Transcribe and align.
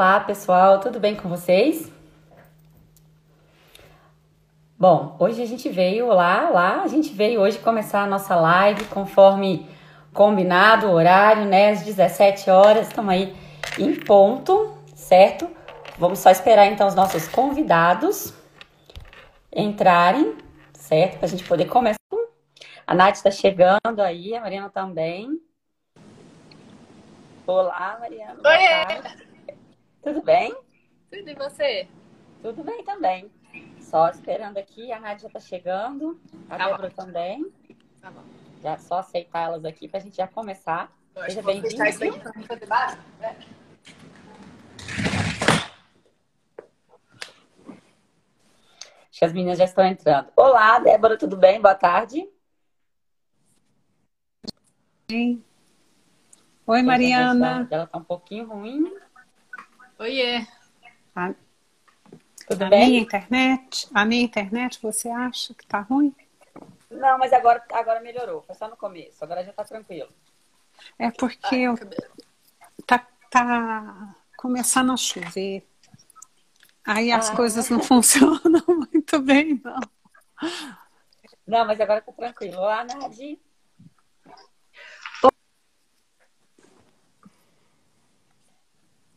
Olá, 0.00 0.18
pessoal, 0.18 0.80
tudo 0.80 0.98
bem 0.98 1.14
com 1.14 1.28
vocês? 1.28 1.92
Bom, 4.78 5.14
hoje 5.18 5.42
a 5.42 5.46
gente 5.46 5.68
veio 5.68 6.06
lá, 6.06 6.48
lá, 6.48 6.82
a 6.82 6.86
gente 6.86 7.12
veio 7.12 7.38
hoje 7.38 7.58
começar 7.58 8.04
a 8.04 8.06
nossa 8.06 8.34
live 8.34 8.82
conforme 8.86 9.68
combinado 10.14 10.86
o 10.86 10.92
horário, 10.92 11.44
né? 11.44 11.72
Às 11.72 11.82
17 11.82 12.48
horas, 12.48 12.88
estamos 12.88 13.12
aí 13.12 13.36
em 13.78 13.94
ponto, 13.94 14.74
certo? 14.94 15.46
Vamos 15.98 16.20
só 16.20 16.30
esperar 16.30 16.64
então 16.64 16.86
os 16.86 16.94
nossos 16.94 17.28
convidados 17.28 18.32
entrarem, 19.54 20.34
certo? 20.72 21.18
Para 21.18 21.26
a 21.26 21.28
gente 21.28 21.44
poder 21.44 21.66
começar. 21.66 21.98
A 22.86 22.94
Nath 22.94 23.16
está 23.16 23.30
chegando 23.30 24.00
aí, 24.00 24.34
a 24.34 24.40
Mariana 24.40 24.70
também. 24.70 25.38
Olá, 27.46 27.98
Mariana. 28.00 28.40
Oi! 28.42 29.29
Tudo 30.02 30.22
bem? 30.22 30.54
Tudo 31.10 31.28
e 31.28 31.34
você? 31.34 31.88
Tudo 32.42 32.64
bem 32.64 32.82
também. 32.84 33.30
Só 33.80 34.08
esperando 34.08 34.56
aqui, 34.56 34.90
a 34.92 35.00
Nádia 35.00 35.26
está 35.26 35.40
chegando, 35.40 36.18
a 36.48 36.56
tá 36.56 36.66
Débora 36.66 36.90
também. 36.90 37.52
Tá 38.00 38.10
bom. 38.10 38.22
Já 38.62 38.78
só 38.78 38.98
aceitar 38.98 39.44
elas 39.44 39.64
aqui 39.64 39.88
para 39.88 39.98
a 39.98 40.02
gente 40.02 40.16
já 40.16 40.26
começar. 40.26 40.90
Eu 41.14 41.24
Seja 41.24 41.42
vou 41.42 41.52
bem-vindo. 41.52 41.76
deixar 41.76 41.88
isso 41.90 42.04
aqui 42.04 42.38
mim 42.38 42.46
fazer 42.46 42.66
né? 43.18 43.36
Acho 49.10 49.18
que 49.18 49.24
as 49.24 49.32
meninas 49.32 49.58
já 49.58 49.64
estão 49.64 49.84
entrando. 49.84 50.30
Olá, 50.34 50.78
Débora, 50.78 51.18
tudo 51.18 51.36
bem? 51.36 51.60
Boa 51.60 51.74
tarde. 51.74 52.26
Oi, 56.66 56.82
Mariana. 56.82 57.68
Ela 57.70 57.84
está 57.84 57.98
um 57.98 58.04
pouquinho 58.04 58.46
ruim. 58.46 58.94
Oiê! 60.00 60.46
A, 61.14 61.34
Tudo 62.48 62.64
a 62.64 62.68
bem? 62.70 62.88
minha 62.88 63.00
internet, 63.00 63.86
a 63.94 64.04
minha 64.04 64.22
internet, 64.22 64.80
você 64.80 65.10
acha 65.10 65.52
que 65.54 65.66
tá 65.66 65.80
ruim? 65.80 66.14
Não, 66.90 67.18
mas 67.18 67.32
agora, 67.32 67.62
agora 67.72 68.00
melhorou. 68.00 68.42
Foi 68.42 68.54
só 68.54 68.66
no 68.68 68.76
começo. 68.76 69.22
Agora 69.22 69.44
já 69.44 69.50
está 69.50 69.62
tranquilo. 69.62 70.08
É 70.98 71.10
porque 71.10 71.54
Ai, 71.54 71.60
eu, 71.66 71.74
tá, 72.86 73.06
tá 73.30 74.14
começando 74.36 74.90
a 74.92 74.96
chover. 74.96 75.68
Aí 76.84 77.12
as 77.12 77.28
Ah. 77.30 77.36
coisas 77.36 77.68
não 77.68 77.80
funcionam 77.84 78.64
muito 78.66 79.20
bem, 79.20 79.60
não. 79.62 79.80
Não, 81.46 81.66
mas 81.66 81.80
agora 81.80 81.98
está 82.00 82.12
tranquilo. 82.12 82.56
Olá, 82.58 82.84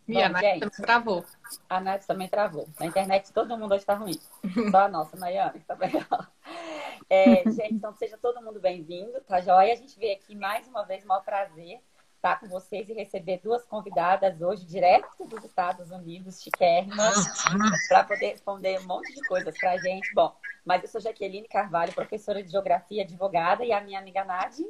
Nadi. 0.08 0.18
Ih, 0.18 0.22
a 0.22 0.28
Bom, 0.28 0.34
Nath 0.34 0.42
gente. 0.42 0.60
também 0.60 0.82
travou. 0.86 1.26
A 1.70 1.80
Nath 1.80 2.06
também 2.06 2.28
travou. 2.28 2.70
Na 2.80 2.86
internet 2.86 3.34
todo 3.34 3.58
mundo 3.58 3.72
hoje 3.72 3.84
está 3.84 3.94
ruim. 3.94 4.20
Só 4.72 4.80
a 4.80 4.88
nossa, 4.88 5.18
Mariana, 5.18 5.54
que 5.54 5.60
tá 5.60 5.76
legal. 5.76 6.28
É, 7.10 7.44
gente, 7.52 7.74
então 7.74 7.94
seja 7.94 8.18
todo 8.18 8.42
mundo 8.42 8.60
bem-vindo, 8.60 9.20
tá 9.22 9.42
joia? 9.42 9.74
A 9.74 9.76
gente 9.76 9.98
veio 10.00 10.16
aqui 10.16 10.36
mais 10.36 10.68
uma 10.68 10.84
vez, 10.84 11.04
maior 11.04 11.22
prazer 11.24 11.82
estar 12.24 12.40
com 12.40 12.48
vocês 12.48 12.88
e 12.88 12.94
receber 12.94 13.42
duas 13.44 13.66
convidadas 13.66 14.42
hoje, 14.42 14.66
direto 14.66 15.26
dos 15.26 15.44
Estados 15.44 15.92
Unidos, 15.92 16.42
chiquérrimas, 16.42 17.14
para 17.90 18.06
poder 18.06 18.28
responder 18.28 18.80
um 18.80 18.86
monte 18.86 19.14
de 19.14 19.22
coisas 19.28 19.54
pra 19.58 19.76
gente. 19.78 20.10
Bom, 20.14 20.34
mas 20.64 20.82
eu 20.82 20.88
sou 20.88 21.02
Jaqueline 21.02 21.48
Carvalho, 21.50 21.92
professora 21.92 22.42
de 22.42 22.50
Geografia, 22.50 23.04
advogada, 23.04 23.66
e 23.66 23.74
a 23.74 23.82
minha 23.82 24.00
amiga 24.00 24.24
Nadi. 24.24 24.66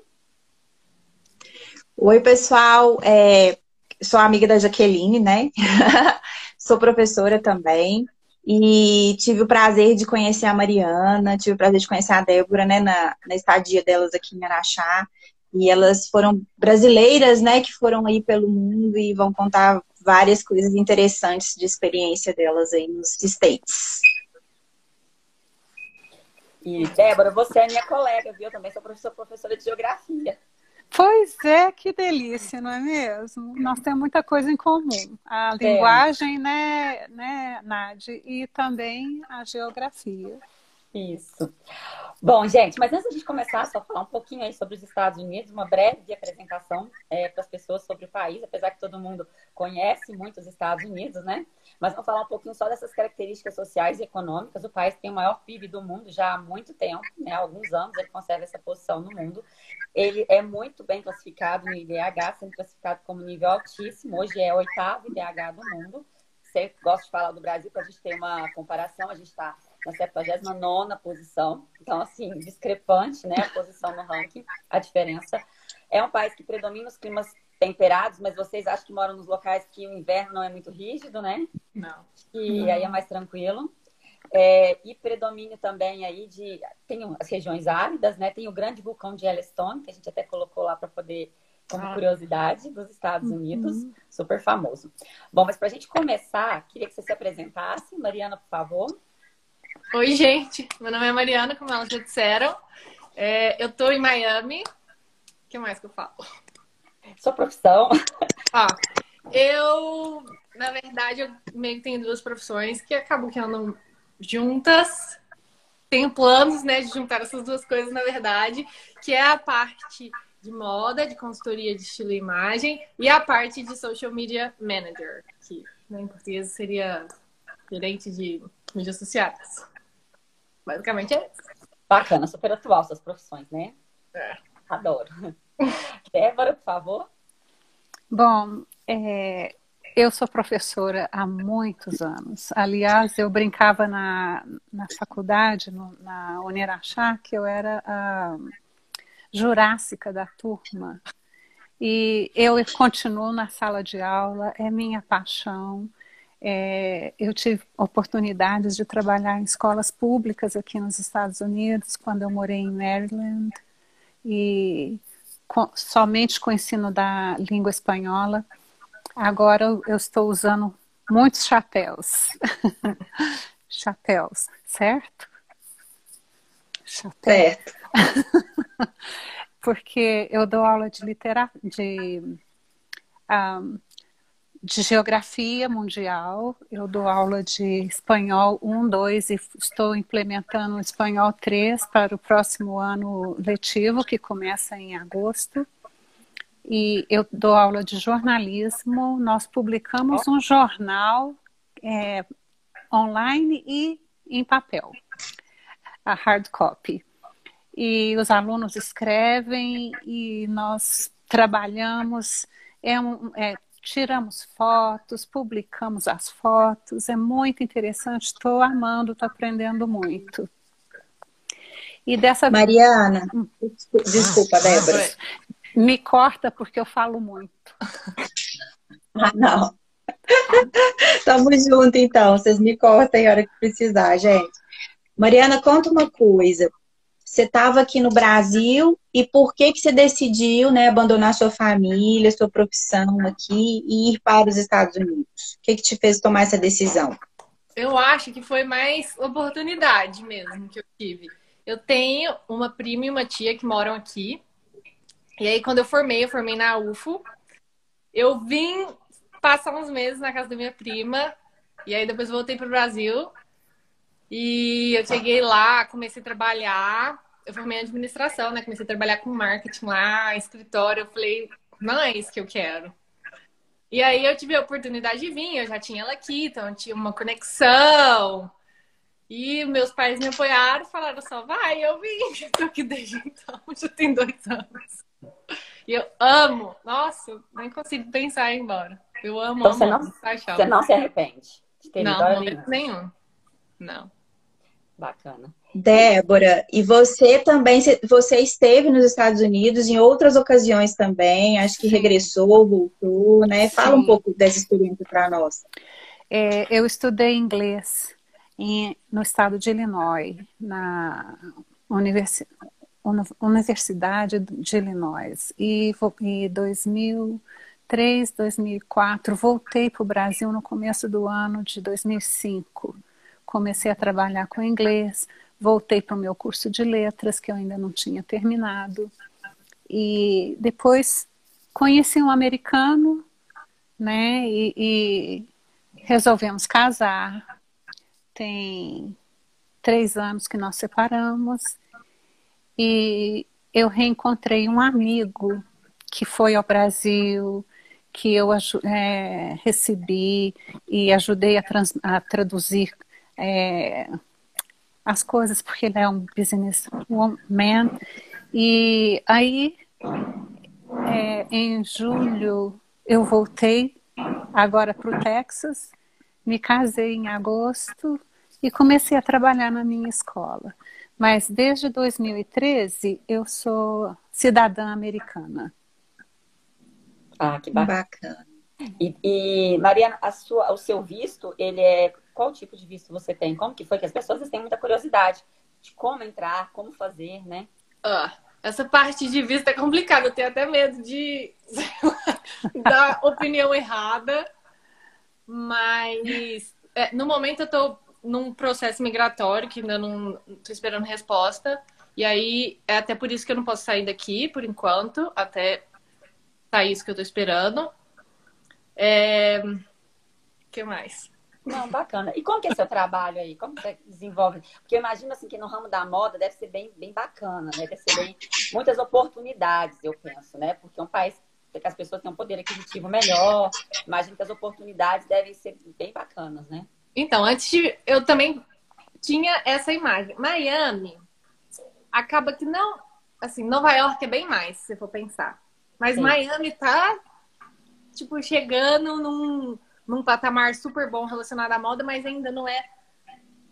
Oi, 1.96 2.20
pessoal. 2.22 2.98
É, 3.04 3.60
sou 4.02 4.20
amiga 4.20 4.48
da 4.48 4.60
Jaqueline, 4.60 5.20
né? 5.20 5.50
sou 6.58 6.78
professora 6.78 7.42
também. 7.42 8.06
E 8.46 9.16
tive 9.20 9.42
o 9.42 9.48
prazer 9.48 9.96
de 9.96 10.06
conhecer 10.06 10.46
a 10.46 10.54
Mariana, 10.54 11.38
tive 11.38 11.56
o 11.56 11.58
prazer 11.58 11.80
de 11.80 11.88
conhecer 11.88 12.12
a 12.12 12.22
Débora, 12.22 12.66
né, 12.66 12.80
na, 12.80 13.16
na 13.26 13.36
estadia 13.36 13.82
delas 13.84 14.14
aqui 14.14 14.36
em 14.36 14.44
Araxá. 14.44 15.08
E 15.54 15.70
elas 15.70 16.10
foram 16.10 16.42
brasileiras, 16.58 17.42
né, 17.42 17.62
que 17.62 17.72
foram 17.72 18.06
aí 18.06 18.22
pelo 18.22 18.50
mundo 18.50 18.98
e 18.98 19.14
vão 19.14 19.32
contar 19.32 19.82
várias 20.04 20.44
coisas 20.44 20.74
interessantes 20.76 21.56
de 21.56 21.66
experiência 21.66 22.34
delas 22.34 22.74
aí 22.74 22.88
nos 22.88 23.18
States. 23.24 24.02
E 26.62 26.88
Débora, 26.88 27.30
você 27.32 27.60
é 27.60 27.68
minha 27.68 27.86
colega, 27.86 28.32
viu? 28.34 28.48
Eu 28.48 28.52
também 28.52 28.72
sou 28.72 28.82
professora, 28.82 29.14
professora 29.14 29.56
de 29.56 29.64
Geografia. 29.64 30.38
Pois 30.96 31.36
é, 31.44 31.72
que 31.72 31.92
delícia, 31.92 32.62
não 32.62 32.70
é 32.70 32.80
mesmo? 32.80 33.56
Nós 33.60 33.80
temos 33.80 34.00
muita 34.00 34.22
coisa 34.22 34.52
em 34.52 34.56
comum. 34.56 35.18
A 35.26 35.56
linguagem, 35.60 36.38
né, 36.38 37.08
né, 37.08 37.60
Nadi, 37.64 38.22
e 38.24 38.48
também 38.48 39.24
a 39.28 39.44
geografia. 39.44 40.40
Isso. 40.94 41.52
Bom, 42.22 42.48
gente, 42.48 42.78
mas 42.80 42.94
antes 42.94 43.04
da 43.06 43.12
gente 43.12 43.26
começar, 43.26 43.66
só 43.66 43.82
falar 43.82 44.02
um 44.02 44.06
pouquinho 44.06 44.44
aí 44.44 44.54
sobre 44.54 44.76
os 44.76 44.84
Estados 44.84 45.22
Unidos, 45.22 45.52
uma 45.52 45.66
breve 45.66 46.14
apresentação 46.14 46.90
é, 47.10 47.28
para 47.28 47.42
as 47.42 47.50
pessoas 47.50 47.84
sobre 47.84 48.06
o 48.06 48.08
país, 48.08 48.42
apesar 48.44 48.72
que 48.72 48.80
todo 48.80 49.00
mundo 49.00 49.28
conhece 49.54 50.16
muito 50.16 50.40
os 50.40 50.48
Estados 50.48 50.86
Unidos, 50.86 51.22
né? 51.26 51.46
Mas 51.80 51.94
vamos 51.94 52.06
falar 52.06 52.22
um 52.22 52.28
pouquinho 52.28 52.54
só 52.54 52.70
dessas 52.70 52.94
características 52.94 53.56
sociais 53.56 54.00
e 54.00 54.04
econômicas. 54.04 54.64
O 54.64 54.70
país 54.70 54.96
tem 54.96 55.10
o 55.10 55.14
maior 55.14 55.44
PIB 55.44 55.68
do 55.68 55.82
mundo 55.82 56.10
já 56.10 56.36
há 56.36 56.38
muito 56.38 56.74
tempo, 56.74 57.02
né? 57.18 57.32
Há 57.32 57.40
alguns 57.40 57.74
anos 57.74 57.98
ele 57.98 58.08
conserva 58.10 58.44
essa 58.44 58.60
posição 58.60 59.02
no 59.02 59.12
mundo. 59.12 59.44
Ele 59.94 60.26
é 60.30 60.42
muito 60.42 60.84
bem 60.84 61.02
classificado 61.02 61.66
no 61.66 61.74
IDH, 61.74 62.38
sendo 62.40 62.52
classificado 62.52 63.02
como 63.04 63.22
nível 63.22 63.50
altíssimo. 63.50 64.20
Hoje 64.20 64.40
é 64.40 64.54
oitavo 64.54 65.08
IDH 65.08 65.52
do 65.56 65.70
mundo. 65.72 66.06
Sempre 66.54 66.78
gosto 66.84 67.06
de 67.06 67.12
falar 67.12 67.32
do 67.32 67.42
Brasil 67.42 67.72
para 67.72 67.82
a 67.82 67.86
gente 67.86 68.00
ter 68.02 68.16
uma 68.16 68.50
comparação. 68.54 69.10
A 69.10 69.16
gente 69.16 69.28
está 69.28 69.58
na 69.86 69.92
79 69.92 70.96
posição. 71.04 71.68
Então, 71.82 72.02
assim, 72.02 72.38
discrepante, 72.40 73.28
né? 73.28 73.36
A 73.38 73.50
posição 73.50 73.96
no 73.96 74.04
ranking, 74.04 74.46
a 74.70 74.80
diferença. 74.80 75.42
É 75.90 76.02
um 76.04 76.10
país 76.10 76.34
que 76.36 76.44
predomina 76.44 76.88
os 76.88 76.98
climas 76.98 77.28
temperados, 77.60 78.20
mas 78.20 78.36
vocês 78.36 78.68
acham 78.68 78.86
que 78.86 78.94
moram 78.94 79.16
nos 79.16 79.28
locais 79.28 79.66
que 79.72 79.88
o 79.88 79.94
inverno 79.94 80.34
não 80.34 80.44
é 80.44 80.50
muito 80.50 80.70
rígido, 80.72 81.22
né? 81.22 81.48
Não. 81.74 82.06
E 82.34 82.70
aí 82.70 82.84
é 82.84 82.88
mais 82.90 83.06
tranquilo. 83.06 83.74
É, 84.34 84.80
e 84.88 84.96
predomínio 84.96 85.58
também 85.58 86.06
aí 86.06 86.28
de. 86.28 86.60
Tem 86.88 87.02
as 87.20 87.30
regiões 87.30 87.68
áridas, 87.68 88.18
né? 88.18 88.32
Tem 88.32 88.48
o 88.48 88.52
grande 88.52 88.82
vulcão 88.82 89.16
de 89.16 89.26
Yellowstone, 89.26 89.82
que 89.82 89.92
a 89.92 89.94
gente 89.94 90.10
até 90.10 90.24
colocou 90.24 90.64
lá 90.64 90.76
para 90.76 90.88
poder, 90.88 91.32
como 91.70 91.84
Ah. 91.86 91.94
curiosidade, 91.94 92.70
dos 92.72 92.90
Estados 92.90 93.30
Uhum. 93.30 93.36
Unidos, 93.38 93.86
super 94.10 94.42
famoso. 94.42 94.92
Bom, 95.32 95.46
mas 95.46 95.58
para 95.58 95.68
a 95.68 95.72
gente 95.72 95.88
começar, 95.88 96.66
queria 96.68 96.88
que 96.88 96.94
você 96.96 97.02
se 97.02 97.12
apresentasse. 97.12 97.96
Mariana, 97.98 98.38
por 98.38 98.48
favor. 98.50 98.88
Oi, 99.96 100.16
gente. 100.16 100.68
Meu 100.82 100.92
nome 100.92 101.06
é 101.06 101.12
Mariana, 101.12 101.56
como 101.56 101.72
elas 101.72 101.88
já 101.88 102.00
disseram. 102.00 102.58
É, 103.16 103.64
eu 103.64 103.72
tô 103.72 103.92
em 103.92 104.00
Miami. 104.00 104.64
O 104.64 105.50
que 105.50 105.60
mais 105.60 105.78
que 105.78 105.86
eu 105.86 105.92
falo? 105.92 106.16
Sua 107.20 107.32
profissão. 107.32 107.90
Ó, 108.52 108.68
eu, 109.32 110.26
na 110.56 110.72
verdade, 110.72 111.22
eu 111.22 111.32
meio 111.54 111.76
que 111.76 111.84
tenho 111.84 112.02
duas 112.02 112.22
profissões 112.22 112.82
que 112.82 112.96
acabam 112.96 113.30
que 113.30 113.38
andam 113.38 113.78
juntas. 114.20 115.20
Tenho 115.92 116.10
planos, 116.10 116.64
né, 116.64 116.82
de 116.82 116.88
juntar 116.88 117.22
essas 117.22 117.44
duas 117.44 117.64
coisas, 117.64 117.94
na 117.94 118.02
verdade, 118.02 118.66
que 119.00 119.14
é 119.14 119.22
a 119.22 119.38
parte 119.38 120.10
de 120.42 120.52
moda, 120.52 121.06
de 121.06 121.16
consultoria 121.16 121.76
de 121.76 121.84
estilo 121.84 122.12
e 122.12 122.18
imagem, 122.18 122.84
e 122.98 123.08
a 123.08 123.20
parte 123.20 123.62
de 123.62 123.78
social 123.78 124.12
media 124.12 124.56
manager, 124.60 125.24
que 125.48 125.64
né, 125.88 126.02
em 126.02 126.08
português 126.08 126.50
seria 126.50 127.08
gerente 127.72 128.10
de 128.10 128.42
mídias 128.74 128.98
sociais. 128.98 129.72
Basicamente 130.66 131.14
é 131.14 131.30
isso. 131.32 131.42
Bacana, 131.88 132.26
super 132.28 132.52
atual 132.52 132.84
suas 132.84 133.00
profissões, 133.00 133.50
né? 133.52 133.74
É. 134.14 134.38
Adoro. 134.70 135.10
Débora, 136.12 136.54
por 136.54 136.64
favor. 136.64 137.10
Bom, 138.10 138.64
é, 138.88 139.56
eu 139.96 140.10
sou 140.10 140.28
professora 140.28 141.08
há 141.12 141.26
muitos 141.26 142.02
anos. 142.02 142.52
Aliás, 142.56 143.18
eu 143.18 143.30
brincava 143.30 143.88
na, 143.88 144.44
na 144.72 144.88
faculdade, 144.98 145.70
no, 145.72 145.96
na 146.02 146.42
Uniraxá, 146.42 147.18
que 147.24 147.36
eu 147.36 147.46
era 147.46 147.84
a 147.86 148.38
jurássica 149.32 150.12
da 150.12 150.26
turma. 150.26 151.02
E 151.80 152.32
eu 152.36 152.56
continuo 152.74 153.32
na 153.32 153.48
sala 153.50 153.84
de 153.84 154.02
aula, 154.02 154.54
é 154.58 154.72
minha 154.72 155.02
paixão. 155.02 155.90
É, 156.46 157.14
eu 157.18 157.34
tive 157.34 157.64
oportunidades 157.78 158.76
de 158.76 158.84
trabalhar 158.84 159.40
em 159.40 159.46
escolas 159.46 159.90
públicas 159.90 160.58
aqui 160.58 160.78
nos 160.78 161.00
Estados 161.00 161.40
Unidos, 161.40 161.96
quando 161.96 162.24
eu 162.24 162.30
morei 162.30 162.58
em 162.58 162.70
Maryland, 162.70 163.50
e 164.26 165.00
com, 165.48 165.72
somente 165.74 166.42
com 166.42 166.50
o 166.50 166.54
ensino 166.54 166.92
da 166.92 167.38
língua 167.38 167.70
espanhola. 167.70 168.46
Agora 169.16 169.64
eu, 169.88 169.96
estou 169.96 170.30
usando 170.30 170.78
muitos 171.10 171.46
chapéus. 171.46 172.38
chapéus, 173.70 174.48
certo? 174.66 175.30
Chapéu. 176.84 177.34
Certo. 177.34 177.74
Porque 179.62 180.28
eu 180.30 180.46
dou 180.46 180.66
aula 180.66 180.90
de 180.90 181.06
literatura, 181.06 181.62
de 181.64 182.22
um, 183.32 183.80
de 184.64 184.82
geografia 184.82 185.68
mundial. 185.68 186.56
Eu 186.72 186.88
dou 186.88 187.08
aula 187.10 187.44
de 187.44 187.86
espanhol 187.86 188.58
1, 188.62 188.88
2 188.88 189.30
e 189.32 189.40
estou 189.60 189.94
implementando 189.94 190.78
o 190.78 190.80
espanhol 190.80 191.34
3 191.34 191.86
para 191.88 192.16
o 192.16 192.18
próximo 192.18 192.80
ano 192.80 193.36
letivo, 193.38 194.06
que 194.06 194.18
começa 194.18 194.78
em 194.78 194.96
agosto. 194.96 195.68
E 196.64 197.06
eu 197.10 197.28
dou 197.30 197.54
aula 197.54 197.84
de 197.84 197.98
jornalismo. 197.98 199.20
Nós 199.20 199.46
publicamos 199.46 200.26
um 200.30 200.40
jornal 200.40 201.36
é, 201.84 202.26
online 202.92 203.66
e 203.68 204.00
em 204.30 204.46
papel, 204.46 204.94
a 206.06 206.14
hard 206.14 206.48
copy. 206.50 207.04
E 207.76 208.16
os 208.18 208.32
alunos 208.32 208.78
escrevem 208.78 209.92
e 210.06 210.48
nós 210.48 211.12
trabalhamos, 211.28 212.46
é 212.82 212.98
um, 213.00 213.32
é, 213.36 213.56
tiramos 213.84 214.48
fotos, 214.56 215.26
publicamos 215.26 216.08
as 216.08 216.30
fotos, 216.30 217.10
é 217.10 217.16
muito 217.16 217.62
interessante, 217.62 218.28
estou 218.28 218.62
amando, 218.62 219.12
estou 219.12 219.28
aprendendo 219.28 219.88
muito. 219.88 220.50
E 222.06 222.18
dessa 222.18 222.50
Mariana, 222.50 223.28
hum. 223.34 223.48
desculpa, 224.06 224.60
Débora. 224.60 225.10
Me 225.76 225.98
corta 225.98 226.52
porque 226.52 226.80
eu 226.80 226.86
falo 226.86 227.20
muito. 227.20 227.52
Ah, 229.16 229.32
não. 229.34 229.76
Tamo 231.26 231.50
junto, 231.54 231.98
então. 231.98 232.38
Vocês 232.38 232.60
me 232.60 232.76
cortem 232.76 233.28
a 233.28 233.32
hora 233.32 233.44
que 233.44 233.60
precisar, 233.60 234.18
gente. 234.18 234.52
Mariana, 235.18 235.62
conta 235.62 235.92
uma 235.92 236.10
coisa. 236.10 236.70
Você 237.24 237.44
estava 237.44 237.82
aqui 237.82 238.00
no 238.00 238.10
Brasil 238.10 239.00
e 239.14 239.26
por 239.26 239.54
que 239.54 239.72
que 239.72 239.80
você 239.80 239.92
decidiu, 239.92 240.72
né, 240.72 240.88
abandonar 240.88 241.34
sua 241.34 241.50
família, 241.50 242.32
sua 242.32 242.50
profissão 242.50 243.26
aqui 243.26 243.84
e 243.88 244.14
ir 244.14 244.20
para 244.20 244.50
os 244.50 244.58
Estados 244.58 244.96
Unidos? 244.96 245.58
O 245.58 245.62
que 245.62 245.76
que 245.76 245.82
te 245.82 245.96
fez 245.96 246.20
tomar 246.20 246.42
essa 246.42 246.58
decisão? 246.58 247.18
Eu 247.76 247.98
acho 247.98 248.32
que 248.32 248.42
foi 248.42 248.64
mais 248.64 249.18
oportunidade 249.18 250.24
mesmo 250.24 250.70
que 250.70 250.80
eu 250.80 250.84
tive. 250.98 251.28
Eu 251.66 251.78
tenho 251.78 252.36
uma 252.48 252.70
prima 252.70 253.06
e 253.06 253.10
uma 253.10 253.26
tia 253.26 253.58
que 253.58 253.66
moram 253.66 253.96
aqui. 253.96 254.42
E 255.40 255.48
aí, 255.48 255.62
quando 255.62 255.80
eu 255.80 255.86
formei, 255.86 256.24
eu 256.24 256.30
formei 256.30 256.56
na 256.56 256.78
UFO. 256.78 257.24
Eu 258.14 258.40
vim 258.40 258.88
passar 259.42 259.74
uns 259.76 259.90
meses 259.90 260.20
na 260.20 260.32
casa 260.32 260.50
da 260.50 260.56
minha 260.56 260.72
prima. 260.72 261.34
E 261.88 261.96
aí 261.96 262.06
depois 262.06 262.30
voltei 262.30 262.58
para 262.58 262.68
o 262.68 262.70
Brasil. 262.70 263.30
E 264.36 264.96
eu 264.96 265.06
cheguei 265.06 265.42
lá, 265.42 265.86
comecei 265.86 266.20
a 266.20 266.24
trabalhar. 266.24 267.24
Eu 267.46 267.54
formei 267.54 267.78
em 267.78 267.82
administração, 267.82 268.50
né? 268.50 268.64
Comecei 268.64 268.84
a 268.84 268.88
trabalhar 268.88 269.18
com 269.18 269.30
marketing 269.30 269.86
lá, 269.86 270.36
escritório. 270.36 271.02
Eu 271.02 271.06
falei, 271.06 271.52
não 271.80 272.00
é 272.00 272.18
isso 272.18 272.32
que 272.32 272.40
eu 272.40 272.48
quero. 272.48 272.92
E 273.92 274.02
aí 274.02 274.26
eu 274.26 274.36
tive 274.36 274.56
a 274.56 274.62
oportunidade 274.62 275.20
de 275.20 275.30
vir, 275.30 275.58
eu 275.58 275.68
já 275.68 275.80
tinha 275.80 276.02
ela 276.02 276.14
aqui, 276.14 276.46
então 276.46 276.74
tinha 276.74 276.96
uma 276.96 277.14
conexão. 277.14 278.50
E 279.30 279.64
meus 279.66 279.92
pais 279.92 280.18
me 280.18 280.30
apoiaram, 280.30 280.84
falaram 280.86 281.22
só, 281.22 281.46
vai, 281.46 281.86
eu 281.86 282.02
vim. 282.02 282.32
Estou 282.34 282.66
aqui 282.66 282.82
desde 282.82 283.18
então, 283.24 283.62
já 283.78 283.88
tem 283.88 284.16
dois 284.16 284.48
anos. 284.48 285.06
E 285.88 285.94
eu 285.94 286.08
amo, 286.20 286.76
nossa, 286.84 287.40
nem 287.54 287.70
consigo 287.70 288.10
pensar 288.10 288.52
em 288.52 288.58
ir 288.58 288.62
embora. 288.62 289.00
Eu 289.24 289.40
amo, 289.40 289.60
então, 289.60 289.74
amo, 289.74 289.80
você 289.80 289.86
não. 289.86 290.02
Você 290.56 290.66
não 290.66 290.82
se 290.82 290.92
arrepende 290.92 291.64
de 291.80 291.92
ter 291.92 292.02
Não, 292.02 292.34
momento 292.34 292.68
nenhum. 292.68 293.12
Não. 293.78 294.12
Bacana. 295.04 295.54
Débora, 295.76 296.66
e 296.72 296.82
você 296.82 297.40
também, 297.40 297.82
você 298.08 298.38
esteve 298.40 298.90
nos 298.90 299.04
Estados 299.04 299.42
Unidos 299.42 299.88
em 299.88 300.00
outras 300.00 300.36
ocasiões 300.36 300.96
também, 300.96 301.60
acho 301.60 301.80
que 301.80 301.88
regressou, 301.88 302.66
voltou, 302.66 303.46
né? 303.48 303.70
Fala 303.70 303.96
Sim. 303.98 304.04
um 304.04 304.06
pouco 304.06 304.34
dessa 304.34 304.60
experiência 304.60 305.06
para 305.10 305.30
nós. 305.30 305.66
É, 306.30 306.68
eu 306.70 306.86
estudei 306.86 307.36
inglês 307.36 308.16
em, 308.58 308.96
no 309.12 309.22
estado 309.22 309.60
de 309.60 309.72
Illinois, 309.72 310.38
na 310.60 311.38
universi 311.90 312.46
Universidade 313.42 314.40
de 314.40 314.78
Illinois, 314.78 315.52
e 315.60 315.94
em 316.22 316.50
2000 316.50 317.42
2003, 317.94 318.32
2004, 318.32 319.36
voltei 319.36 319.90
para 319.90 320.02
o 320.02 320.06
Brasil 320.06 320.52
no 320.52 320.62
começo 320.62 321.08
do 321.08 321.28
ano 321.28 321.64
de 321.64 321.80
2005. 321.80 322.96
Comecei 323.54 323.92
a 323.92 323.96
trabalhar 323.96 324.48
com 324.48 324.64
inglês, 324.64 325.28
voltei 325.62 326.02
para 326.02 326.16
o 326.16 326.20
meu 326.20 326.34
curso 326.34 326.72
de 326.72 326.84
letras, 326.84 327.40
que 327.40 327.52
eu 327.52 327.56
ainda 327.56 327.78
não 327.78 327.92
tinha 327.92 328.24
terminado. 328.24 329.12
E 329.88 330.58
depois 330.60 331.28
conheci 331.72 332.20
um 332.20 332.32
americano, 332.32 333.24
né? 334.00 334.50
E, 334.50 334.74
e 334.76 335.46
resolvemos 335.94 336.66
casar. 336.66 337.60
Tem 338.34 339.16
três 339.84 340.18
anos 340.18 340.48
que 340.48 340.58
nós 340.58 340.76
separamos. 340.76 341.62
E 342.76 343.46
eu 343.72 343.88
reencontrei 343.88 344.68
um 344.68 344.82
amigo 344.82 345.64
que 346.12 346.26
foi 346.26 346.56
ao 346.56 346.64
Brasil, 346.64 347.64
que 348.12 348.34
eu 348.34 348.50
é, 348.52 349.60
recebi 349.64 350.56
e 350.88 351.14
ajudei 351.14 351.56
a, 351.56 351.62
trans, 351.62 351.94
a 352.02 352.20
traduzir 352.20 352.92
é, 353.38 354.10
as 355.04 355.24
coisas, 355.24 355.62
porque 355.62 355.88
ele 355.88 356.00
é 356.00 356.08
um 356.08 356.26
businessman. 356.36 357.90
E 358.54 359.24
aí, 359.28 359.76
é, 361.08 361.48
em 361.52 361.84
julho, 361.84 362.80
eu 363.06 363.24
voltei 363.24 363.96
agora 364.54 364.94
para 364.94 365.18
o 365.18 365.20
Texas, 365.20 365.92
me 366.46 366.60
casei 366.60 367.16
em 367.16 367.28
agosto 367.28 368.20
e 368.62 368.72
comecei 368.72 369.18
a 369.18 369.22
trabalhar 369.22 369.72
na 369.72 369.84
minha 369.84 370.08
escola. 370.08 370.74
Mas 371.18 371.50
desde 371.50 371.90
2013 371.90 373.22
eu 373.28 373.46
sou 373.46 374.16
cidadã 374.32 374.88
americana. 374.88 375.74
Ah, 377.38 377.60
que 377.60 377.72
bacana. 377.72 378.04
bacana. 378.04 378.48
E, 379.00 379.16
e, 379.24 379.78
Mariana, 379.78 380.18
a 380.22 380.32
sua, 380.32 380.72
o 380.72 380.78
seu 380.78 381.02
visto, 381.02 381.54
ele 381.58 381.82
é. 381.82 382.14
Qual 382.34 382.52
tipo 382.52 382.76
de 382.76 382.86
visto 382.86 383.12
você 383.12 383.34
tem? 383.34 383.56
Como 383.56 383.76
que 383.76 383.86
foi? 383.86 383.98
Que 383.98 384.06
as 384.06 384.12
pessoas 384.12 384.50
têm 384.50 384.60
muita 384.60 384.78
curiosidade 384.78 385.44
de 385.82 385.92
como 385.94 386.24
entrar, 386.24 386.72
como 386.72 386.92
fazer, 386.94 387.46
né? 387.46 387.68
Ah, 388.02 388.34
essa 388.62 388.86
parte 388.86 389.30
de 389.30 389.42
visto 389.42 389.68
é 389.68 389.74
complicada. 389.74 390.28
Eu 390.28 390.32
tenho 390.34 390.48
até 390.48 390.66
medo 390.66 391.02
de 391.02 391.54
dar 392.84 393.20
opinião 393.24 393.74
errada. 393.74 394.50
Mas 395.46 396.76
é, 396.96 397.14
no 397.16 397.26
momento 397.26 397.62
eu 397.62 397.70
tô 397.70 397.98
num 398.24 398.54
processo 398.54 399.04
migratório 399.04 399.68
que 399.68 399.82
ainda 399.82 399.98
não 399.98 400.40
tô 400.64 400.72
esperando 400.72 401.04
resposta. 401.04 401.82
E 402.16 402.24
aí 402.24 402.80
é 402.88 402.98
até 402.98 403.16
por 403.16 403.32
isso 403.32 403.46
que 403.46 403.52
eu 403.52 403.56
não 403.56 403.66
posso 403.66 403.84
sair 403.84 404.06
daqui 404.06 404.48
por 404.48 404.64
enquanto, 404.64 405.32
até 405.36 405.84
Tá 406.74 406.84
isso 406.84 407.06
que 407.06 407.12
eu 407.12 407.16
tô 407.16 407.22
esperando. 407.22 407.88
É... 408.96 409.62
O 409.64 409.80
que 410.72 410.84
mais? 410.84 411.32
Não, 411.66 411.88
bacana. 411.88 412.34
E 412.36 412.42
como 412.42 412.60
que 412.60 412.68
é 412.68 412.76
seu 412.76 412.86
trabalho 412.86 413.40
aí? 413.40 413.56
Como 413.56 413.74
você 413.74 413.98
desenvolve? 414.06 414.62
Porque 414.82 414.96
eu 414.96 415.00
imagino 415.00 415.32
assim 415.32 415.48
que 415.48 415.58
no 415.58 415.68
ramo 415.68 415.88
da 415.88 416.06
moda 416.06 416.38
deve 416.38 416.56
ser 416.56 416.68
bem, 416.68 416.92
bem 416.98 417.14
bacana, 417.14 417.72
né? 417.76 417.88
Deve 417.88 417.98
ser 417.98 418.16
bem 418.16 418.36
muitas 418.74 418.98
oportunidades, 418.98 419.98
eu 420.04 420.14
penso, 420.14 420.58
né? 420.58 420.74
Porque 420.76 421.00
é 421.00 421.04
um 421.04 421.08
país 421.08 421.42
que 421.72 421.88
as 421.88 421.94
pessoas 421.94 422.22
têm 422.22 422.30
um 422.30 422.36
poder 422.36 422.60
aquisitivo 422.60 423.08
melhor. 423.08 423.70
Imagino 424.06 424.36
que 424.36 424.44
as 424.44 424.50
oportunidades 424.50 425.28
devem 425.28 425.54
ser 425.54 425.78
bem 425.98 426.12
bacanas, 426.12 426.68
né? 426.70 426.86
Então, 427.16 427.44
antes 427.44 427.70
de 427.70 427.98
eu 428.06 428.26
também 428.26 428.64
tinha 429.22 429.62
essa 429.66 429.94
imagem. 429.94 430.36
Miami 430.38 431.18
acaba 432.12 432.54
que 432.54 432.66
não, 432.66 433.00
assim, 433.42 433.64
Nova 433.64 433.92
York 433.94 434.24
é 434.24 434.28
bem 434.28 434.48
mais, 434.48 434.78
se 434.78 434.96
for 434.96 435.08
pensar. 435.08 435.62
Mas 435.98 436.16
Sim. 436.16 436.22
Miami 436.22 436.72
tá, 436.72 437.18
tipo, 438.14 438.42
chegando 438.42 439.18
num, 439.18 439.80
num 440.08 440.24
patamar 440.24 440.76
super 440.76 441.10
bom 441.10 441.26
relacionado 441.26 441.72
à 441.72 441.80
moda, 441.80 442.04
mas 442.04 442.26
ainda 442.26 442.52
não 442.52 442.68
é 442.68 442.84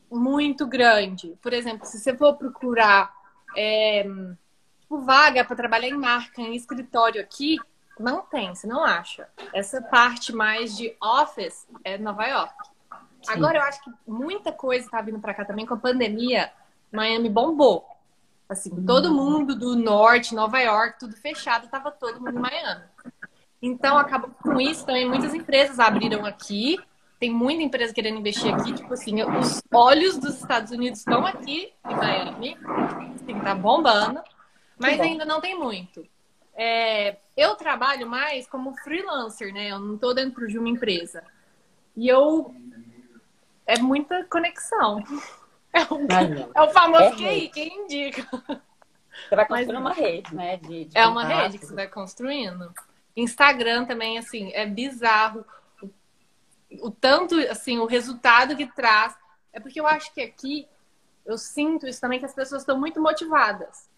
muito 0.10 0.68
grande. 0.68 1.38
Por 1.42 1.54
exemplo, 1.54 1.86
se 1.86 2.00
você 2.00 2.16
for 2.16 2.36
procurar 2.36 3.14
é, 3.56 4.04
tipo, 4.80 5.00
vaga 5.00 5.44
para 5.46 5.56
trabalhar 5.56 5.88
em 5.88 5.98
marca, 5.98 6.42
em 6.42 6.56
escritório 6.56 7.22
aqui, 7.22 7.58
não 8.00 8.22
tem, 8.22 8.54
você 8.54 8.68
não 8.68 8.84
acha. 8.84 9.28
Essa 9.54 9.82
parte 9.82 10.34
mais 10.34 10.76
de 10.76 10.96
office 11.02 11.68
é 11.84 11.98
Nova 11.98 12.26
York. 12.26 12.54
Sim. 13.22 13.34
Agora 13.34 13.60
eu 13.60 13.64
acho 13.64 13.84
que 13.84 13.92
muita 14.08 14.52
coisa 14.52 14.86
está 14.86 15.02
vindo 15.02 15.20
para 15.20 15.34
cá 15.34 15.46
também 15.46 15.66
com 15.66 15.76
a 15.76 15.78
pandemia. 15.78 16.52
Miami 16.92 17.30
bombou. 17.30 17.88
Assim, 18.50 18.84
todo 18.84 19.08
uhum. 19.08 19.14
mundo 19.14 19.56
do 19.56 19.78
norte, 19.78 20.36
Nova 20.36 20.60
York, 20.60 21.00
tudo 21.00 21.16
fechado, 21.16 21.70
tava 21.70 21.90
todo 21.90 22.20
mundo 22.20 22.38
em 22.38 22.42
Miami. 22.42 22.84
Então, 23.62 23.98
acaba 23.98 24.30
com 24.30 24.60
isso 24.60 24.86
também, 24.86 25.08
muitas 25.08 25.34
empresas 25.34 25.80
abriram 25.80 26.26
aqui. 26.26 26.80
Tem 27.20 27.30
muita 27.30 27.62
empresa 27.62 27.94
querendo 27.94 28.18
investir 28.18 28.52
aqui. 28.52 28.74
Tipo 28.74 28.94
assim, 28.94 29.22
os 29.22 29.62
olhos 29.72 30.18
dos 30.18 30.36
Estados 30.38 30.72
Unidos 30.72 31.00
estão 31.00 31.26
aqui 31.26 31.72
em 31.88 31.96
Miami. 31.96 32.58
Assim, 33.16 33.40
tá 33.40 33.54
bombando. 33.54 34.22
Mas 34.80 35.00
ainda 35.00 35.24
não 35.24 35.40
tem 35.40 35.58
muito. 35.58 36.04
é, 36.56 37.18
eu 37.38 37.56
trabalho 37.56 38.08
mais 38.08 38.48
como 38.48 38.76
freelancer, 38.78 39.54
né? 39.54 39.72
Eu 39.72 39.80
não 39.80 39.96
estou 39.96 40.14
dentro 40.14 40.48
de 40.48 40.58
uma 40.58 40.70
empresa. 40.70 41.24
E 41.96 42.08
eu. 42.08 42.56
É 43.66 43.78
muita 43.80 44.24
conexão. 44.26 45.04
É, 45.74 45.84
um, 45.94 46.06
é 46.54 46.62
o 46.62 46.70
famoso 46.72 47.04
é 47.04 47.12
QI, 47.12 47.48
quem 47.48 47.86
indica. 47.86 48.28
Você 48.34 49.36
vai 49.38 49.48
construindo 49.48 49.82
Mas, 49.82 49.98
uma 49.98 50.06
rede, 50.06 50.36
né? 50.36 50.58
De, 50.58 50.84
de 50.84 50.98
é 50.98 51.08
uma 51.08 51.24
rede 51.24 51.58
que 51.58 51.66
você 51.66 51.74
vai 51.74 51.88
construindo. 51.88 52.74
Instagram 53.16 53.86
também, 53.86 54.18
assim, 54.18 54.52
é 54.54 54.66
bizarro. 54.66 55.46
O, 55.82 56.88
o 56.88 56.92
tanto, 56.92 57.36
assim, 57.50 57.78
o 57.80 57.86
resultado 57.86 58.56
que 58.56 58.66
traz. 58.68 59.16
É 59.54 59.60
porque 59.60 59.80
eu 59.80 59.88
acho 59.88 60.14
que 60.14 60.22
aqui 60.22 60.68
eu 61.26 61.38
sinto 61.38 61.88
isso 61.88 62.02
também 62.02 62.20
que 62.20 62.26
as 62.26 62.34
pessoas 62.34 62.62
estão 62.62 62.80
muito 62.80 63.02
motivadas 63.02 63.92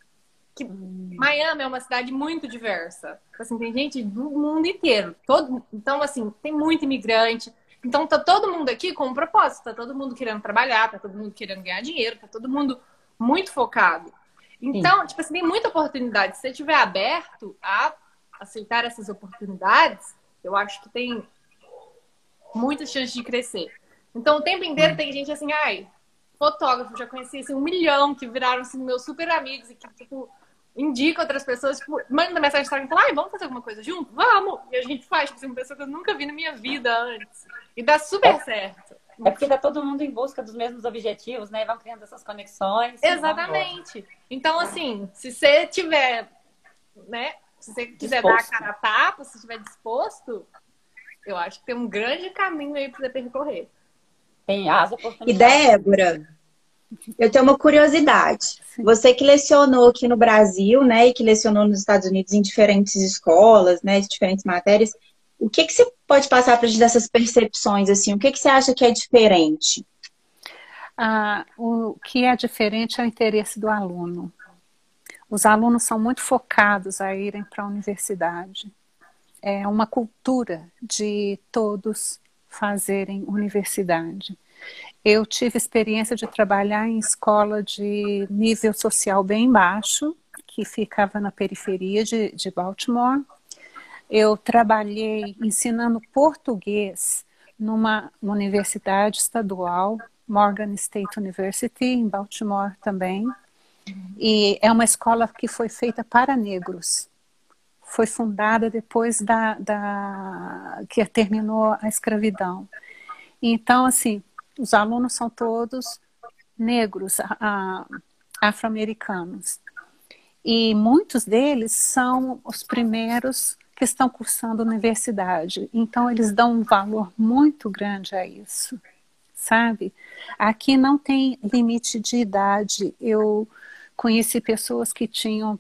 que 0.56 0.64
Miami 0.64 1.64
é 1.64 1.68
uma 1.68 1.80
cidade 1.80 2.12
muito 2.12 2.48
diversa. 2.48 3.20
Assim, 3.40 3.58
tem 3.58 3.74
gente 3.74 4.04
do 4.04 4.30
mundo 4.30 4.68
inteiro. 4.68 5.16
Todo, 5.26 5.64
então, 5.74 6.02
assim, 6.02 6.32
tem 6.42 6.54
muito 6.54 6.84
imigrante. 6.84 7.52
Então, 7.84 8.06
tá 8.06 8.20
todo 8.20 8.52
mundo 8.52 8.70
aqui 8.70 8.94
com 8.94 9.08
um 9.08 9.14
propósito. 9.14 9.64
Tá 9.64 9.74
todo 9.74 9.96
mundo 9.96 10.16
querendo 10.16 10.42
trabalhar, 10.42 10.92
tá 10.92 11.00
todo 11.00 11.18
mundo 11.18 11.32
querendo 11.32 11.64
ganhar 11.64 11.82
dinheiro, 11.82 12.20
tá 12.20 12.28
todo 12.28 12.48
mundo 12.48 12.80
muito 13.18 13.52
focado. 13.52 14.14
Então, 14.62 15.02
Sim. 15.02 15.08
tipo 15.08 15.22
assim, 15.22 15.34
tem 15.34 15.44
muita 15.44 15.70
oportunidade. 15.70 16.36
Se 16.36 16.42
você 16.42 16.50
estiver 16.50 16.76
aberto 16.76 17.56
a 17.62 17.94
aceitar 18.44 18.86
essas 18.86 19.10
oportunidades, 19.10 20.16
eu 20.44 20.56
acho 20.56 20.82
que 20.82 20.90
tem 20.90 21.26
muitas 22.54 22.92
chances 22.92 23.14
de 23.14 23.24
crescer. 23.24 23.72
Então, 24.14 24.38
o 24.38 24.42
tempo 24.42 24.64
inteiro 24.64 24.96
tem 24.96 25.12
gente 25.12 25.32
assim, 25.32 25.52
ai, 25.52 25.88
fotógrafo, 26.38 26.96
já 26.98 27.08
conheci 27.08 27.40
assim, 27.40 27.54
um 27.54 27.62
milhão 27.62 28.14
que 28.14 28.28
viraram 28.28 28.62
assim, 28.62 28.78
meus 28.78 29.04
super 29.04 29.30
amigos 29.30 29.70
e 29.70 29.76
que, 29.76 29.88
tipo, 29.96 30.30
indica 30.76 31.22
outras 31.22 31.44
pessoas, 31.44 31.80
tipo, 31.80 32.00
manda 32.10 32.40
mensagem 32.40 32.68
para 32.68 32.84
e 32.84 32.88
fala, 32.88 33.02
ai, 33.02 33.14
vamos 33.14 33.32
fazer 33.32 33.46
alguma 33.46 33.62
coisa 33.62 33.82
junto? 33.82 34.12
Vamos! 34.14 34.60
E 34.72 34.78
a 34.78 34.82
gente 34.82 35.06
faz, 35.06 35.30
tipo, 35.30 35.38
assim, 35.38 35.48
uma 35.48 35.56
pessoa 35.56 35.78
que 35.78 35.84
eu 35.84 35.88
nunca 35.88 36.14
vi 36.14 36.26
na 36.26 36.34
minha 36.34 36.54
vida 36.54 36.96
antes. 36.96 37.48
E 37.76 37.82
dá 37.82 37.98
super 37.98 38.36
é, 38.36 38.40
certo. 38.40 38.96
É 39.24 39.32
porque 39.32 39.48
tá 39.48 39.58
todo 39.58 39.84
mundo 39.84 40.02
em 40.02 40.12
busca 40.12 40.42
dos 40.42 40.56
mesmos 40.56 40.86
objetivos, 40.86 41.50
né? 41.50 41.66
Vão 41.66 41.78
criando 41.78 42.04
essas 42.04 42.24
conexões. 42.24 43.02
Exatamente. 43.02 44.06
Então, 44.30 44.60
assim, 44.60 45.10
se 45.14 45.32
você 45.32 45.68
tiver, 45.68 46.28
né? 47.08 47.36
Se 47.64 47.74
você 47.74 47.86
quiser 47.86 48.22
disposto. 48.22 48.52
dar 48.52 48.58
a 48.58 48.60
cara 48.60 48.72
a 48.72 48.74
tapa, 48.74 49.24
se 49.24 49.38
estiver 49.38 49.58
disposto, 49.60 50.46
eu 51.26 51.38
acho 51.38 51.62
que 51.62 51.66
tem 51.66 51.76
um 51.76 51.88
grande 51.88 52.30
caminho 52.32 52.76
aí 52.76 52.90
para 52.90 53.00
você 53.00 53.10
percorrer. 53.10 53.70
Tem 54.46 54.70
as 54.70 54.92
oportunidades. 54.92 55.30
E 55.30 55.34
Débora, 55.34 56.28
eu 57.18 57.32
tenho 57.32 57.46
uma 57.46 57.58
curiosidade. 57.58 58.62
Você 58.80 59.14
que 59.14 59.24
lecionou 59.24 59.88
aqui 59.88 60.10
no 60.10 60.18
Brasil, 60.18 60.84
né, 60.84 61.08
e 61.08 61.14
que 61.14 61.24
lecionou 61.24 61.66
nos 61.66 61.80
Estados 61.80 62.10
Unidos 62.10 62.34
em 62.34 62.42
diferentes 62.42 62.98
escolas, 62.98 63.82
né, 63.82 64.02
diferentes 64.02 64.44
matérias, 64.44 64.92
o 65.40 65.50
que 65.50 65.64
que 65.64 65.72
você 65.72 65.90
pode 66.06 66.28
passar 66.28 66.58
para 66.58 66.68
a 66.68 66.70
gente 66.70 66.80
dessas 66.80 67.08
percepções, 67.08 67.90
assim? 67.90 68.14
O 68.14 68.20
que 68.20 68.32
que 68.32 68.40
você 68.40 68.50
acha 68.50 68.76
que 68.76 68.84
é 68.84 68.92
diferente? 68.92 69.86
Ah, 70.98 71.46
o 71.58 71.98
que 72.04 72.26
é 72.26 72.36
diferente 72.36 73.00
é 73.00 73.06
o 73.06 73.08
interesse 73.08 73.58
do 73.58 73.70
aluno. 73.70 74.34
Os 75.34 75.48
alunos 75.48 75.82
são 75.82 75.98
muito 75.98 76.22
focados 76.22 77.02
a 77.02 77.16
irem 77.16 77.44
para 77.44 77.64
a 77.64 77.68
universidade. 77.68 78.72
É 79.42 79.68
uma 79.68 79.88
cultura 79.88 80.70
de 80.80 81.40
todos 81.52 82.20
fazerem 82.48 83.24
universidade. 83.28 84.38
Eu 85.04 85.26
tive 85.26 85.58
experiência 85.58 86.16
de 86.16 86.28
trabalhar 86.28 86.88
em 86.88 87.00
escola 87.00 87.64
de 87.64 88.28
nível 88.30 88.76
social 88.76 89.24
bem 89.24 89.52
baixo, 89.52 90.16
que 90.46 90.64
ficava 90.64 91.20
na 91.20 91.32
periferia 91.32 92.04
de, 92.04 92.32
de 92.34 92.52
Baltimore. 92.52 93.26
Eu 94.08 94.38
trabalhei 94.38 95.36
ensinando 95.42 96.00
português 96.14 97.26
numa 97.58 98.12
universidade 98.22 99.18
estadual, 99.18 99.98
Morgan 100.28 100.76
State 100.76 101.20
University, 101.20 101.86
em 101.86 102.08
Baltimore 102.08 102.78
também. 102.84 103.28
E 104.18 104.58
é 104.62 104.72
uma 104.72 104.84
escola 104.84 105.28
que 105.28 105.48
foi 105.48 105.70
feita 105.70 106.04
para 106.04 106.36
negros. 106.38 107.10
Foi 107.82 108.08
fundada 108.08 108.70
depois 108.70 109.22
da, 109.22 109.56
da 109.56 110.84
que 110.90 111.04
terminou 111.06 111.76
a 111.82 111.88
escravidão. 111.88 112.68
Então, 113.42 113.86
assim, 113.86 114.24
os 114.58 114.74
alunos 114.74 115.14
são 115.14 115.30
todos 115.30 116.00
negros, 116.58 117.18
afro-americanos. 118.42 119.60
E 120.46 120.74
muitos 120.76 121.26
deles 121.26 121.72
são 121.72 122.40
os 122.44 122.64
primeiros 122.64 123.58
que 123.76 123.84
estão 123.84 124.10
cursando 124.10 124.64
universidade. 124.64 125.70
Então, 125.74 126.10
eles 126.10 126.32
dão 126.32 126.54
um 126.54 126.64
valor 126.64 127.12
muito 127.18 127.70
grande 127.70 128.16
a 128.16 128.26
isso, 128.26 128.80
sabe? 129.34 129.94
Aqui 130.38 130.78
não 130.78 130.98
tem 130.98 131.40
limite 131.44 132.00
de 132.00 132.18
idade. 132.18 132.94
Eu 133.00 133.48
conheci 133.96 134.42
pessoas 134.42 134.92
que 134.92 135.08
tinham, 135.08 135.60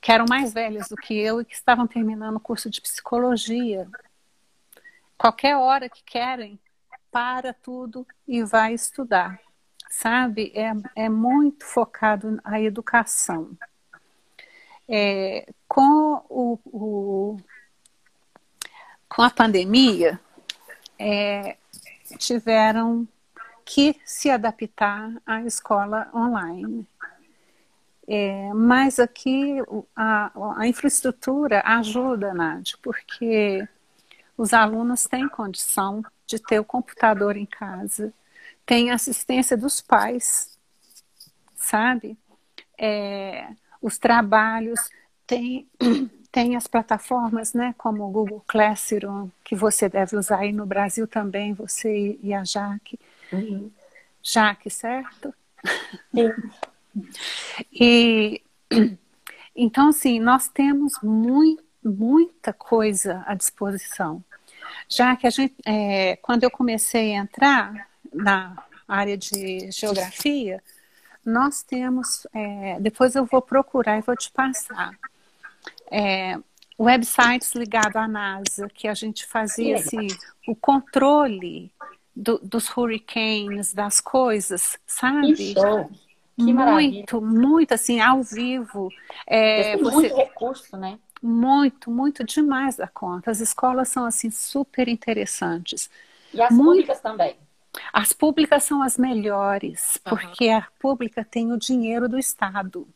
que 0.00 0.12
eram 0.12 0.26
mais 0.28 0.52
velhas 0.52 0.88
do 0.88 0.96
que 0.96 1.14
eu 1.14 1.40
e 1.40 1.44
que 1.44 1.54
estavam 1.54 1.86
terminando 1.86 2.36
o 2.36 2.40
curso 2.40 2.68
de 2.68 2.80
psicologia. 2.80 3.88
Qualquer 5.16 5.56
hora 5.56 5.88
que 5.88 6.02
querem, 6.02 6.58
para 7.10 7.54
tudo 7.54 8.04
e 8.26 8.42
vai 8.42 8.74
estudar, 8.74 9.38
sabe? 9.88 10.52
É, 10.54 10.72
é 11.04 11.08
muito 11.08 11.64
focado 11.64 12.40
na 12.44 12.60
educação. 12.60 13.56
É, 14.88 15.46
com, 15.68 16.24
o, 16.28 16.58
o, 16.66 17.36
com 19.08 19.22
a 19.22 19.30
pandemia, 19.30 20.20
é, 20.98 21.56
tiveram 22.18 23.06
que 23.64 23.96
se 24.04 24.30
adaptar 24.30 25.10
à 25.24 25.42
escola 25.42 26.10
online. 26.14 26.86
É, 28.06 28.52
mas 28.52 28.98
aqui 28.98 29.56
a, 29.96 30.58
a, 30.60 30.68
infraestrutura 30.68 31.62
ajuda, 31.64 32.34
Nádia, 32.34 32.76
porque 32.82 33.66
os 34.36 34.52
alunos 34.52 35.06
têm 35.06 35.26
condição 35.28 36.04
de 36.26 36.38
ter 36.38 36.58
o 36.58 36.64
computador 36.64 37.36
em 37.36 37.46
casa, 37.46 38.12
tem 38.66 38.90
assistência 38.90 39.56
dos 39.56 39.80
pais, 39.80 40.58
sabe? 41.56 42.18
É, 42.78 43.48
os 43.80 43.96
trabalhos, 43.96 44.80
tem, 45.26 45.66
tem 46.30 46.56
as 46.56 46.66
plataformas, 46.66 47.54
né, 47.54 47.74
como 47.78 48.04
o 48.04 48.10
Google 48.10 48.44
Classroom, 48.46 49.30
que 49.42 49.56
você 49.56 49.88
deve 49.88 50.16
usar 50.16 50.40
aí 50.40 50.52
no 50.52 50.66
Brasil 50.66 51.08
também, 51.08 51.54
você 51.54 52.18
e 52.22 52.34
a 52.34 52.44
Jaque. 52.44 52.98
Uhum. 53.32 53.70
Jaque, 54.22 54.68
certo? 54.68 55.34
Sim. 56.14 56.30
e 57.72 58.42
então, 59.54 59.88
assim, 59.88 60.20
nós 60.20 60.48
temos 60.48 60.94
muito, 61.02 61.62
muita 61.82 62.52
coisa 62.52 63.22
à 63.26 63.34
disposição 63.34 64.22
já 64.88 65.16
que 65.16 65.26
a 65.26 65.30
gente, 65.30 65.54
é, 65.64 66.16
quando 66.16 66.44
eu 66.44 66.50
comecei 66.50 67.14
a 67.14 67.18
entrar 67.18 67.88
na 68.12 68.56
área 68.86 69.16
de 69.16 69.70
geografia, 69.70 70.62
nós 71.24 71.62
temos, 71.62 72.26
é, 72.34 72.78
depois 72.80 73.14
eu 73.14 73.24
vou 73.24 73.40
procurar 73.40 73.98
e 73.98 74.02
vou 74.02 74.16
te 74.16 74.30
passar, 74.30 74.92
é, 75.90 76.36
websites 76.78 77.54
ligados 77.54 77.96
à 77.96 78.06
NASA, 78.06 78.68
que 78.68 78.86
a 78.86 78.94
gente 78.94 79.26
fazia 79.26 79.76
assim, 79.76 80.08
o 80.46 80.54
controle 80.54 81.72
do, 82.14 82.38
dos 82.38 82.68
hurricanes, 82.76 83.72
das 83.72 84.00
coisas, 84.00 84.78
sabe? 84.86 85.54
Show. 85.54 85.90
Que 86.36 86.42
muito, 86.42 86.54
maravilha. 86.54 87.06
muito 87.20 87.74
assim, 87.74 88.00
ao 88.00 88.22
vivo. 88.22 88.88
É, 89.26 89.76
você... 89.76 89.92
Muito 89.92 90.16
recurso, 90.16 90.76
né? 90.76 90.98
Muito, 91.22 91.90
muito 91.90 92.24
demais 92.24 92.76
da 92.76 92.88
conta. 92.88 93.30
As 93.30 93.40
escolas 93.40 93.88
são 93.88 94.04
assim 94.04 94.30
super 94.30 94.88
interessantes. 94.88 95.88
E 96.32 96.42
as 96.42 96.50
muito... 96.52 96.70
públicas 96.70 97.00
também. 97.00 97.36
As 97.92 98.12
públicas 98.12 98.64
são 98.64 98.82
as 98.82 98.96
melhores, 98.98 99.98
porque 100.04 100.48
uhum. 100.48 100.58
a 100.58 100.68
pública 100.78 101.24
tem 101.24 101.52
o 101.52 101.58
dinheiro 101.58 102.08
do 102.08 102.18
Estado 102.18 102.86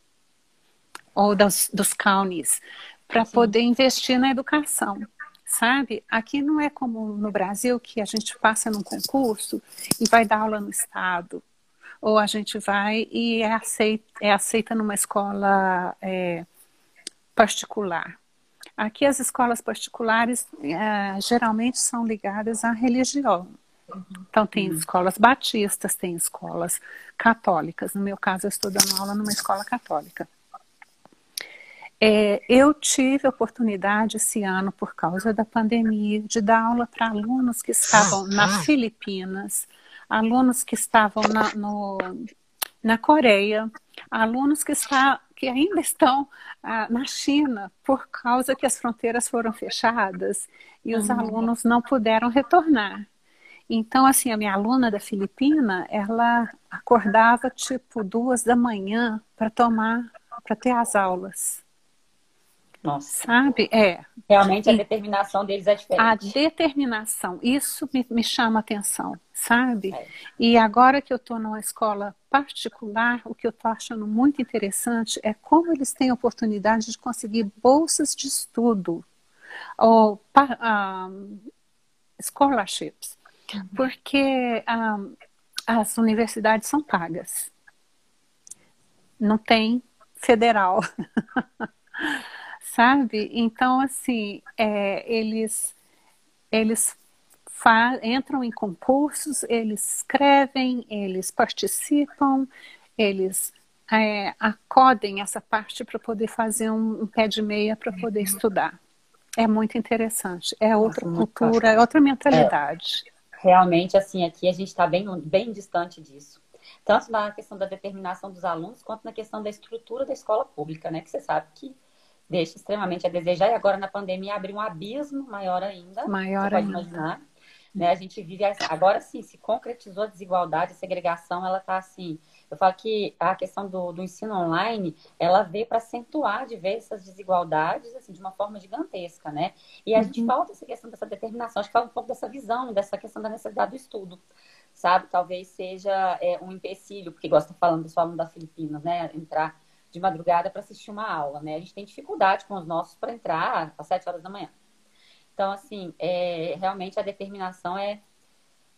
ou 1.14 1.34
dos, 1.34 1.68
dos 1.72 1.92
counties 1.92 2.60
para 3.08 3.24
poder 3.24 3.60
investir 3.60 4.18
na 4.18 4.30
educação. 4.30 5.00
Sabe? 5.44 6.04
Aqui 6.10 6.42
não 6.42 6.60
é 6.60 6.68
como 6.68 7.16
no 7.16 7.32
Brasil 7.32 7.80
que 7.80 8.02
a 8.02 8.04
gente 8.04 8.38
passa 8.38 8.70
num 8.70 8.82
concurso 8.82 9.62
e 9.98 10.06
vai 10.06 10.26
dar 10.26 10.40
aula 10.40 10.60
no 10.60 10.68
Estado. 10.68 11.42
Ou 12.00 12.18
a 12.18 12.26
gente 12.26 12.58
vai 12.58 13.06
e 13.10 13.42
é 13.42 13.52
aceita, 13.52 14.04
é 14.20 14.32
aceita 14.32 14.74
numa 14.74 14.94
escola 14.94 15.96
é, 16.00 16.46
particular. 17.34 18.18
Aqui 18.76 19.04
as 19.04 19.18
escolas 19.18 19.60
particulares 19.60 20.46
é, 20.62 21.20
geralmente 21.20 21.78
são 21.78 22.06
ligadas 22.06 22.64
à 22.64 22.70
religião. 22.70 23.48
Então 24.28 24.46
tem 24.46 24.70
uhum. 24.70 24.76
escolas 24.76 25.18
batistas, 25.18 25.94
tem 25.94 26.14
escolas 26.14 26.80
católicas. 27.16 27.94
No 27.94 28.00
meu 28.00 28.16
caso, 28.16 28.46
eu 28.46 28.48
estou 28.48 28.70
dando 28.70 29.00
aula 29.00 29.14
numa 29.14 29.32
escola 29.32 29.64
católica. 29.64 30.28
É, 32.00 32.40
eu 32.48 32.72
tive 32.72 33.26
a 33.26 33.30
oportunidade 33.30 34.18
esse 34.18 34.44
ano, 34.44 34.70
por 34.70 34.94
causa 34.94 35.32
da 35.32 35.44
pandemia, 35.44 36.20
de 36.20 36.40
dar 36.40 36.62
aula 36.62 36.86
para 36.86 37.08
alunos 37.08 37.60
que 37.60 37.72
estavam 37.72 38.26
nas 38.28 38.64
Filipinas, 38.64 39.66
alunos 40.08 40.64
que 40.64 40.74
estavam 40.74 41.22
na, 41.24 41.54
no, 41.54 41.98
na 42.82 42.96
Coreia, 42.96 43.70
alunos 44.10 44.64
que, 44.64 44.72
está, 44.72 45.20
que 45.36 45.48
ainda 45.48 45.80
estão 45.80 46.28
ah, 46.62 46.86
na 46.90 47.04
China, 47.04 47.70
por 47.84 48.08
causa 48.08 48.56
que 48.56 48.66
as 48.66 48.78
fronteiras 48.78 49.28
foram 49.28 49.52
fechadas 49.52 50.48
e 50.84 50.94
os 50.94 51.08
uhum. 51.08 51.20
alunos 51.20 51.64
não 51.64 51.82
puderam 51.82 52.28
retornar. 52.28 53.06
Então, 53.68 54.06
assim, 54.06 54.32
a 54.32 54.36
minha 54.36 54.54
aluna 54.54 54.90
da 54.90 54.98
Filipina, 54.98 55.86
ela 55.90 56.50
acordava 56.70 57.50
tipo 57.50 58.02
duas 58.02 58.42
da 58.42 58.56
manhã 58.56 59.22
para 59.36 59.50
tomar, 59.50 60.10
para 60.42 60.56
ter 60.56 60.70
as 60.70 60.96
aulas. 60.96 61.62
Nossa. 62.82 63.26
Sabe? 63.26 63.68
É. 63.70 64.02
Realmente 64.28 64.70
a 64.70 64.72
e 64.72 64.78
determinação 64.78 65.44
deles 65.44 65.66
é 65.66 65.74
diferente. 65.74 66.00
A 66.00 66.14
determinação, 66.14 67.38
isso 67.42 67.88
me, 67.92 68.06
me 68.08 68.24
chama 68.24 68.60
atenção, 68.60 69.18
sabe? 69.38 69.94
É. 69.94 70.06
E 70.38 70.56
agora 70.56 71.00
que 71.00 71.12
eu 71.12 71.16
estou 71.16 71.38
numa 71.38 71.60
escola 71.60 72.14
particular, 72.28 73.22
o 73.24 73.34
que 73.34 73.46
eu 73.46 73.50
estou 73.50 73.70
achando 73.70 74.06
muito 74.06 74.42
interessante 74.42 75.20
é 75.22 75.32
como 75.32 75.72
eles 75.72 75.92
têm 75.92 76.10
a 76.10 76.14
oportunidade 76.14 76.90
de 76.90 76.98
conseguir 76.98 77.50
bolsas 77.62 78.14
de 78.14 78.26
estudo 78.26 79.04
ou 79.78 80.20
um, 80.36 81.38
scholarships, 82.20 83.16
uhum. 83.54 83.68
porque 83.76 84.64
um, 84.68 85.16
as 85.66 85.96
universidades 85.96 86.68
são 86.68 86.82
pagas. 86.82 87.50
Não 89.18 89.38
tem 89.38 89.82
federal. 90.14 90.80
sabe? 92.60 93.30
Então, 93.32 93.80
assim, 93.80 94.42
é, 94.56 95.04
eles, 95.12 95.74
eles 96.50 96.96
entram 98.02 98.44
em 98.44 98.50
concursos, 98.50 99.42
eles 99.44 99.96
escrevem, 99.96 100.86
eles 100.88 101.30
participam, 101.30 102.46
eles 102.96 103.52
é, 103.90 104.34
acodem 104.38 105.20
essa 105.20 105.40
parte 105.40 105.84
para 105.84 105.98
poder 105.98 106.28
fazer 106.28 106.70
um, 106.70 107.02
um, 107.02 107.06
pé 107.06 107.26
de 107.26 107.40
meia 107.40 107.74
para 107.76 107.92
poder 107.92 108.22
estudar. 108.22 108.78
É 109.36 109.46
muito 109.46 109.78
interessante. 109.78 110.56
É 110.60 110.76
outra 110.76 111.06
Nossa, 111.06 111.26
cultura, 111.26 111.68
é 111.70 111.80
outra 111.80 112.00
mentalidade. 112.00 113.04
É, 113.06 113.36
realmente, 113.40 113.96
assim, 113.96 114.24
aqui 114.24 114.48
a 114.48 114.52
gente 114.52 114.68
está 114.68 114.86
bem, 114.86 115.06
bem 115.20 115.52
distante 115.52 116.02
disso. 116.02 116.40
Tanto 116.84 117.10
na 117.10 117.30
questão 117.30 117.56
da 117.56 117.66
determinação 117.66 118.30
dos 118.30 118.44
alunos, 118.44 118.82
quanto 118.82 119.04
na 119.04 119.12
questão 119.12 119.42
da 119.42 119.48
estrutura 119.48 120.04
da 120.04 120.12
escola 120.12 120.44
pública, 120.44 120.90
né? 120.90 121.00
Que 121.00 121.10
você 121.10 121.20
sabe 121.20 121.46
que 121.54 121.74
deixa 122.28 122.56
extremamente 122.56 123.06
a 123.06 123.10
desejar. 123.10 123.48
E 123.50 123.54
agora 123.54 123.76
na 123.76 123.88
pandemia 123.88 124.34
abriu 124.34 124.56
um 124.56 124.60
abismo 124.60 125.26
maior 125.28 125.62
ainda. 125.62 126.06
Maior 126.06 126.50
pode 126.50 126.56
ainda. 126.56 126.70
imaginar. 126.70 127.22
Né? 127.74 127.90
A 127.90 127.94
gente 127.94 128.22
vive 128.22 128.44
agora 128.68 129.00
sim, 129.00 129.22
se 129.22 129.36
concretizou 129.38 130.04
a 130.04 130.06
desigualdade, 130.06 130.72
a 130.72 130.74
segregação, 130.74 131.46
ela 131.46 131.58
está 131.58 131.76
assim. 131.76 132.18
Eu 132.50 132.56
falo 132.56 132.74
que 132.74 133.14
a 133.18 133.34
questão 133.34 133.68
do, 133.68 133.92
do 133.92 134.02
ensino 134.02 134.34
online, 134.34 134.96
ela 135.18 135.42
veio 135.42 135.66
para 135.66 135.78
acentuar 135.78 136.46
de 136.46 136.56
vez 136.56 136.84
essas 136.84 137.04
desigualdades 137.04 137.94
assim 137.94 138.12
de 138.12 138.20
uma 138.20 138.32
forma 138.32 138.58
gigantesca, 138.58 139.30
né? 139.30 139.52
E 139.84 139.94
a 139.94 139.98
uhum. 139.98 140.04
gente 140.04 140.24
falta 140.24 140.52
essa 140.52 140.64
questão 140.64 140.90
dessa 140.90 141.06
determinação, 141.06 141.60
acho 141.60 141.68
que 141.68 141.72
falta 141.72 141.88
um 141.88 141.92
pouco 141.92 142.08
dessa 142.08 142.28
visão, 142.28 142.72
dessa 142.72 142.96
questão 142.96 143.20
da 143.22 143.28
necessidade 143.28 143.70
do 143.72 143.76
estudo, 143.76 144.20
sabe? 144.72 145.08
Talvez 145.08 145.48
seja 145.48 146.18
é, 146.20 146.38
um 146.42 146.52
empecilho, 146.52 147.12
porque 147.12 147.28
gosta 147.28 147.54
falando 147.54 147.86
do 147.86 148.00
aluno 148.00 148.16
da 148.16 148.26
Filipinas, 148.26 148.82
né? 148.82 149.10
Entrar 149.14 149.60
de 149.90 150.00
madrugada 150.00 150.50
para 150.50 150.60
assistir 150.60 150.90
uma 150.90 151.10
aula, 151.10 151.40
né? 151.40 151.56
A 151.56 151.60
gente 151.60 151.74
tem 151.74 151.84
dificuldade 151.84 152.44
com 152.46 152.54
os 152.54 152.66
nossos 152.66 152.94
para 152.94 153.12
entrar 153.12 153.74
às 153.76 153.86
sete 153.86 154.08
horas 154.08 154.22
da 154.22 154.30
manhã. 154.30 154.50
Então, 155.38 155.52
assim, 155.52 155.94
é, 156.00 156.56
realmente 156.58 156.98
a 156.98 157.02
determinação 157.02 157.78
é, 157.78 158.00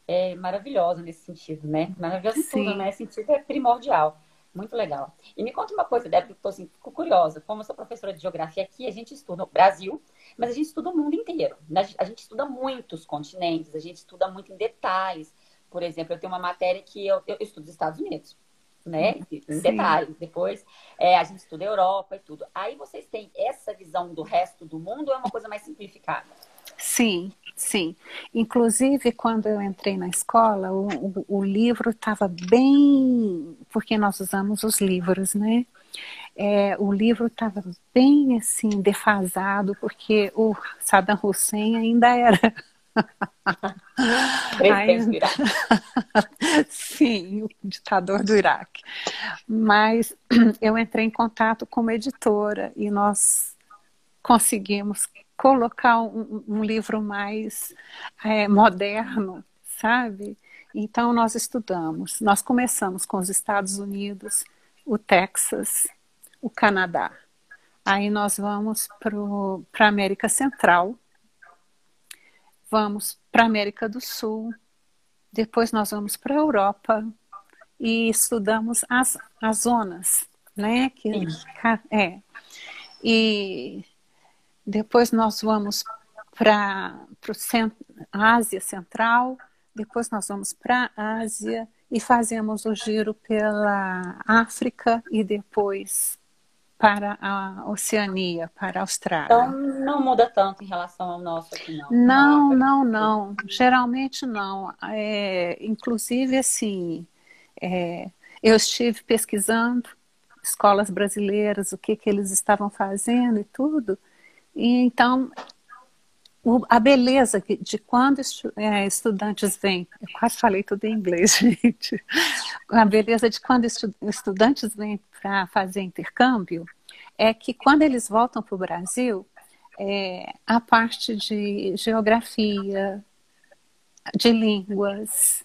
é 0.06 0.34
maravilhosa 0.34 1.00
nesse 1.00 1.24
sentido, 1.24 1.66
né? 1.66 1.94
Maravilhosa 1.98 2.38
em 2.38 2.42
tudo, 2.42 2.74
né? 2.76 2.90
Esse 2.90 2.98
sentido 2.98 3.30
é 3.30 3.38
primordial. 3.38 4.20
Muito 4.54 4.76
legal. 4.76 5.16
E 5.34 5.42
me 5.42 5.52
conta 5.52 5.72
uma 5.72 5.86
coisa, 5.86 6.06
Débora, 6.06 6.34
que 6.34 6.46
eu 6.46 6.48
assim, 6.50 6.66
fico 6.66 6.92
curiosa. 6.92 7.40
Como 7.40 7.62
eu 7.62 7.64
sou 7.64 7.74
professora 7.74 8.12
de 8.12 8.20
geografia 8.20 8.62
aqui, 8.62 8.86
a 8.86 8.90
gente 8.90 9.14
estuda 9.14 9.42
o 9.42 9.46
Brasil, 9.46 10.02
mas 10.36 10.50
a 10.50 10.52
gente 10.52 10.66
estuda 10.66 10.90
o 10.90 10.94
mundo 10.94 11.14
inteiro. 11.14 11.56
Né? 11.66 11.88
A 11.96 12.04
gente 12.04 12.18
estuda 12.18 12.44
muitos 12.44 13.06
continentes, 13.06 13.74
a 13.74 13.78
gente 13.78 13.96
estuda 13.96 14.28
muito 14.28 14.52
em 14.52 14.56
detalhes. 14.58 15.34
Por 15.70 15.82
exemplo, 15.82 16.12
eu 16.12 16.20
tenho 16.20 16.30
uma 16.30 16.38
matéria 16.38 16.82
que 16.82 17.06
eu, 17.06 17.22
eu 17.26 17.38
estudo 17.40 17.64
os 17.64 17.70
Estados 17.70 17.98
Unidos 17.98 18.36
né? 18.84 19.14
Em 19.30 19.40
Sim. 19.40 19.60
detalhes. 19.60 20.16
Depois 20.16 20.64
é, 20.98 21.16
a 21.16 21.24
gente 21.24 21.38
estuda 21.38 21.64
a 21.64 21.68
Europa 21.68 22.16
e 22.16 22.18
tudo. 22.18 22.46
Aí 22.54 22.76
vocês 22.76 23.06
têm 23.06 23.30
essa 23.34 23.74
visão 23.74 24.14
do 24.14 24.22
resto 24.22 24.64
do 24.64 24.78
mundo 24.78 25.08
ou 25.08 25.14
é 25.14 25.18
uma 25.18 25.30
coisa 25.30 25.48
mais 25.48 25.62
simplificada? 25.62 26.26
Sim, 26.80 27.32
sim. 27.54 27.94
Inclusive, 28.34 29.12
quando 29.12 29.46
eu 29.46 29.60
entrei 29.60 29.96
na 29.96 30.08
escola, 30.08 30.72
o, 30.72 30.88
o, 30.88 31.24
o 31.28 31.44
livro 31.44 31.90
estava 31.90 32.26
bem. 32.28 33.56
Porque 33.70 33.98
nós 33.98 34.18
usamos 34.20 34.62
os 34.64 34.80
livros, 34.80 35.34
né? 35.34 35.66
É, 36.36 36.76
o 36.78 36.92
livro 36.92 37.26
estava 37.26 37.62
bem 37.94 38.38
assim, 38.38 38.80
defasado, 38.80 39.76
porque 39.80 40.32
o 40.34 40.54
Saddam 40.80 41.18
Hussein 41.22 41.76
ainda 41.76 42.08
era 42.16 42.54
Presidente 44.56 45.20
Sim, 46.68 47.42
o 47.44 47.48
ditador 47.62 48.22
do 48.24 48.36
Iraque. 48.36 48.82
Mas 49.46 50.16
eu 50.60 50.78
entrei 50.78 51.04
em 51.04 51.10
contato 51.10 51.66
com 51.66 51.80
uma 51.80 51.94
editora 51.94 52.72
e 52.76 52.90
nós 52.90 53.56
conseguimos 54.22 55.06
colocar 55.40 56.02
um, 56.02 56.44
um 56.46 56.62
livro 56.62 57.00
mais 57.00 57.74
é, 58.22 58.46
moderno, 58.46 59.42
sabe? 59.80 60.36
Então 60.74 61.14
nós 61.14 61.34
estudamos. 61.34 62.20
Nós 62.20 62.42
começamos 62.42 63.06
com 63.06 63.16
os 63.16 63.30
Estados 63.30 63.78
Unidos, 63.78 64.44
o 64.84 64.98
Texas, 64.98 65.86
o 66.42 66.50
Canadá. 66.50 67.10
Aí 67.82 68.10
nós 68.10 68.36
vamos 68.36 68.86
para 69.00 69.86
a 69.86 69.88
América 69.88 70.28
Central, 70.28 70.94
vamos 72.70 73.18
para 73.32 73.44
a 73.44 73.46
América 73.46 73.88
do 73.88 73.98
Sul, 73.98 74.52
depois 75.32 75.72
nós 75.72 75.90
vamos 75.90 76.18
para 76.18 76.34
a 76.34 76.38
Europa 76.38 77.02
e 77.78 78.10
estudamos 78.10 78.84
as, 78.90 79.16
as 79.40 79.62
zonas, 79.62 80.28
né? 80.54 80.90
Que, 80.90 81.26
é. 81.90 82.20
E 83.02 83.82
depois 84.70 85.12
nós 85.12 85.42
vamos 85.42 85.84
para 86.36 86.98
a 88.12 88.34
Ásia 88.36 88.60
Central, 88.60 89.36
depois 89.74 90.10
nós 90.10 90.28
vamos 90.28 90.52
para 90.52 90.90
a 90.96 91.18
Ásia 91.18 91.68
e 91.90 92.00
fazemos 92.00 92.64
o 92.64 92.74
giro 92.74 93.12
pela 93.12 94.20
África 94.26 95.02
e 95.10 95.24
depois 95.24 96.18
para 96.78 97.18
a 97.20 97.68
Oceania, 97.68 98.50
para 98.58 98.80
a 98.80 98.82
Austrália. 98.82 99.26
Então 99.26 99.50
não 99.50 100.00
muda 100.00 100.30
tanto 100.30 100.64
em 100.64 100.66
relação 100.66 101.10
ao 101.10 101.18
nosso 101.18 101.54
aqui, 101.54 101.76
não. 101.76 101.90
Não, 101.90 102.54
não, 102.54 102.84
não. 102.84 103.36
Geralmente 103.46 104.24
não. 104.24 104.72
É, 104.84 105.58
inclusive, 105.60 106.38
assim, 106.38 107.06
é, 107.60 108.10
eu 108.42 108.56
estive 108.56 109.02
pesquisando 109.02 109.90
escolas 110.42 110.88
brasileiras, 110.88 111.72
o 111.72 111.78
que, 111.78 111.94
que 111.96 112.08
eles 112.08 112.30
estavam 112.30 112.70
fazendo 112.70 113.38
e 113.38 113.44
tudo. 113.44 113.98
Então 114.54 115.30
a 116.68 116.80
beleza 116.80 117.42
de 117.60 117.78
quando 117.78 118.20
é, 118.56 118.86
estudantes 118.86 119.58
vêm, 119.58 119.86
eu 120.00 120.08
quase 120.18 120.38
falei 120.38 120.62
tudo 120.62 120.84
em 120.84 120.94
inglês, 120.94 121.36
gente. 121.62 122.02
A 122.70 122.84
beleza 122.84 123.28
de 123.28 123.38
quando 123.40 123.66
estu, 123.66 123.94
estudantes 124.02 124.74
vêm 124.74 124.98
para 125.20 125.46
fazer 125.48 125.82
intercâmbio 125.82 126.64
é 127.18 127.34
que 127.34 127.52
quando 127.52 127.82
eles 127.82 128.08
voltam 128.08 128.42
para 128.42 128.54
o 128.54 128.58
Brasil, 128.58 129.26
é, 129.78 130.32
a 130.46 130.60
parte 130.60 131.14
de 131.14 131.76
geografia, 131.76 133.04
de 134.16 134.32
línguas, 134.32 135.44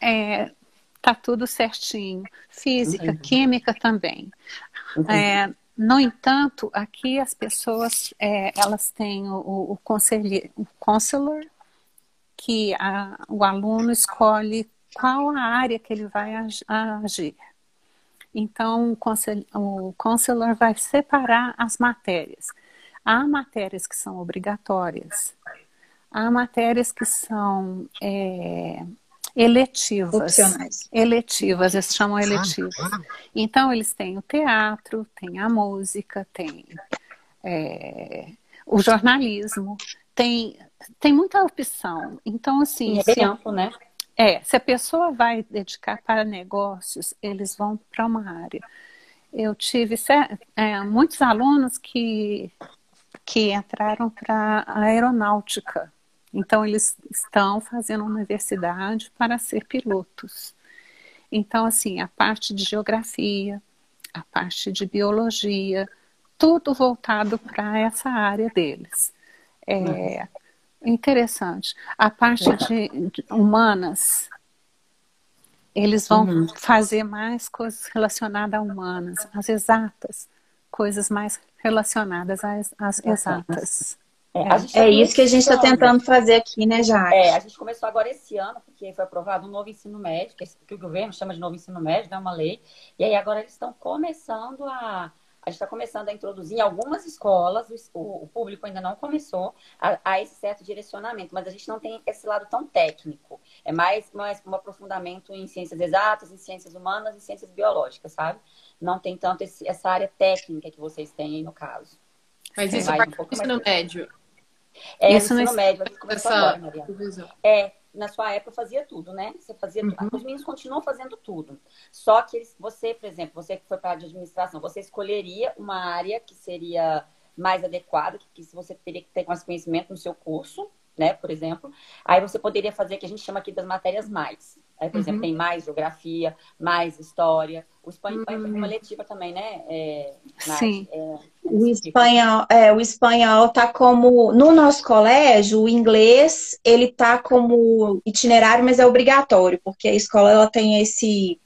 é, 0.00 0.52
tá 1.02 1.12
tudo 1.12 1.46
certinho. 1.46 2.22
Física, 2.48 3.16
química 3.16 3.74
também. 3.74 4.30
É, 5.08 5.52
no 5.82 5.98
entanto, 5.98 6.70
aqui 6.74 7.18
as 7.18 7.32
pessoas, 7.32 8.12
é, 8.18 8.52
elas 8.54 8.90
têm 8.90 9.30
o, 9.30 9.36
o, 9.36 9.72
o 9.72 10.66
counselor, 10.78 11.42
que 12.36 12.74
a, 12.74 13.18
o 13.26 13.42
aluno 13.42 13.90
escolhe 13.90 14.70
qual 14.94 15.30
a 15.30 15.40
área 15.40 15.78
que 15.78 15.90
ele 15.90 16.06
vai 16.06 16.34
agir. 16.68 17.34
Então, 18.34 18.92
o 18.92 19.94
counselor 19.96 20.54
vai 20.54 20.74
separar 20.74 21.54
as 21.56 21.78
matérias. 21.78 22.48
Há 23.02 23.26
matérias 23.26 23.86
que 23.86 23.96
são 23.96 24.18
obrigatórias, 24.18 25.34
há 26.10 26.30
matérias 26.30 26.92
que 26.92 27.06
são 27.06 27.88
é, 28.02 28.84
eletivas. 29.34 30.14
Opcionais. 30.14 30.88
Eletivas, 30.92 31.74
eles 31.74 31.94
chamam 31.94 32.18
eletivas. 32.18 32.74
Então, 33.34 33.72
eles 33.72 33.92
têm 33.92 34.18
o 34.18 34.22
teatro, 34.22 35.06
tem 35.14 35.38
a 35.38 35.48
música, 35.48 36.26
tem 36.32 36.64
é, 37.42 38.28
o 38.66 38.80
jornalismo, 38.80 39.76
tem, 40.14 40.58
tem 40.98 41.12
muita 41.12 41.42
opção. 41.42 42.20
Então, 42.24 42.60
assim. 42.60 42.98
é 42.98 43.14
bem 43.14 43.24
amplo, 43.24 43.52
né? 43.52 43.70
É, 44.16 44.40
se 44.42 44.54
a 44.54 44.60
pessoa 44.60 45.12
vai 45.12 45.42
dedicar 45.48 46.02
para 46.02 46.24
negócios, 46.24 47.14
eles 47.22 47.56
vão 47.56 47.78
para 47.90 48.04
uma 48.04 48.44
área. 48.44 48.60
Eu 49.32 49.54
tive 49.54 49.94
é, 50.56 50.80
muitos 50.82 51.22
alunos 51.22 51.78
que, 51.78 52.50
que 53.24 53.52
entraram 53.52 54.10
para 54.10 54.64
a 54.66 54.80
aeronáutica. 54.80 55.90
Então, 56.32 56.64
eles 56.64 56.96
estão 57.10 57.60
fazendo 57.60 58.04
universidade 58.04 59.10
para 59.18 59.38
ser 59.38 59.64
pilotos. 59.66 60.54
Então, 61.30 61.64
assim, 61.66 62.00
a 62.00 62.08
parte 62.08 62.54
de 62.54 62.64
geografia, 62.64 63.62
a 64.12 64.22
parte 64.22 64.72
de 64.72 64.86
biologia, 64.86 65.88
tudo 66.36 66.72
voltado 66.72 67.38
para 67.38 67.78
essa 67.78 68.08
área 68.08 68.48
deles. 68.48 69.12
É 69.66 70.26
interessante. 70.84 71.74
A 71.96 72.10
parte 72.10 72.44
de, 72.56 72.88
de 73.10 73.24
humanas, 73.30 74.28
eles 75.74 76.08
vão 76.08 76.24
uhum. 76.24 76.48
fazer 76.48 77.04
mais 77.04 77.48
coisas 77.48 77.86
relacionadas 77.92 78.58
a 78.58 78.62
humanas, 78.62 79.28
as 79.32 79.48
exatas, 79.48 80.28
coisas 80.70 81.10
mais 81.10 81.40
relacionadas 81.58 82.42
às, 82.42 82.74
às 82.78 83.04
exatas. 83.04 83.98
É, 84.32 84.80
é 84.82 84.88
isso 84.88 85.14
que 85.14 85.22
a 85.22 85.26
gente 85.26 85.40
está 85.40 85.58
tentando 85.58 86.04
fazer 86.04 86.36
aqui, 86.36 86.64
né, 86.64 86.84
Jaque? 86.84 87.14
É, 87.14 87.34
a 87.34 87.40
gente 87.40 87.58
começou 87.58 87.88
agora 87.88 88.08
esse 88.08 88.36
ano, 88.36 88.60
porque 88.64 88.92
foi 88.92 89.04
aprovado 89.04 89.48
um 89.48 89.50
novo 89.50 89.68
ensino 89.68 89.98
médio, 89.98 90.36
que, 90.36 90.44
que 90.66 90.74
o 90.74 90.78
governo 90.78 91.12
chama 91.12 91.34
de 91.34 91.40
novo 91.40 91.56
ensino 91.56 91.80
médio, 91.80 92.06
é 92.06 92.10
né, 92.10 92.18
uma 92.18 92.32
lei. 92.32 92.62
E 92.96 93.02
aí 93.02 93.14
agora 93.16 93.40
eles 93.40 93.52
estão 93.52 93.72
começando 93.72 94.64
a. 94.64 95.12
A 95.42 95.48
gente 95.48 95.56
está 95.56 95.66
começando 95.66 96.10
a 96.10 96.12
introduzir 96.12 96.58
em 96.58 96.60
algumas 96.60 97.06
escolas, 97.06 97.70
o, 97.94 98.24
o 98.24 98.28
público 98.28 98.66
ainda 98.66 98.80
não 98.80 98.94
começou 98.94 99.54
a, 99.80 99.98
a, 100.04 100.20
esse 100.20 100.34
certo 100.34 100.62
direcionamento, 100.62 101.34
mas 101.34 101.46
a 101.46 101.50
gente 101.50 101.66
não 101.66 101.80
tem 101.80 102.00
esse 102.06 102.26
lado 102.26 102.46
tão 102.50 102.66
técnico. 102.66 103.40
É 103.64 103.72
mais, 103.72 104.12
mais 104.12 104.42
um 104.46 104.54
aprofundamento 104.54 105.32
em 105.32 105.46
ciências 105.46 105.80
exatas, 105.80 106.30
em 106.30 106.36
ciências 106.36 106.74
humanas 106.74 107.16
e 107.16 107.20
ciências 107.22 107.50
biológicas, 107.50 108.12
sabe? 108.12 108.38
Não 108.78 108.98
tem 108.98 109.16
tanto 109.16 109.42
esse, 109.42 109.66
essa 109.66 109.88
área 109.88 110.12
técnica 110.18 110.70
que 110.70 110.78
vocês 110.78 111.10
têm 111.10 111.36
aí 111.36 111.42
no 111.42 111.52
caso. 111.52 111.98
Mas 112.54 112.74
isso 112.74 112.90
é 112.90 112.96
um 112.96 113.26
ensino 113.32 113.62
médio. 113.64 114.08
É, 114.98 115.16
Isso 115.16 115.34
no 115.34 115.40
ensino 115.40 115.56
médio, 115.56 115.84
você 115.84 115.98
começou 115.98 116.32
agora, 116.32 116.58
Mariana. 116.58 117.34
É, 117.42 117.72
na 117.92 118.08
sua 118.08 118.32
época 118.32 118.52
fazia 118.52 118.84
tudo, 118.84 119.12
né? 119.12 119.34
Você 119.38 119.54
fazia 119.54 119.82
uhum. 119.82 119.94
Os 120.12 120.22
meninos 120.22 120.44
continuam 120.44 120.80
fazendo 120.80 121.16
tudo. 121.16 121.60
Só 121.90 122.22
que 122.22 122.40
você, 122.58 122.94
por 122.94 123.06
exemplo, 123.06 123.42
você 123.42 123.56
que 123.56 123.66
foi 123.66 123.78
para 123.78 123.90
a 123.90 123.92
área 123.92 124.00
de 124.00 124.06
administração, 124.06 124.60
você 124.60 124.80
escolheria 124.80 125.52
uma 125.56 125.76
área 125.76 126.20
que 126.20 126.34
seria 126.34 127.04
mais 127.36 127.64
adequada, 127.64 128.18
que, 128.18 128.44
que 128.44 128.54
você 128.54 128.74
teria 128.74 129.02
que 129.02 129.08
ter 129.08 129.26
mais 129.26 129.42
conhecimento 129.42 129.90
no 129.90 129.96
seu 129.96 130.14
curso, 130.14 130.70
né? 130.96 131.14
Por 131.14 131.30
exemplo. 131.30 131.72
Aí 132.04 132.20
você 132.20 132.38
poderia 132.38 132.72
fazer 132.72 132.94
o 132.94 132.98
que 132.98 133.06
a 133.06 133.08
gente 133.08 133.22
chama 133.22 133.40
aqui 133.40 133.50
das 133.50 133.66
matérias 133.66 134.08
mais. 134.08 134.58
Aí, 134.80 134.88
por 134.88 134.96
uhum. 134.96 135.02
exemplo, 135.02 135.20
tem 135.20 135.34
mais 135.34 135.64
geografia, 135.64 136.34
mais 136.58 136.98
história. 136.98 137.66
O 137.84 137.90
espanhol 137.90 138.24
uhum. 138.28 138.46
é 138.46 138.48
uma 138.48 138.66
letiva 138.66 139.04
também, 139.04 139.32
né? 139.32 139.60
É, 139.68 140.14
mais, 140.46 140.58
Sim. 140.58 140.88
É, 140.90 141.18
o 141.44 141.66
espanhol, 141.66 142.46
é, 142.48 142.72
o 142.72 142.80
espanhol 142.80 143.50
tá 143.50 143.66
como 143.70 144.32
no 144.32 144.52
nosso 144.52 144.82
colégio, 144.82 145.60
o 145.60 145.68
inglês 145.68 146.58
ele 146.64 146.88
tá 146.88 147.18
como 147.18 148.00
itinerário, 148.06 148.64
mas 148.64 148.78
é 148.78 148.86
obrigatório, 148.86 149.60
porque 149.62 149.86
a 149.86 149.94
escola 149.94 150.30
ela 150.30 150.50
tem 150.50 150.80
esse 150.80 151.38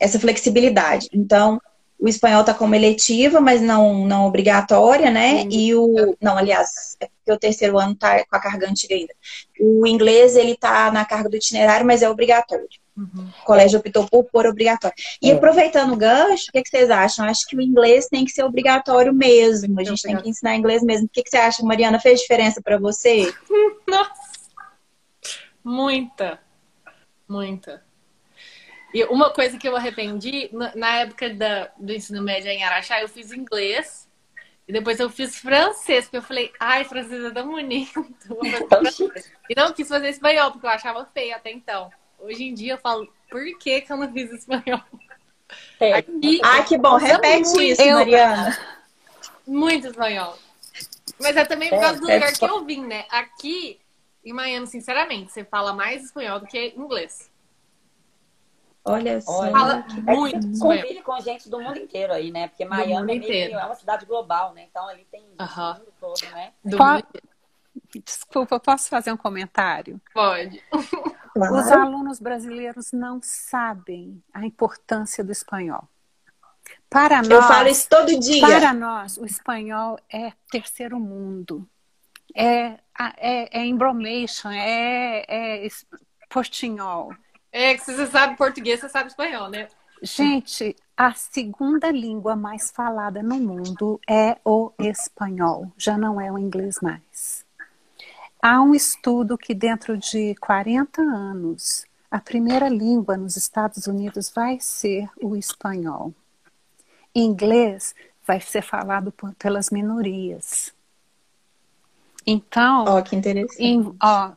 essa 0.00 0.18
flexibilidade. 0.18 1.08
Então, 1.12 1.60
o 2.00 2.08
espanhol 2.08 2.42
tá 2.42 2.52
como 2.52 2.74
eletiva, 2.74 3.40
mas 3.40 3.60
não 3.60 4.04
não 4.04 4.26
obrigatória, 4.26 5.08
né? 5.08 5.42
Uhum. 5.42 5.48
E 5.50 5.74
o 5.74 6.16
não, 6.20 6.36
aliás, 6.36 6.96
é 7.00 7.08
porque 7.22 7.32
o 7.32 7.38
terceiro 7.38 7.78
ano 7.78 7.94
tá 7.94 8.24
com 8.24 8.36
a 8.36 8.40
carga 8.40 8.68
antiga 8.68 8.94
ainda. 8.94 9.14
O 9.60 9.86
inglês 9.86 10.36
ele 10.36 10.56
tá 10.56 10.90
na 10.90 11.04
carga 11.04 11.28
do 11.28 11.36
itinerário, 11.36 11.86
mas 11.86 12.02
é 12.02 12.10
obrigatório. 12.10 12.68
Uhum. 12.96 13.30
O 13.40 13.44
colégio 13.44 13.78
optou 13.78 14.06
por 14.06 14.24
pôr 14.24 14.46
obrigatório. 14.46 14.94
E 15.22 15.30
é. 15.30 15.34
aproveitando 15.34 15.92
o 15.92 15.96
gancho, 15.96 16.46
o 16.48 16.52
que, 16.52 16.62
que, 16.62 16.68
vocês 16.68 16.90
acham? 16.90 17.24
Acho 17.24 17.46
que 17.46 17.56
o 17.56 17.60
inglês 17.60 18.06
tem 18.06 18.24
que 18.24 18.32
ser 18.32 18.42
obrigatório 18.42 19.14
mesmo. 19.14 19.80
A 19.80 19.84
gente 19.84 20.02
tem 20.02 20.16
que 20.16 20.28
ensinar 20.28 20.56
inglês 20.56 20.82
mesmo. 20.82 21.06
O 21.06 21.08
que, 21.08 21.22
que 21.22 21.30
você 21.30 21.38
acha, 21.38 21.64
Mariana? 21.64 21.98
Fez 21.98 22.20
diferença 22.20 22.60
para 22.60 22.78
você? 22.78 23.32
Nossa! 23.88 24.32
Muita. 25.64 26.40
Muita. 27.28 27.82
E 28.92 29.04
uma 29.04 29.30
coisa 29.30 29.56
que 29.56 29.66
eu 29.66 29.74
arrependi, 29.74 30.50
na 30.74 30.98
época 30.98 31.30
da, 31.30 31.70
do 31.78 31.92
ensino 31.92 32.22
médio 32.22 32.50
em 32.50 32.62
Araxá, 32.62 33.00
eu 33.00 33.08
fiz 33.08 33.32
inglês. 33.32 34.06
E 34.66 34.72
depois 34.72 35.00
eu 35.00 35.10
fiz 35.10 35.36
francês, 35.36 36.04
porque 36.04 36.18
eu 36.18 36.22
falei, 36.22 36.52
ai, 36.58 36.84
francês 36.84 37.24
é 37.24 37.30
tão 37.30 37.48
bonito. 37.48 38.06
e 39.50 39.54
não 39.54 39.72
quis 39.72 39.88
fazer 39.88 40.08
espanhol, 40.08 40.52
porque 40.52 40.66
eu 40.66 40.70
achava 40.70 41.04
feio 41.12 41.34
até 41.34 41.50
então. 41.50 41.90
Hoje 42.18 42.44
em 42.44 42.54
dia 42.54 42.74
eu 42.74 42.78
falo, 42.78 43.12
por 43.28 43.42
que, 43.58 43.80
que 43.80 43.92
eu 43.92 43.96
não 43.96 44.12
fiz 44.12 44.30
espanhol? 44.30 44.80
É. 45.80 45.94
Aqui, 45.94 46.40
ah, 46.42 46.62
que 46.62 46.78
bom, 46.78 46.96
repete 46.96 47.48
muito, 47.48 47.62
isso, 47.62 47.82
eu, 47.82 47.96
Mariana. 47.96 48.58
Muito 49.46 49.88
espanhol. 49.88 50.38
Mas 51.20 51.36
é 51.36 51.44
também 51.44 51.68
por 51.68 51.80
causa 51.80 52.00
do 52.00 52.10
é, 52.10 52.14
lugar 52.14 52.32
que 52.32 52.44
eu 52.44 52.64
vim, 52.64 52.86
né? 52.86 53.04
Aqui 53.10 53.80
em 54.24 54.32
Miami, 54.32 54.66
sinceramente, 54.66 55.32
você 55.32 55.44
fala 55.44 55.72
mais 55.72 56.04
espanhol 56.04 56.38
do 56.38 56.46
que 56.46 56.72
inglês. 56.76 57.31
Olha 58.84 59.20
só. 59.20 59.50
Fala 59.50 59.86
é 60.06 60.14
muito. 60.14 60.36
É, 60.36 60.58
convive 60.58 61.02
com 61.02 61.20
gente 61.20 61.48
do 61.48 61.60
mundo 61.60 61.78
inteiro 61.78 62.12
aí, 62.12 62.30
né? 62.30 62.48
Porque 62.48 62.64
Miami 62.64 63.16
é, 63.16 63.18
meio, 63.18 63.58
é, 63.58 63.64
uma 63.64 63.74
cidade 63.74 64.04
global, 64.06 64.52
né? 64.52 64.66
Então 64.68 64.88
ali 64.88 65.06
tem 65.10 65.22
uh 65.22 65.44
-huh. 65.44 65.78
mundo 65.78 65.92
todo, 66.00 66.22
né? 66.32 66.52
Do 66.64 66.76
Desculpa, 68.04 68.58
posso 68.60 68.88
fazer 68.88 69.12
um 69.12 69.16
comentário? 69.16 70.00
Pode. 70.12 70.62
Claro. 71.34 71.54
Os 71.54 71.72
alunos 71.72 72.20
brasileiros 72.20 72.92
não 72.92 73.18
sabem 73.22 74.22
a 74.34 74.44
importância 74.44 75.24
do 75.24 75.32
espanhol. 75.32 75.88
Para 76.90 77.22
nós, 77.22 77.30
Eu 77.30 77.42
falo 77.42 77.68
isso 77.68 77.88
todo 77.88 78.20
dia. 78.20 78.46
Para 78.46 78.74
nós, 78.74 79.16
o 79.16 79.24
espanhol 79.24 79.98
é 80.12 80.32
terceiro 80.50 81.00
mundo. 81.00 81.66
É, 82.34 82.78
é, 83.16 83.60
é 83.60 83.64
embromation, 83.64 84.50
é, 84.50 85.24
é 85.26 85.68
portinhol. 86.28 87.14
É 87.52 87.74
que 87.74 87.84
se 87.84 87.94
você 87.94 88.06
sabe 88.06 88.36
português, 88.36 88.80
você 88.80 88.88
sabe 88.88 89.10
espanhol, 89.10 89.50
né? 89.50 89.68
Gente, 90.02 90.74
a 90.96 91.12
segunda 91.12 91.90
língua 91.90 92.34
mais 92.34 92.70
falada 92.70 93.22
no 93.22 93.36
mundo 93.36 94.00
é 94.08 94.36
o 94.44 94.72
espanhol, 94.78 95.70
já 95.76 95.96
não 95.96 96.20
é 96.20 96.32
o 96.32 96.38
inglês 96.38 96.80
mais. 96.80 97.44
Há 98.42 98.60
um 98.60 98.74
estudo 98.74 99.38
que 99.38 99.54
dentro 99.54 99.96
de 99.96 100.34
40 100.36 101.00
anos, 101.00 101.86
a 102.10 102.18
primeira 102.18 102.68
língua 102.68 103.16
nos 103.16 103.36
Estados 103.36 103.86
Unidos 103.86 104.32
vai 104.34 104.58
ser 104.58 105.08
o 105.22 105.36
espanhol. 105.36 106.12
Inglês 107.14 107.94
vai 108.26 108.40
ser 108.40 108.62
falado 108.62 109.12
por, 109.12 109.32
pelas 109.34 109.70
minorias. 109.70 110.74
Então, 112.26 112.84
oh, 112.88 113.02
que 113.02 113.14
interessante. 113.14 113.62
Em, 113.62 113.96
ó, 114.02 114.32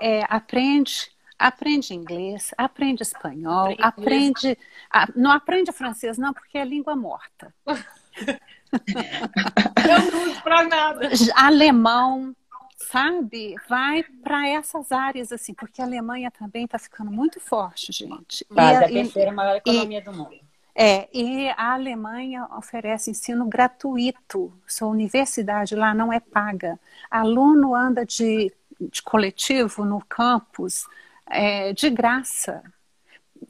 é, 0.00 0.24
aprende, 0.28 1.10
aprende 1.38 1.94
inglês, 1.94 2.52
aprende 2.56 3.02
espanhol, 3.02 3.74
aprende, 3.80 4.56
a, 4.90 5.08
não 5.14 5.30
aprende 5.30 5.72
francês 5.72 6.16
não, 6.18 6.32
porque 6.32 6.58
é 6.58 6.64
língua 6.64 6.94
morta. 6.96 7.54
Eu 8.74 10.12
não 10.12 10.30
uso 10.30 10.42
para 10.42 10.64
nada. 10.64 11.10
Alemão, 11.36 12.34
sabe, 12.90 13.54
vai 13.68 14.02
para 14.02 14.48
essas 14.48 14.90
áreas 14.90 15.32
assim, 15.32 15.54
porque 15.54 15.80
a 15.80 15.84
Alemanha 15.84 16.30
também 16.30 16.64
está 16.64 16.78
ficando 16.78 17.10
muito 17.10 17.40
forte, 17.40 17.92
gente. 17.92 18.44
Mas 18.48 18.80
é 18.80 18.84
a 18.84 18.88
terceira 18.88 19.32
maior 19.32 19.56
economia 19.56 19.98
e, 19.98 20.02
do 20.02 20.12
mundo. 20.12 20.40
É, 20.74 21.08
e 21.12 21.48
a 21.50 21.74
Alemanha 21.74 22.48
oferece 22.56 23.10
ensino 23.10 23.46
gratuito. 23.46 24.52
Sua 24.66 24.88
universidade 24.88 25.76
lá 25.76 25.94
não 25.94 26.12
é 26.12 26.18
paga. 26.18 26.78
Aluno 27.10 27.74
anda 27.74 28.04
de, 28.04 28.52
de 28.80 29.02
coletivo 29.02 29.84
no 29.84 30.04
campus 30.04 30.86
é, 31.26 31.72
de 31.72 31.90
graça. 31.90 32.62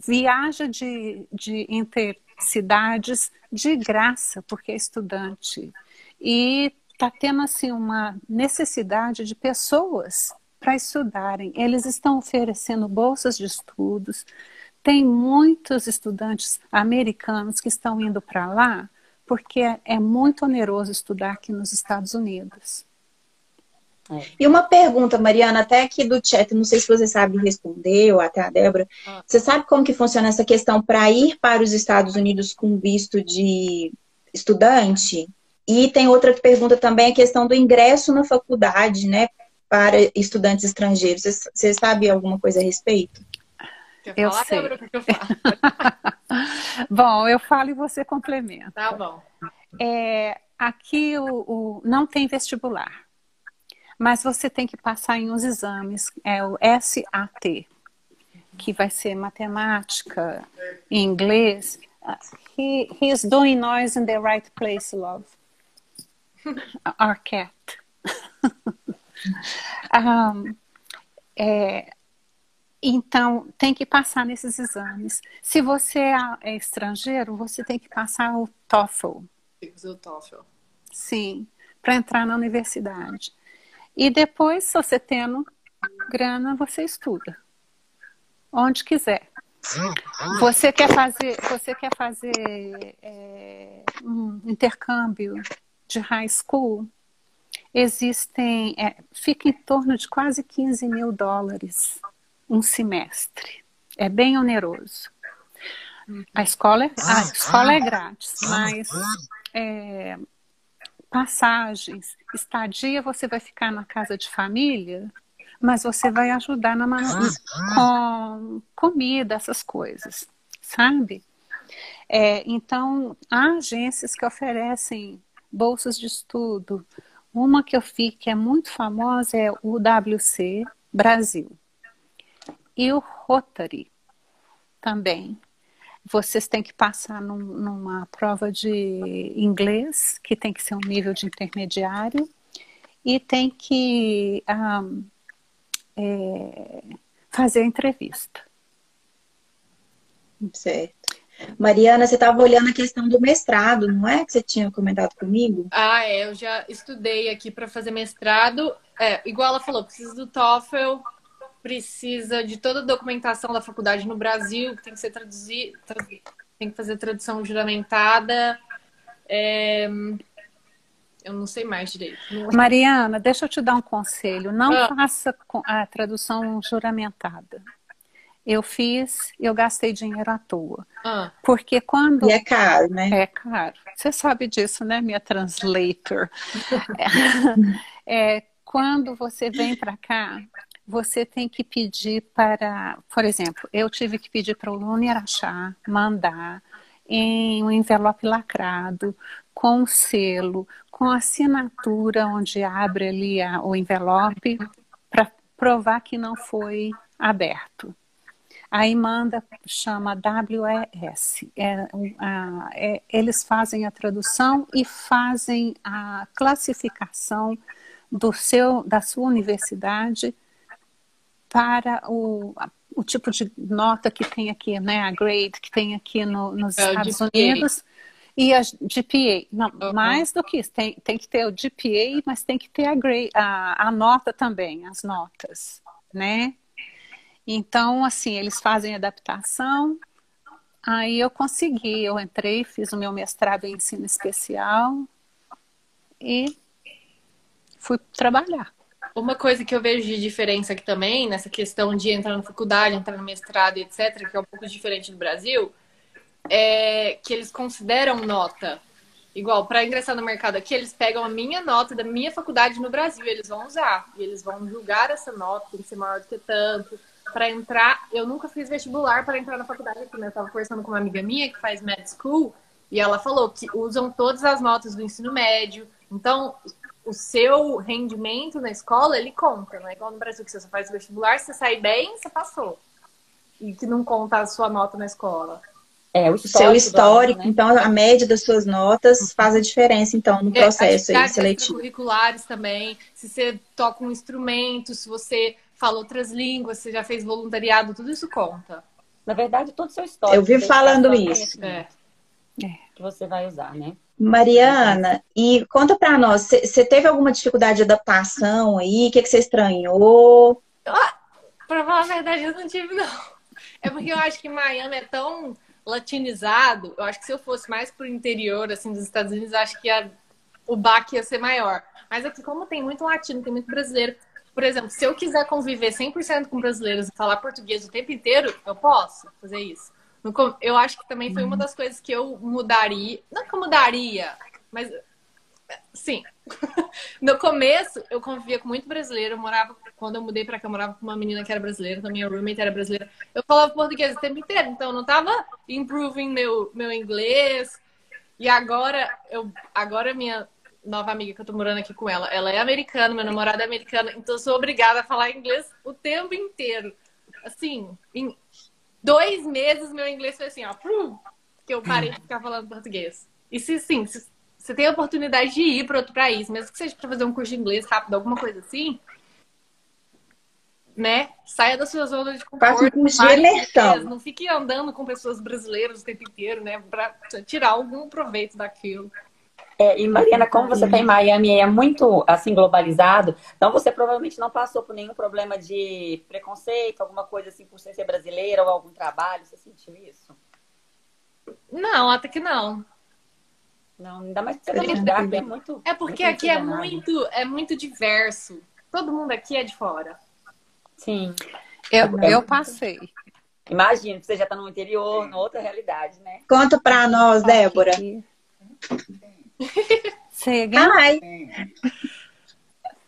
Viaja 0.06 0.66
de, 0.66 1.26
de 1.32 1.66
intercidades 1.68 3.30
de 3.52 3.76
graça, 3.76 4.42
porque 4.42 4.72
é 4.72 4.76
estudante. 4.76 5.72
E 6.20 6.72
está 6.92 7.10
tendo 7.10 7.42
assim 7.42 7.70
uma 7.70 8.16
necessidade 8.28 9.24
de 9.24 9.34
pessoas 9.34 10.32
para 10.58 10.74
estudarem. 10.74 11.52
Eles 11.54 11.84
estão 11.86 12.18
oferecendo 12.18 12.88
bolsas 12.88 13.36
de 13.36 13.44
estudos. 13.44 14.24
Tem 14.82 15.04
muitos 15.04 15.86
estudantes 15.86 16.60
americanos 16.72 17.60
que 17.60 17.68
estão 17.68 18.00
indo 18.00 18.20
para 18.20 18.46
lá 18.46 18.90
porque 19.26 19.60
é, 19.60 19.80
é 19.84 19.98
muito 19.98 20.44
oneroso 20.44 20.90
estudar 20.90 21.32
aqui 21.32 21.52
nos 21.52 21.72
Estados 21.72 22.14
Unidos. 22.14 22.84
É. 24.10 24.22
E 24.38 24.46
uma 24.46 24.62
pergunta, 24.62 25.16
Mariana, 25.18 25.60
até 25.60 25.82
aqui 25.82 26.04
do 26.04 26.20
chat, 26.22 26.52
não 26.54 26.64
sei 26.64 26.78
se 26.80 26.86
você 26.88 27.06
sabe 27.06 27.38
responder, 27.38 28.12
ou 28.12 28.20
até 28.20 28.40
a 28.42 28.50
Débora. 28.50 28.86
Ah. 29.06 29.22
Você 29.26 29.40
sabe 29.40 29.66
como 29.66 29.82
que 29.84 29.94
funciona 29.94 30.28
essa 30.28 30.44
questão 30.44 30.82
para 30.82 31.10
ir 31.10 31.38
para 31.40 31.62
os 31.62 31.72
Estados 31.72 32.14
Unidos 32.14 32.52
com 32.52 32.78
visto 32.78 33.22
de 33.24 33.92
estudante? 34.32 35.28
e 35.66 35.88
tem 35.88 36.06
outra 36.08 36.34
pergunta 36.34 36.76
também, 36.76 37.10
a 37.10 37.14
questão 37.14 37.46
do 37.46 37.54
ingresso 37.54 38.12
na 38.12 38.22
faculdade, 38.22 39.08
né, 39.08 39.28
para 39.66 39.96
estudantes 40.14 40.62
estrangeiros. 40.62 41.22
Você, 41.22 41.50
você 41.54 41.72
sabe 41.72 42.10
alguma 42.10 42.38
coisa 42.38 42.60
a 42.60 42.62
respeito? 42.62 43.24
Quer 44.02 44.12
Eu 44.14 44.30
falar, 44.30 44.44
sei. 44.44 44.60
Débora, 44.60 44.78
que 44.78 44.94
eu 44.94 45.02
falo? 45.02 45.18
Bom, 46.90 47.26
eu 47.28 47.38
falo 47.38 47.70
e 47.70 47.72
você 47.72 48.04
complementa. 48.04 48.72
Tá 48.72 48.92
bom. 48.92 49.22
É, 49.80 50.38
aqui 50.58 51.18
o, 51.18 51.24
o- 51.26 51.82
não 51.82 52.06
tem 52.06 52.26
vestibular, 52.26 53.03
mas 53.98 54.22
você 54.22 54.48
tem 54.50 54.66
que 54.66 54.76
passar 54.76 55.18
em 55.18 55.30
uns 55.30 55.44
exames, 55.44 56.10
é 56.22 56.44
o 56.44 56.56
SAT, 56.80 57.66
que 58.56 58.72
vai 58.72 58.90
ser 58.90 59.14
matemática, 59.14 60.46
inglês. 60.90 61.78
He, 62.56 62.88
he 63.00 63.10
is 63.10 63.24
doing 63.24 63.56
noise 63.56 63.98
in 63.98 64.06
the 64.06 64.18
right 64.18 64.50
place, 64.52 64.94
love. 64.94 65.24
Our 67.00 67.18
cat. 67.22 67.52
Um, 69.94 70.54
é, 71.36 71.90
então, 72.82 73.48
tem 73.56 73.72
que 73.72 73.86
passar 73.86 74.26
nesses 74.26 74.58
exames. 74.58 75.22
Se 75.40 75.62
você 75.62 76.00
é 76.00 76.16
é 76.42 76.56
estrangeiro, 76.56 77.34
você 77.36 77.64
tem 77.64 77.78
que 77.78 77.88
passar 77.88 78.36
o 78.36 78.48
TOEFL. 78.68 79.20
Fiz 79.58 79.84
o 79.84 79.96
TOEFL. 79.96 80.42
Sim, 80.92 81.46
para 81.80 81.94
entrar 81.94 82.26
na 82.26 82.36
universidade. 82.36 83.32
E 83.96 84.10
depois, 84.10 84.64
se 84.64 84.74
você 84.74 84.98
tendo 84.98 85.46
grana, 86.10 86.54
você 86.56 86.82
estuda. 86.82 87.36
Onde 88.52 88.84
quiser. 88.84 89.30
Você 90.40 90.72
quer 90.72 90.92
fazer, 90.92 91.36
você 91.48 91.74
quer 91.74 91.90
fazer 91.96 92.32
é, 93.02 93.82
um 94.02 94.40
intercâmbio 94.44 95.40
de 95.88 95.98
high 96.00 96.28
school? 96.28 96.88
Existem, 97.72 98.74
é, 98.78 98.96
fica 99.12 99.48
em 99.48 99.52
torno 99.52 99.96
de 99.96 100.08
quase 100.08 100.42
15 100.42 100.86
mil 100.88 101.10
dólares 101.10 102.00
um 102.48 102.60
semestre. 102.60 103.64
É 103.96 104.08
bem 104.08 104.36
oneroso. 104.38 105.10
A 106.34 106.42
escola, 106.42 106.84
é- 106.84 106.90
a 106.98 107.22
escola 107.22 107.72
é 107.72 107.80
grátis, 107.80 108.34
mas 108.42 108.88
é, 109.54 110.18
passagens, 111.14 112.16
estadia, 112.34 113.00
você 113.00 113.28
vai 113.28 113.38
ficar 113.38 113.70
na 113.70 113.84
casa 113.84 114.18
de 114.18 114.28
família, 114.28 115.08
mas 115.60 115.84
você 115.84 116.10
vai 116.10 116.32
ajudar 116.32 116.74
na 116.76 116.88
manu- 116.88 117.30
com 117.76 118.60
comida, 118.74 119.36
essas 119.36 119.62
coisas, 119.62 120.26
sabe? 120.60 121.22
É, 122.08 122.42
então, 122.50 123.16
há 123.30 123.52
agências 123.52 124.16
que 124.16 124.26
oferecem 124.26 125.22
bolsas 125.52 125.96
de 125.96 126.06
estudo. 126.06 126.84
Uma 127.32 127.62
que 127.62 127.76
eu 127.76 127.80
vi 127.80 128.10
que 128.10 128.28
é 128.28 128.34
muito 128.34 128.68
famosa 128.72 129.36
é 129.36 129.52
o 129.62 129.78
WC 129.78 130.64
Brasil. 130.92 131.56
E 132.76 132.92
o 132.92 132.98
Rotary 132.98 133.88
também. 134.80 135.38
Vocês 136.04 136.46
têm 136.46 136.62
que 136.62 136.72
passar 136.72 137.20
num- 137.20 137.38
numa 137.38 138.06
prova 138.06 138.52
de 138.52 139.32
inglês, 139.36 140.18
que 140.22 140.36
tem 140.36 140.52
que 140.52 140.62
ser 140.62 140.74
um 140.74 140.80
nível 140.86 141.14
de 141.14 141.26
intermediário, 141.26 142.28
e 143.04 143.18
tem 143.18 143.48
que 143.50 144.42
ahm, 144.46 145.02
é, 145.96 146.82
fazer 147.30 147.60
a 147.60 147.66
entrevista. 147.66 148.42
Certo. 150.52 150.94
Mariana, 151.58 152.06
você 152.06 152.14
estava 152.14 152.42
olhando 152.42 152.70
a 152.70 152.72
questão 152.72 153.08
do 153.08 153.20
mestrado, 153.20 153.88
não 153.88 154.08
é? 154.08 154.24
Que 154.24 154.32
você 154.32 154.42
tinha 154.42 154.70
comentado 154.70 155.14
comigo? 155.14 155.66
Ah, 155.70 156.04
é, 156.04 156.26
eu 156.28 156.34
já 156.34 156.64
estudei 156.68 157.28
aqui 157.28 157.50
para 157.50 157.66
fazer 157.66 157.90
mestrado. 157.90 158.74
É, 159.00 159.20
igual 159.28 159.48
ela 159.48 159.60
falou, 159.60 159.84
precisa 159.84 160.14
do 160.14 160.26
TOEFL, 160.26 161.02
precisa 161.64 162.44
de 162.44 162.58
toda 162.58 162.80
a 162.80 162.84
documentação 162.84 163.50
da 163.50 163.60
faculdade 163.62 164.06
no 164.06 164.14
Brasil, 164.14 164.76
que 164.76 164.82
tem 164.82 164.92
que 164.92 165.00
ser 165.00 165.10
traduzida, 165.10 165.78
tem 166.58 166.68
que 166.70 166.76
fazer 166.76 166.98
tradução 166.98 167.42
juramentada. 167.42 168.58
É, 169.26 169.88
eu 171.24 171.32
não 171.32 171.46
sei 171.46 171.64
mais 171.64 171.90
direito. 171.90 172.18
Não- 172.30 172.50
Mariana, 172.52 173.18
deixa 173.18 173.46
eu 173.46 173.48
te 173.48 173.62
dar 173.62 173.76
um 173.76 173.80
conselho. 173.80 174.52
Não 174.52 174.74
Ah. 174.74 174.88
faça 174.88 175.34
a 175.64 175.86
tradução 175.86 176.60
juramentada. 176.62 177.62
Eu 178.46 178.62
fiz, 178.62 179.32
eu 179.40 179.54
gastei 179.54 179.90
dinheiro 179.90 180.30
à 180.30 180.38
toa. 180.38 180.86
Ah, 181.02 181.32
Porque 181.42 181.80
quando 181.80 182.28
E 182.28 182.32
é 182.32 182.44
caro, 182.44 182.90
né? 182.90 183.08
É 183.22 183.26
caro. 183.26 183.72
Você 183.96 184.12
sabe 184.12 184.46
disso, 184.46 184.84
né, 184.84 185.00
minha 185.00 185.18
translator? 185.18 186.28
É, 188.06 188.42
quando 188.66 189.16
você 189.16 189.48
vem 189.48 189.74
para 189.74 189.96
cá, 189.96 190.42
você 190.86 191.24
tem 191.24 191.48
que 191.48 191.64
pedir 191.64 192.22
para, 192.34 192.98
por 193.12 193.24
exemplo, 193.24 193.68
eu 193.72 193.88
tive 193.88 194.18
que 194.18 194.30
pedir 194.30 194.56
para 194.56 194.70
o 194.70 194.74
Lune 194.74 195.08
Araxá 195.08 195.74
mandar 195.88 196.62
em 197.08 197.62
um 197.62 197.70
envelope 197.70 198.26
lacrado, 198.26 199.16
com 199.54 199.86
selo, 199.86 200.66
com 200.90 201.10
assinatura 201.10 202.26
onde 202.26 202.62
abre 202.62 203.08
ali 203.08 203.42
a- 203.42 203.60
o 203.62 203.74
envelope 203.74 204.58
para 205.10 205.30
provar 205.56 206.00
que 206.00 206.18
não 206.18 206.36
foi 206.36 206.90
aberto. 207.18 207.94
Aí 208.70 208.94
manda, 208.94 209.42
chama 209.66 210.14
WES. 210.14 211.46
É, 211.56 211.88
a- 212.18 212.70
é, 212.74 213.02
eles 213.08 213.44
fazem 213.44 213.86
a 213.86 213.90
tradução 213.90 214.66
e 214.74 214.84
fazem 214.84 215.74
a 215.84 216.26
classificação 216.34 217.56
do 218.10 218.32
seu, 218.32 218.82
da 218.84 219.00
sua 219.00 219.26
universidade 219.28 220.34
para 221.54 222.02
o, 222.10 222.52
o 222.96 223.04
tipo 223.04 223.30
de 223.30 223.48
nota 223.56 224.10
que 224.10 224.24
tem 224.24 224.50
aqui, 224.50 224.80
né, 224.80 225.02
a 225.02 225.12
grade 225.12 225.52
que 225.62 225.70
tem 225.70 225.94
aqui 225.94 226.26
no- 226.26 226.50
nos 226.52 226.76
É 226.76 226.82
Estados. 226.90 227.20
Unidos 227.20 227.84
e 228.36 228.52
a 228.52 228.60
GPA. 228.62 229.46
Não, 229.56 229.70
Uhum. 229.70 229.94
mais 229.94 230.32
do 230.32 230.42
que 230.42 230.58
isso, 230.58 230.72
tem, 230.72 230.94
tem 231.04 231.16
que 231.16 231.28
ter 231.28 231.46
o 231.46 231.52
GPA, 231.56 232.22
mas 232.26 232.42
tem 232.42 232.58
que 232.58 232.68
ter 232.68 232.86
a, 232.86 232.94
grade, 232.96 233.30
a, 233.34 233.86
a 233.88 233.92
nota 233.92 234.32
também, 234.32 234.84
as 234.88 235.04
notas, 235.04 235.80
né? 236.12 236.54
Então, 237.46 238.04
assim, 238.04 238.34
eles 238.34 238.60
fazem 238.60 238.94
adaptação. 238.94 239.98
Aí 240.86 241.20
eu 241.20 241.30
consegui, 241.30 242.04
eu 242.04 242.20
entrei, 242.20 242.64
fiz 242.64 242.92
o 242.92 242.96
meu 242.98 243.12
mestrado 243.12 243.64
em 243.64 243.74
ensino 243.74 244.06
especial 244.06 244.94
e 246.20 246.56
fui 247.78 247.98
trabalhar. 248.12 248.72
Uma 249.14 249.36
coisa 249.36 249.64
que 249.64 249.72
eu 249.72 249.80
vejo 249.80 250.04
de 250.04 250.20
diferença 250.20 250.72
aqui 250.72 250.82
também, 250.82 251.28
nessa 251.28 251.48
questão 251.48 251.94
de 251.94 252.10
entrar 252.10 252.36
na 252.36 252.42
faculdade, 252.42 252.96
entrar 252.96 253.16
no 253.16 253.22
mestrado, 253.22 253.78
etc., 253.78 254.28
que 254.28 254.36
é 254.36 254.40
um 254.40 254.44
pouco 254.44 254.66
diferente 254.66 255.12
do 255.12 255.16
Brasil, 255.16 255.72
é 256.50 257.16
que 257.22 257.32
eles 257.32 257.48
consideram 257.52 258.16
nota. 258.16 258.80
Igual, 259.32 259.66
para 259.66 259.84
ingressar 259.84 260.16
no 260.16 260.24
mercado 260.24 260.56
aqui, 260.56 260.74
eles 260.74 260.92
pegam 260.92 261.24
a 261.24 261.28
minha 261.28 261.60
nota 261.60 261.94
da 261.94 262.02
minha 262.02 262.32
faculdade 262.32 262.80
no 262.80 262.90
Brasil, 262.90 263.24
eles 263.24 263.48
vão 263.48 263.64
usar. 263.66 264.04
E 264.16 264.22
eles 264.24 264.42
vão 264.42 264.68
julgar 264.68 265.10
essa 265.10 265.30
nota, 265.30 265.68
tem 265.70 265.80
que 265.80 265.88
ser 265.88 265.96
maior 265.96 266.18
do 266.20 266.26
que 266.26 266.38
tanto. 266.38 266.98
Para 267.32 267.48
entrar, 267.48 268.08
eu 268.12 268.26
nunca 268.26 268.48
fiz 268.48 268.68
vestibular 268.68 269.24
para 269.24 269.38
entrar 269.38 269.56
na 269.56 269.64
faculdade 269.64 270.00
aqui, 270.00 270.18
né? 270.18 270.26
Eu 270.26 270.32
tava 270.32 270.48
conversando 270.48 270.82
com 270.82 270.90
uma 270.90 270.98
amiga 270.98 271.22
minha 271.22 271.48
que 271.52 271.60
faz 271.60 271.80
med 271.80 272.04
school, 272.10 272.52
e 272.90 272.98
ela 272.98 273.20
falou 273.20 273.48
que 273.48 273.68
usam 273.76 274.10
todas 274.10 274.44
as 274.44 274.60
notas 274.60 274.96
do 274.96 275.02
ensino 275.02 275.32
médio. 275.32 275.86
Então, 276.10 276.56
o 277.04 277.12
seu 277.12 277.76
rendimento 277.76 278.60
na 278.60 278.70
escola, 278.70 279.18
ele 279.18 279.32
conta, 279.32 279.78
não 279.80 279.88
é 279.88 279.92
igual 279.92 280.10
no 280.10 280.18
Brasil, 280.18 280.44
que 280.44 280.50
você 280.50 280.60
só 280.60 280.68
faz 280.68 280.90
vestibular, 280.90 281.38
se 281.38 281.46
você 281.46 281.54
sair 281.54 281.80
bem, 281.80 282.16
você 282.16 282.28
passou. 282.30 282.78
E 283.60 283.74
que 283.74 283.86
não 283.86 284.04
conta 284.04 284.38
a 284.40 284.46
sua 284.46 284.68
nota 284.68 284.96
na 284.96 285.06
escola. 285.06 285.60
É, 286.12 286.30
o 286.30 286.34
O 286.34 286.38
seu 286.38 286.72
histórico, 286.74 287.40
aluno, 287.40 287.44
né? 287.44 287.50
então 287.50 287.68
a 287.76 287.88
média 287.88 288.26
das 288.26 288.42
suas 288.42 288.64
notas 288.64 289.32
faz 289.32 289.54
a 289.56 289.60
diferença, 289.60 290.16
então, 290.16 290.42
no 290.42 290.50
É, 290.56 290.60
processo 290.60 290.84
aí, 290.84 290.94
atividades 290.96 291.34
seletivo. 291.34 291.62
extracurriculares 291.80 292.44
também, 292.44 292.98
se 293.14 293.28
você 293.28 293.58
toca 293.74 294.04
um 294.04 294.10
instrumento, 294.10 294.94
se 294.94 295.08
você 295.08 295.56
fala 295.74 295.98
outras 295.98 296.30
línguas, 296.30 296.78
se 296.78 296.84
você 296.84 296.92
já 296.92 297.04
fez 297.04 297.24
voluntariado, 297.24 297.94
tudo 297.94 298.10
isso 298.10 298.28
conta. 298.30 298.82
Na 299.26 299.34
verdade, 299.34 299.72
todo 299.72 299.88
o 299.88 299.92
seu 299.92 300.04
histórico. 300.04 300.36
Eu 300.36 300.44
vi 300.44 300.60
falando 300.60 301.12
isso. 301.12 301.58
conhecimento 301.58 301.94
Que 302.94 303.02
você 303.02 303.26
vai 303.26 303.46
usar, 303.46 303.74
né? 303.74 303.96
Mariana, 304.18 305.24
e 305.34 305.66
conta 305.66 305.98
pra 305.98 306.16
nós, 306.16 306.42
você 306.42 306.84
teve 306.84 307.08
alguma 307.08 307.32
dificuldade 307.32 307.78
de 307.78 307.82
adaptação 307.82 308.78
aí? 308.78 309.08
O 309.08 309.10
que, 309.10 309.22
que 309.22 309.28
você 309.28 309.38
estranhou? 309.38 310.62
Pra 311.66 311.84
falar 311.84 312.00
a 312.00 312.06
verdade, 312.06 312.42
eu 312.44 312.52
não 312.52 312.66
tive, 312.68 312.94
não. 312.94 313.20
É 313.82 313.90
porque 313.90 314.12
eu 314.12 314.18
acho 314.18 314.40
que 314.40 314.48
Miami 314.48 314.96
é 314.96 315.04
tão 315.04 315.56
latinizado. 315.84 316.94
Eu 316.96 317.04
acho 317.04 317.18
que 317.18 317.26
se 317.26 317.32
eu 317.32 317.38
fosse 317.38 317.68
mais 317.68 317.90
pro 317.90 318.06
interior, 318.06 318.70
assim, 318.70 318.92
dos 318.92 319.02
Estados 319.02 319.32
Unidos, 319.32 319.52
eu 319.52 319.58
acho 319.58 319.80
que 319.80 319.90
a- 319.90 320.08
o 320.66 320.76
baque 320.76 321.16
ia 321.16 321.22
ser 321.22 321.38
maior. 321.38 321.82
Mas 322.10 322.24
aqui, 322.24 322.42
como 322.42 322.66
tem 322.66 322.82
muito 322.82 323.04
latino, 323.04 323.42
tem 323.42 323.52
muito 323.52 323.66
brasileiro. 323.66 324.14
Por 324.54 324.62
exemplo, 324.62 324.90
se 324.90 325.04
eu 325.04 325.14
quiser 325.14 325.46
conviver 325.46 325.92
100% 325.92 326.48
com 326.48 326.60
brasileiros 326.60 327.08
e 327.08 327.16
falar 327.16 327.38
português 327.38 327.84
o 327.84 327.90
tempo 327.90 328.12
inteiro, 328.12 328.54
eu 328.64 328.76
posso 328.76 329.26
fazer 329.40 329.58
isso. 329.58 329.92
Eu 330.60 330.76
acho 330.76 330.98
que 330.98 331.08
também 331.08 331.32
foi 331.34 331.42
uma 331.42 331.56
das 331.56 331.74
coisas 331.74 332.00
que 332.00 332.12
eu 332.12 332.38
mudaria. 332.38 333.20
Não 333.30 333.46
que 333.46 333.54
eu 333.54 333.60
mudaria, 333.60 334.36
mas 334.72 334.90
Sim. 335.92 336.22
No 337.20 337.38
começo, 337.38 338.02
eu 338.10 338.20
convivia 338.20 338.58
com 338.58 338.68
muito 338.68 338.86
brasileiro. 338.86 339.34
Eu 339.34 339.38
morava, 339.38 339.76
quando 339.96 340.16
eu 340.16 340.22
mudei 340.22 340.44
pra 340.44 340.60
cá, 340.60 340.66
eu 340.66 340.70
morava 340.70 340.94
com 340.94 341.06
uma 341.06 341.16
menina 341.16 341.42
que 341.42 341.50
era 341.50 341.60
brasileira, 341.60 342.02
também 342.02 342.22
a 342.22 342.28
roommate 342.28 342.60
era 342.60 342.70
brasileira. 342.70 343.10
Eu 343.34 343.42
falava 343.46 343.72
português 343.72 344.14
o 344.14 344.20
tempo 344.20 344.38
inteiro, 344.38 344.68
então 344.68 344.88
eu 344.88 344.92
não 344.92 345.04
tava 345.04 345.30
improving 345.68 346.30
meu, 346.30 346.70
meu 346.74 346.92
inglês. 346.92 347.80
E 348.38 348.48
agora, 348.48 349.08
eu, 349.30 349.50
agora 349.74 350.12
minha 350.12 350.48
nova 350.84 351.12
amiga 351.12 351.34
que 351.34 351.40
eu 351.40 351.44
tô 351.44 351.52
morando 351.52 351.78
aqui 351.78 351.94
com 351.94 352.08
ela, 352.10 352.26
ela 352.28 352.50
é 352.50 352.58
americana, 352.58 353.14
meu 353.14 353.24
namorado 353.24 353.62
é 353.62 353.64
americano, 353.64 354.10
então 354.10 354.34
eu 354.34 354.38
sou 354.38 354.54
obrigada 354.54 355.00
a 355.00 355.04
falar 355.04 355.30
inglês 355.30 355.70
o 355.82 355.94
tempo 355.94 356.34
inteiro. 356.34 356.94
Assim, 357.42 357.96
em 358.14 358.36
dois 359.04 359.46
meses 359.46 359.92
meu 359.92 360.08
inglês 360.08 360.36
foi 360.36 360.46
assim, 360.46 360.64
ó, 360.64 360.74
que 361.64 361.74
eu 361.74 361.82
parei 361.82 362.10
de 362.10 362.20
ficar 362.20 362.40
falando 362.40 362.68
português. 362.68 363.28
E 363.52 363.60
se 363.60 363.78
sim, 363.78 364.06
se 364.06 364.26
você 364.58 364.74
tem 364.74 364.86
a 364.86 364.92
oportunidade 364.92 365.52
de 365.52 365.60
ir 365.60 365.86
para 365.86 365.98
outro 365.98 366.14
país, 366.14 366.48
mesmo 366.48 366.72
que 366.72 366.78
seja 366.78 366.96
para 366.96 367.10
fazer 367.10 367.24
um 367.24 367.32
curso 367.32 367.50
de 367.50 367.60
inglês 367.60 367.84
rápido, 367.86 368.14
alguma 368.14 368.34
coisa 368.34 368.60
assim, 368.60 368.98
né? 370.96 371.28
Saia 371.44 371.76
da 371.76 371.84
sua 371.84 372.06
zona 372.06 372.32
de 372.32 372.44
conforto. 372.44 372.72
Faça 372.72 372.84
um 372.86 372.90
curso 372.90 373.26
de 373.26 373.34
imersão. 373.34 374.04
Não 374.04 374.18
fique 374.18 374.48
andando 374.48 374.92
com 374.92 375.04
pessoas 375.04 375.40
brasileiras 375.40 376.00
o 376.00 376.04
tempo 376.04 376.22
inteiro, 376.22 376.64
né? 376.64 376.82
Para 376.90 377.14
tirar 377.44 377.70
algum 377.70 378.08
proveito 378.08 378.56
daquilo. 378.56 379.12
É, 379.78 380.00
e 380.00 380.08
Mariana, 380.08 380.46
como 380.46 380.68
você 380.68 380.84
está 380.84 380.98
em 380.98 381.04
Miami 381.04 381.48
e 381.48 381.60
é 381.60 381.66
muito 381.66 382.24
assim 382.26 382.54
globalizado, 382.54 383.34
então 383.56 383.72
você 383.72 383.90
provavelmente 383.90 384.38
não 384.38 384.50
passou 384.50 384.82
por 384.82 384.94
nenhum 384.94 385.14
problema 385.14 385.58
de 385.58 386.22
preconceito, 386.28 387.00
alguma 387.00 387.24
coisa 387.24 387.48
assim 387.48 387.66
por 387.66 387.80
ser 387.80 388.04
brasileira 388.04 388.62
ou 388.62 388.68
algum 388.68 388.90
trabalho, 388.90 389.44
você 389.44 389.56
sentiu 389.56 389.96
isso? 389.96 390.36
Não, 391.70 392.10
até 392.10 392.28
que 392.28 392.40
não. 392.40 392.84
Não, 393.98 394.22
ainda 394.22 394.42
mais 394.42 394.56
que 394.56 394.64
você 394.64 394.72
tá 394.72 394.82
lugar 394.82 395.32
é 395.32 395.40
muito. 395.40 395.82
É 395.84 395.94
porque 395.94 396.24
muito 396.24 396.36
aqui 396.36 396.48
é 396.48 396.60
muito, 396.60 397.28
é 397.30 397.44
muito 397.44 397.76
diverso. 397.76 398.60
Todo 398.90 399.12
mundo 399.12 399.32
aqui 399.32 399.56
é 399.56 399.64
de 399.64 399.74
fora. 399.76 400.18
Sim. 400.96 401.34
Eu, 401.90 402.18
eu 402.22 402.42
passei. 402.42 402.98
Imagina, 403.70 404.22
você 404.22 404.36
já 404.36 404.44
está 404.44 404.54
no 404.54 404.68
interior, 404.68 405.24
numa 405.24 405.38
outra 405.38 405.60
realidade, 405.60 406.20
né? 406.20 406.40
Conta 406.48 406.78
para 406.80 407.08
nós, 407.08 407.42
Débora. 407.42 407.92
Say 410.32 410.62
again? 410.62 410.90
Hi. 410.92 411.20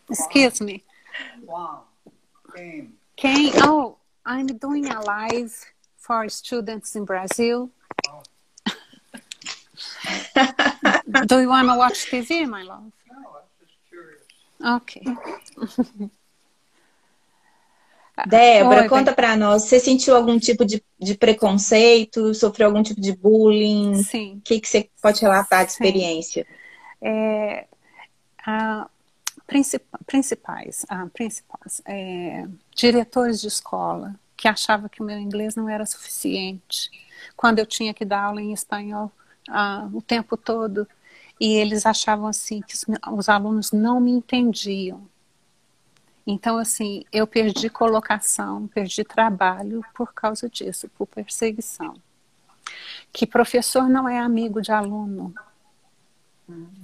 Excuse 0.09 0.61
me. 0.61 0.82
Quem? 3.16 3.50
Oh, 3.56 3.96
I'm 4.24 4.46
doing 4.46 4.87
a 4.88 5.00
live 5.00 5.54
for 5.96 6.28
students 6.28 6.94
in 6.96 7.04
Brazil. 7.04 7.70
Do 11.28 11.40
you 11.40 11.48
want 11.48 11.68
to 11.68 11.76
watch 11.76 12.06
TV, 12.11 12.48
my 12.48 12.62
love? 12.62 12.92
No, 13.11 13.16
I'm 13.16 13.44
just 13.61 13.78
curious. 13.88 14.22
Ok. 14.64 16.11
Débora, 18.24 18.81
Oi, 18.83 18.88
conta 18.88 19.12
para 19.14 19.37
nós. 19.37 19.62
Você 19.64 19.79
sentiu 19.79 20.16
algum 20.16 20.38
tipo 20.38 20.64
de, 20.64 20.83
de 20.98 21.16
preconceito? 21.16 22.35
Sofreu 22.35 22.68
algum 22.68 22.83
tipo 22.83 23.00
de 23.00 23.12
bullying? 23.16 24.02
Sim. 24.02 24.37
O 24.38 24.40
que, 24.42 24.61
que 24.61 24.68
você 24.68 24.90
pode 25.00 25.20
relatar 25.20 25.64
de 25.64 25.72
Sim. 25.72 25.83
experiência? 25.85 26.46
É, 27.00 27.66
a, 28.46 28.88
princip- 29.46 29.85
principais, 30.07 30.87
ah, 30.88 31.07
principais 31.12 31.83
é, 31.87 32.46
diretores 32.74 33.40
de 33.40 33.48
escola 33.48 34.14
que 34.37 34.48
achavam 34.48 34.88
que 34.88 35.02
o 35.02 35.07
meu 35.07 35.18
inglês 35.18 35.57
não 35.57 35.68
era 35.68 35.87
suficiente 35.87 36.90
quando 37.37 37.59
eu 37.61 37.66
tinha 37.66 37.94
que 37.94 38.05
dar 38.05 38.24
aula 38.24 38.42
em 38.42 38.52
espanhol 38.52 39.12
ah, 39.48 39.88
o 39.92 40.02
tempo 40.02 40.37
todo 40.37 40.87
e 41.40 41.55
eles 41.55 41.87
achavam 41.87 42.26
assim 42.26 42.62
que 42.62 42.74
os, 42.74 42.85
os 43.12 43.29
alunos 43.29 43.72
não 43.72 44.00
me 44.00 44.11
entendiam. 44.12 45.09
Então, 46.27 46.59
assim, 46.59 47.05
eu 47.12 47.27
perdi 47.27 47.71
colocação, 47.71 48.67
perdi 48.67 49.05
trabalho 49.05 49.85
por 49.95 50.12
causa 50.12 50.49
disso, 50.49 50.89
por 50.89 51.07
perseguição. 51.07 51.95
Que 53.12 53.27
professor 53.27 53.89
não 53.89 54.09
é 54.09 54.19
amigo 54.19 54.61
de 54.61 54.73
aluno. 54.73 55.33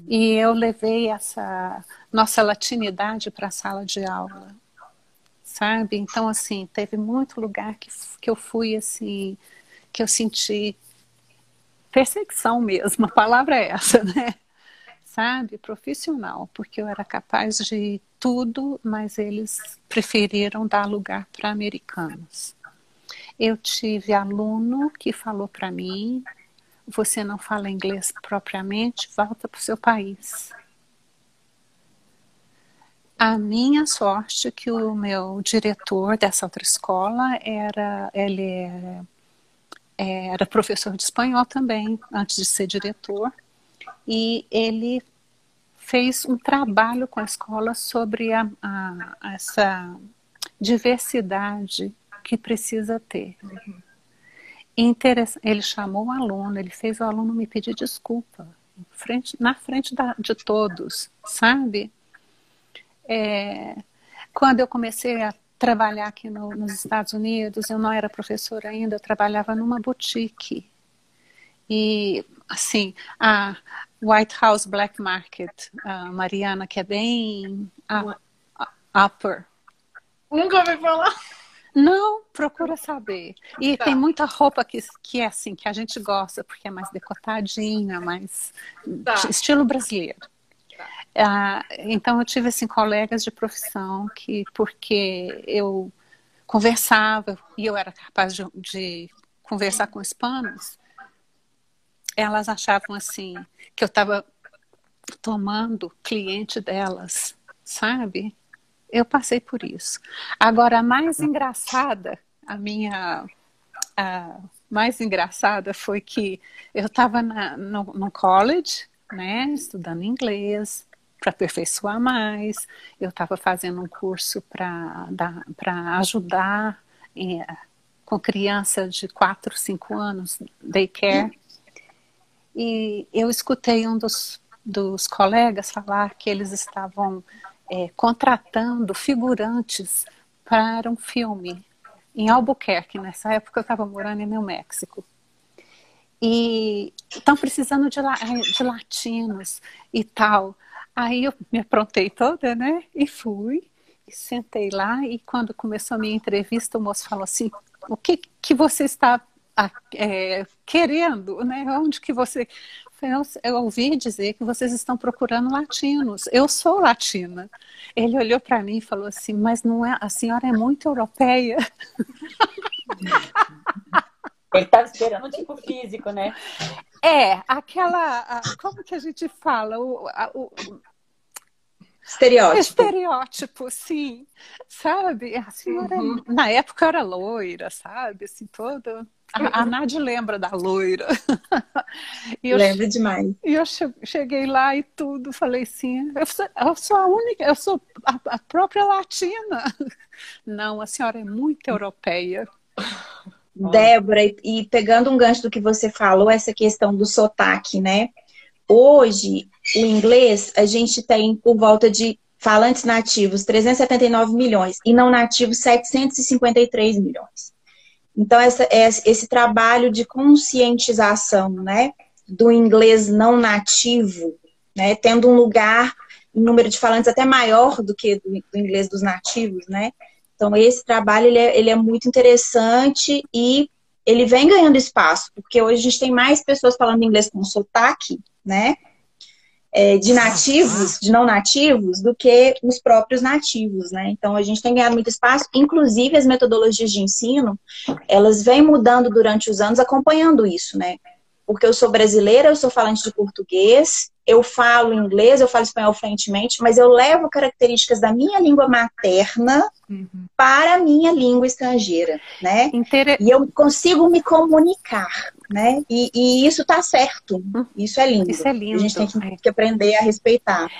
E 0.07 0.35
eu 0.35 0.53
levei 0.53 1.09
essa 1.09 1.85
nossa 2.13 2.43
latinidade 2.43 3.31
para 3.31 3.49
a 3.49 3.51
sala 3.51 3.85
de 3.85 4.05
aula, 4.05 4.55
sabe? 5.43 5.97
Então, 5.97 6.29
assim, 6.29 6.69
teve 6.73 6.97
muito 6.97 7.41
lugar 7.41 7.75
que, 7.77 7.91
que 8.21 8.31
eu 8.31 8.37
fui, 8.37 8.77
assim, 8.77 9.37
que 9.93 10.03
eu 10.03 10.09
senti 10.09 10.77
perseguição 11.91 12.61
mesmo, 12.61 13.05
a 13.07 13.09
palavra 13.09 13.57
é 13.57 13.69
essa, 13.69 14.03
né? 14.03 14.35
Sabe? 15.05 15.59
Profissional, 15.59 16.49
porque 16.55 16.81
eu 16.81 16.89
era 16.89 17.05
capaz 17.05 17.59
de 17.59 18.01
tudo, 18.23 18.79
mas 18.85 19.19
eles 19.19 19.81
preferiram 19.89 20.65
dar 20.65 20.87
lugar 20.87 21.27
para 21.37 21.51
americanos. 21.51 22.55
Eu 23.37 23.57
tive 23.57 24.13
aluno 24.13 24.93
que 24.93 25.13
falou 25.13 25.49
para 25.49 25.73
mim: 25.73 26.23
você 26.87 27.25
não 27.25 27.37
fala 27.37 27.69
inglês 27.69 28.13
propriamente, 28.23 29.11
volta 29.17 29.49
para 29.49 29.59
o 29.59 29.61
seu 29.61 29.77
país. 29.77 30.53
A 33.19 33.37
minha 33.37 33.87
sorte 33.87 34.47
é 34.47 34.53
que 34.53 34.71
o 34.71 34.95
meu 34.95 35.43
diretor 35.43 36.17
dessa 36.17 36.47
outra 36.47 36.63
escola 36.63 37.37
era, 37.43 38.09
ele 38.15 39.05
é, 39.99 40.29
era 40.29 40.47
professor 40.47 40.97
de 40.97 41.03
espanhol 41.03 41.45
também, 41.45 41.99
antes 42.13 42.37
de 42.37 42.45
ser 42.45 42.69
diretor, 42.69 43.33
e 44.07 44.47
ele 44.49 45.03
fez 45.93 46.25
um 46.25 46.39
trabalho 46.39 47.07
com 47.07 47.21
a 47.21 47.25
escola 47.25 47.75
sobre 47.75 48.33
a, 48.33 48.49
a, 48.63 49.35
essa 49.35 49.95
diversidade 50.59 51.95
que 52.25 52.35
precisa 52.39 52.99
ter. 52.99 53.37
Ele 54.75 55.61
chamou 55.61 56.07
o 56.07 56.11
aluno, 56.11 56.59
ele 56.59 56.71
fez 56.71 56.99
o 56.99 57.05
aluno 57.05 57.35
me 57.35 57.47
pedir 57.47 57.75
desculpa 57.75 58.49
frente, 58.93 59.37
na 59.39 59.55
frente 59.55 59.95
da, 59.95 60.15
de 60.19 60.35
todos, 60.35 61.11
sabe? 61.27 61.93
É, 63.07 63.77
quando 64.33 64.61
eu 64.61 64.67
comecei 64.67 65.23
a 65.23 65.35
trabalhar 65.59 66.07
aqui 66.07 66.31
no, 66.31 66.57
nos 66.57 66.73
Estados 66.73 67.13
Unidos, 67.13 67.69
eu 67.69 67.79
não 67.79 67.93
era 67.93 68.09
professora 68.09 68.71
ainda, 68.71 68.97
eu 68.97 69.01
trabalhava 69.01 69.55
numa 69.55 69.79
boutique. 69.79 70.67
E, 71.69 72.25
assim, 72.53 72.95
a 73.19 73.57
White 74.01 74.37
House 74.41 74.67
Black 74.67 75.01
Market, 75.01 75.71
a 75.85 76.07
Mariana, 76.07 76.67
que 76.67 76.81
é 76.81 76.85
bem 76.85 77.71
a, 77.89 78.17
a, 78.93 79.07
upper. 79.07 79.47
Nunca 80.31 80.59
ouvi 80.59 80.77
falar. 80.79 81.15
Não, 81.75 82.23
procura 82.33 82.77
saber. 82.77 83.35
E 83.59 83.77
tá. 83.77 83.87
tem 83.87 83.95
muita 83.95 84.27
roupa 84.27 84.63
que, 84.65 84.79
que 85.03 85.21
é 85.21 85.27
assim, 85.27 85.55
que 85.55 85.67
a 85.67 85.73
gente 85.73 85.99
gosta, 86.01 86.45
porque 86.45 86.69
é 86.69 86.71
mais 86.71 86.91
decotadinha, 86.91 88.01
mais 88.01 88.53
tá. 89.05 89.15
estilo 89.31 89.65
brasileiro. 89.65 90.19
Ah, 91.15 91.65
então 91.79 92.19
eu 92.19 92.25
tive 92.25 92.49
assim 92.49 92.67
colegas 92.67 93.23
de 93.23 93.31
profissão 93.31 94.09
que 94.15 94.45
porque 94.55 95.45
eu 95.47 95.93
conversava 96.47 97.39
e 97.57 97.67
eu 97.67 97.77
era 97.77 97.93
capaz 97.93 98.35
de, 98.35 98.45
de 98.55 99.11
conversar 99.43 99.87
com 99.87 100.01
hispanos, 100.01 100.79
elas 102.17 102.49
achavam 102.49 102.97
assim 102.97 103.35
que 103.75 103.85
eu 103.85 103.87
estava 103.87 104.25
tomando 105.21 105.93
cliente 106.03 106.61
delas, 106.61 107.35
sabe? 107.65 108.35
Eu 108.91 109.05
passei 109.05 109.41
por 109.41 109.65
isso. 109.65 110.01
Agora 110.39 110.79
a 110.79 110.83
mais 110.83 111.21
engraçada, 111.21 112.19
a 112.47 112.57
minha 112.57 113.25
a 113.97 114.41
mais 114.71 115.01
engraçada 115.01 115.75
foi 115.75 116.01
que 116.01 116.41
eu 116.75 116.87
estava 116.87 117.23
no, 117.23 117.85
no 117.85 118.11
college, 118.11 118.87
né, 119.13 119.45
estudando 119.53 120.03
inglês 120.03 120.87
para 121.21 121.31
aperfeiçoar 121.31 122.01
mais. 122.01 122.67
Eu 123.01 123.11
estava 123.11 123.37
fazendo 123.37 123.83
um 123.83 123.87
curso 123.87 124.43
para 124.43 125.09
ajudar 125.99 126.83
é, 127.15 127.47
com 128.05 128.19
criança 128.19 128.89
de 128.89 129.09
4, 129.09 129.57
5 129.57 129.95
anos, 129.95 130.39
daycare. 130.61 131.39
E 132.55 133.07
eu 133.13 133.31
escutei 133.31 133.87
um 133.87 133.97
dos, 133.97 134.41
dos 134.65 135.07
colegas 135.07 135.71
falar 135.71 136.15
que 136.15 136.29
eles 136.29 136.53
estavam 136.53 137.25
é, 137.71 137.89
contratando 137.97 138.95
figurantes 138.95 140.05
para 140.45 140.91
um 140.91 140.97
filme 140.97 141.65
em 142.15 142.29
Albuquerque. 142.29 142.99
Nessa 142.99 143.33
época 143.33 143.61
eu 143.61 143.63
estava 143.63 143.87
morando 143.87 144.21
em 144.21 144.27
New 144.27 144.43
México. 144.43 145.05
E 146.21 146.93
estão 147.11 147.37
precisando 147.37 147.89
de, 147.89 148.01
de 148.53 148.63
latinos 148.63 149.61
e 149.93 150.05
tal. 150.05 150.55
Aí 150.95 151.25
eu 151.25 151.35
me 151.51 151.59
aprontei 151.59 152.11
toda, 152.11 152.55
né? 152.55 152.85
E 152.95 153.07
fui, 153.07 153.69
e 154.07 154.13
sentei 154.13 154.71
lá. 154.71 155.05
E 155.05 155.19
quando 155.19 155.55
começou 155.55 155.97
a 155.97 155.99
minha 155.99 156.15
entrevista, 156.15 156.79
o 156.79 156.81
moço 156.81 157.09
falou 157.09 157.25
assim: 157.25 157.51
O 157.89 157.97
que, 157.97 158.21
que 158.41 158.55
você 158.55 158.85
está 158.85 159.21
é, 159.95 160.47
querendo, 160.65 161.45
né? 161.45 161.65
Onde 161.79 162.01
que 162.01 162.13
você. 162.13 162.47
Eu 163.43 163.57
ouvi 163.57 163.97
dizer 163.97 164.35
que 164.35 164.45
vocês 164.45 164.73
estão 164.73 164.97
procurando 164.97 165.53
latinos. 165.53 166.29
Eu 166.31 166.47
sou 166.47 166.79
latina. 166.79 167.51
Ele 167.97 168.17
olhou 168.17 168.39
para 168.39 168.63
mim 168.63 168.77
e 168.77 168.81
falou 168.81 169.07
assim: 169.07 169.33
Mas 169.33 169.65
não 169.65 169.85
é, 169.85 169.99
a 170.01 170.09
senhora 170.09 170.47
é 170.47 170.53
muito 170.53 170.89
europeia. 170.89 171.57
Ele 174.55 174.65
estava 174.65 174.85
esperando 174.85 175.27
um 175.27 175.31
tipo 175.31 175.57
físico, 175.57 176.11
né? 176.11 176.37
É, 177.03 177.43
aquela. 177.49 178.43
Como 178.61 178.85
que 178.85 178.95
a 178.95 178.99
gente 178.99 179.27
fala? 179.27 179.79
O, 179.79 180.07
o, 180.35 180.53
Estereótipo. 182.05 182.59
Estereótipo, 182.59 183.71
sim. 183.71 184.27
Sabe? 184.69 185.37
A 185.37 185.51
senhora, 185.51 185.97
uhum. 185.97 186.23
na 186.27 186.51
época, 186.51 186.87
era 186.87 187.03
loira, 187.03 187.71
sabe? 187.71 188.25
Assim, 188.25 188.47
toda. 188.47 189.07
A, 189.33 189.63
a 189.63 189.67
Nádia 189.67 190.01
lembra 190.01 190.39
da 190.39 190.51
loira. 190.51 191.07
Lembro 192.43 192.89
demais. 192.89 193.35
E 193.45 193.55
eu 193.55 193.65
cheguei 194.03 194.47
lá 194.47 194.77
e 194.77 194.83
tudo, 194.83 195.33
falei 195.33 195.63
assim, 195.63 196.13
eu 196.15 196.27
sou, 196.27 196.49
eu 196.61 196.77
sou 196.77 196.97
a 196.97 197.07
única, 197.07 197.45
eu 197.45 197.55
sou 197.55 197.81
a, 198.05 198.21
a, 198.27 198.39
própria 198.39 198.85
latina. 198.85 199.65
Não, 200.47 200.81
a 200.81 200.87
senhora 200.87 201.21
é 201.21 201.25
muito 201.25 201.69
europeia. 201.69 202.47
Débora, 203.55 204.23
e 204.25 204.67
pegando 204.71 205.11
um 205.11 205.17
gancho 205.17 205.43
do 205.43 205.51
que 205.51 205.61
você 205.61 205.91
falou, 205.91 206.31
essa 206.31 206.55
questão 206.55 206.95
do 206.95 207.05
sotaque, 207.05 207.81
né? 207.81 208.09
Hoje, 208.69 209.49
o 209.77 209.81
inglês, 209.81 210.53
a 210.57 210.65
gente 210.65 211.03
tem 211.03 211.37
por 211.37 211.57
volta 211.57 211.91
de 211.91 212.19
falantes 212.39 212.85
nativos 212.85 213.45
379 213.45 214.33
milhões 214.35 214.79
e 214.85 214.93
não 214.93 215.11
nativos 215.11 215.59
753 215.59 216.99
milhões. 216.99 217.53
Então, 218.17 218.39
essa, 218.39 218.69
esse 218.73 219.27
trabalho 219.27 219.91
de 219.91 220.05
conscientização 220.05 221.49
né, 221.51 221.93
do 222.29 222.51
inglês 222.51 223.09
não 223.09 223.37
nativo, 223.37 224.35
né, 224.77 224.95
tendo 224.95 225.29
um 225.29 225.35
lugar, 225.35 225.95
um 226.35 226.43
número 226.43 226.69
de 226.69 226.79
falantes 226.79 227.09
até 227.09 227.25
maior 227.25 227.83
do 227.83 227.95
que 227.95 228.17
do, 228.17 228.31
do 228.31 228.59
inglês 228.59 228.89
dos 228.89 229.03
nativos, 229.03 229.67
né? 229.69 229.93
Então, 230.35 230.57
esse 230.57 230.85
trabalho 230.85 231.27
ele 231.27 231.39
é, 231.39 231.59
ele 231.59 231.71
é 231.71 231.77
muito 231.77 232.09
interessante 232.09 233.23
e 233.33 233.71
ele 234.05 234.25
vem 234.25 234.49
ganhando 234.49 234.77
espaço, 234.77 235.31
porque 235.35 235.63
hoje 235.63 235.81
a 235.81 235.83
gente 235.83 236.01
tem 236.01 236.11
mais 236.11 236.43
pessoas 236.43 236.75
falando 236.77 237.05
inglês 237.05 237.31
com 237.31 237.45
sotaque, 237.45 238.19
né? 238.45 238.75
É, 239.73 239.97
de 239.97 240.13
nativos, 240.13 240.99
de 241.01 241.11
não 241.11 241.25
nativos, 241.25 242.01
do 242.03 242.15
que 242.15 242.55
os 242.63 242.79
próprios 242.79 243.23
nativos, 243.23 243.91
né? 243.91 244.11
Então 244.11 244.37
a 244.37 244.43
gente 244.43 244.61
tem 244.61 244.75
ganhado 244.75 244.95
muito 244.95 245.09
espaço, 245.09 245.47
inclusive 245.55 246.17
as 246.17 246.27
metodologias 246.27 246.93
de 246.93 247.01
ensino, 247.01 247.59
elas 248.07 248.43
vêm 248.43 248.63
mudando 248.63 249.09
durante 249.09 249.51
os 249.51 249.61
anos, 249.61 249.81
acompanhando 249.81 250.47
isso, 250.47 250.77
né? 250.77 250.97
Porque 251.47 251.67
eu 251.67 251.73
sou 251.73 251.91
brasileira, 251.91 252.51
eu 252.51 252.57
sou 252.57 252.71
falante 252.71 253.03
de 253.03 253.13
português, 253.13 254.11
eu 254.27 254.43
falo 254.43 254.93
inglês, 254.93 255.41
eu 255.41 255.49
falo 255.49 255.65
espanhol 255.65 255.93
fluentemente, 255.93 256.63
mas 256.63 256.79
eu 256.79 256.89
levo 256.89 257.29
características 257.29 258.01
da 258.01 258.13
minha 258.13 258.39
língua 258.39 258.69
materna 258.69 259.69
uhum. 259.91 260.07
para 260.37 260.75
a 260.75 260.79
minha 260.79 261.11
língua 261.11 261.47
estrangeira, 261.47 262.21
né? 262.41 262.71
Inter... 262.73 263.17
E 263.21 263.29
eu 263.29 263.49
consigo 263.53 264.09
me 264.09 264.23
comunicar, 264.23 265.33
né? 265.53 265.83
E, 265.89 266.11
e 266.15 266.47
isso 266.47 266.63
está 266.63 266.81
certo, 266.83 267.43
isso 267.77 268.01
é 268.01 268.11
lindo. 268.11 268.31
Isso 268.31 268.47
é 268.47 268.53
lindo. 268.53 268.77
A 268.77 268.79
gente 268.79 268.95
tem 268.95 269.07
que, 269.07 269.37
que 269.43 269.49
aprender 269.49 269.95
a 269.97 270.03
respeitar. 270.03 270.71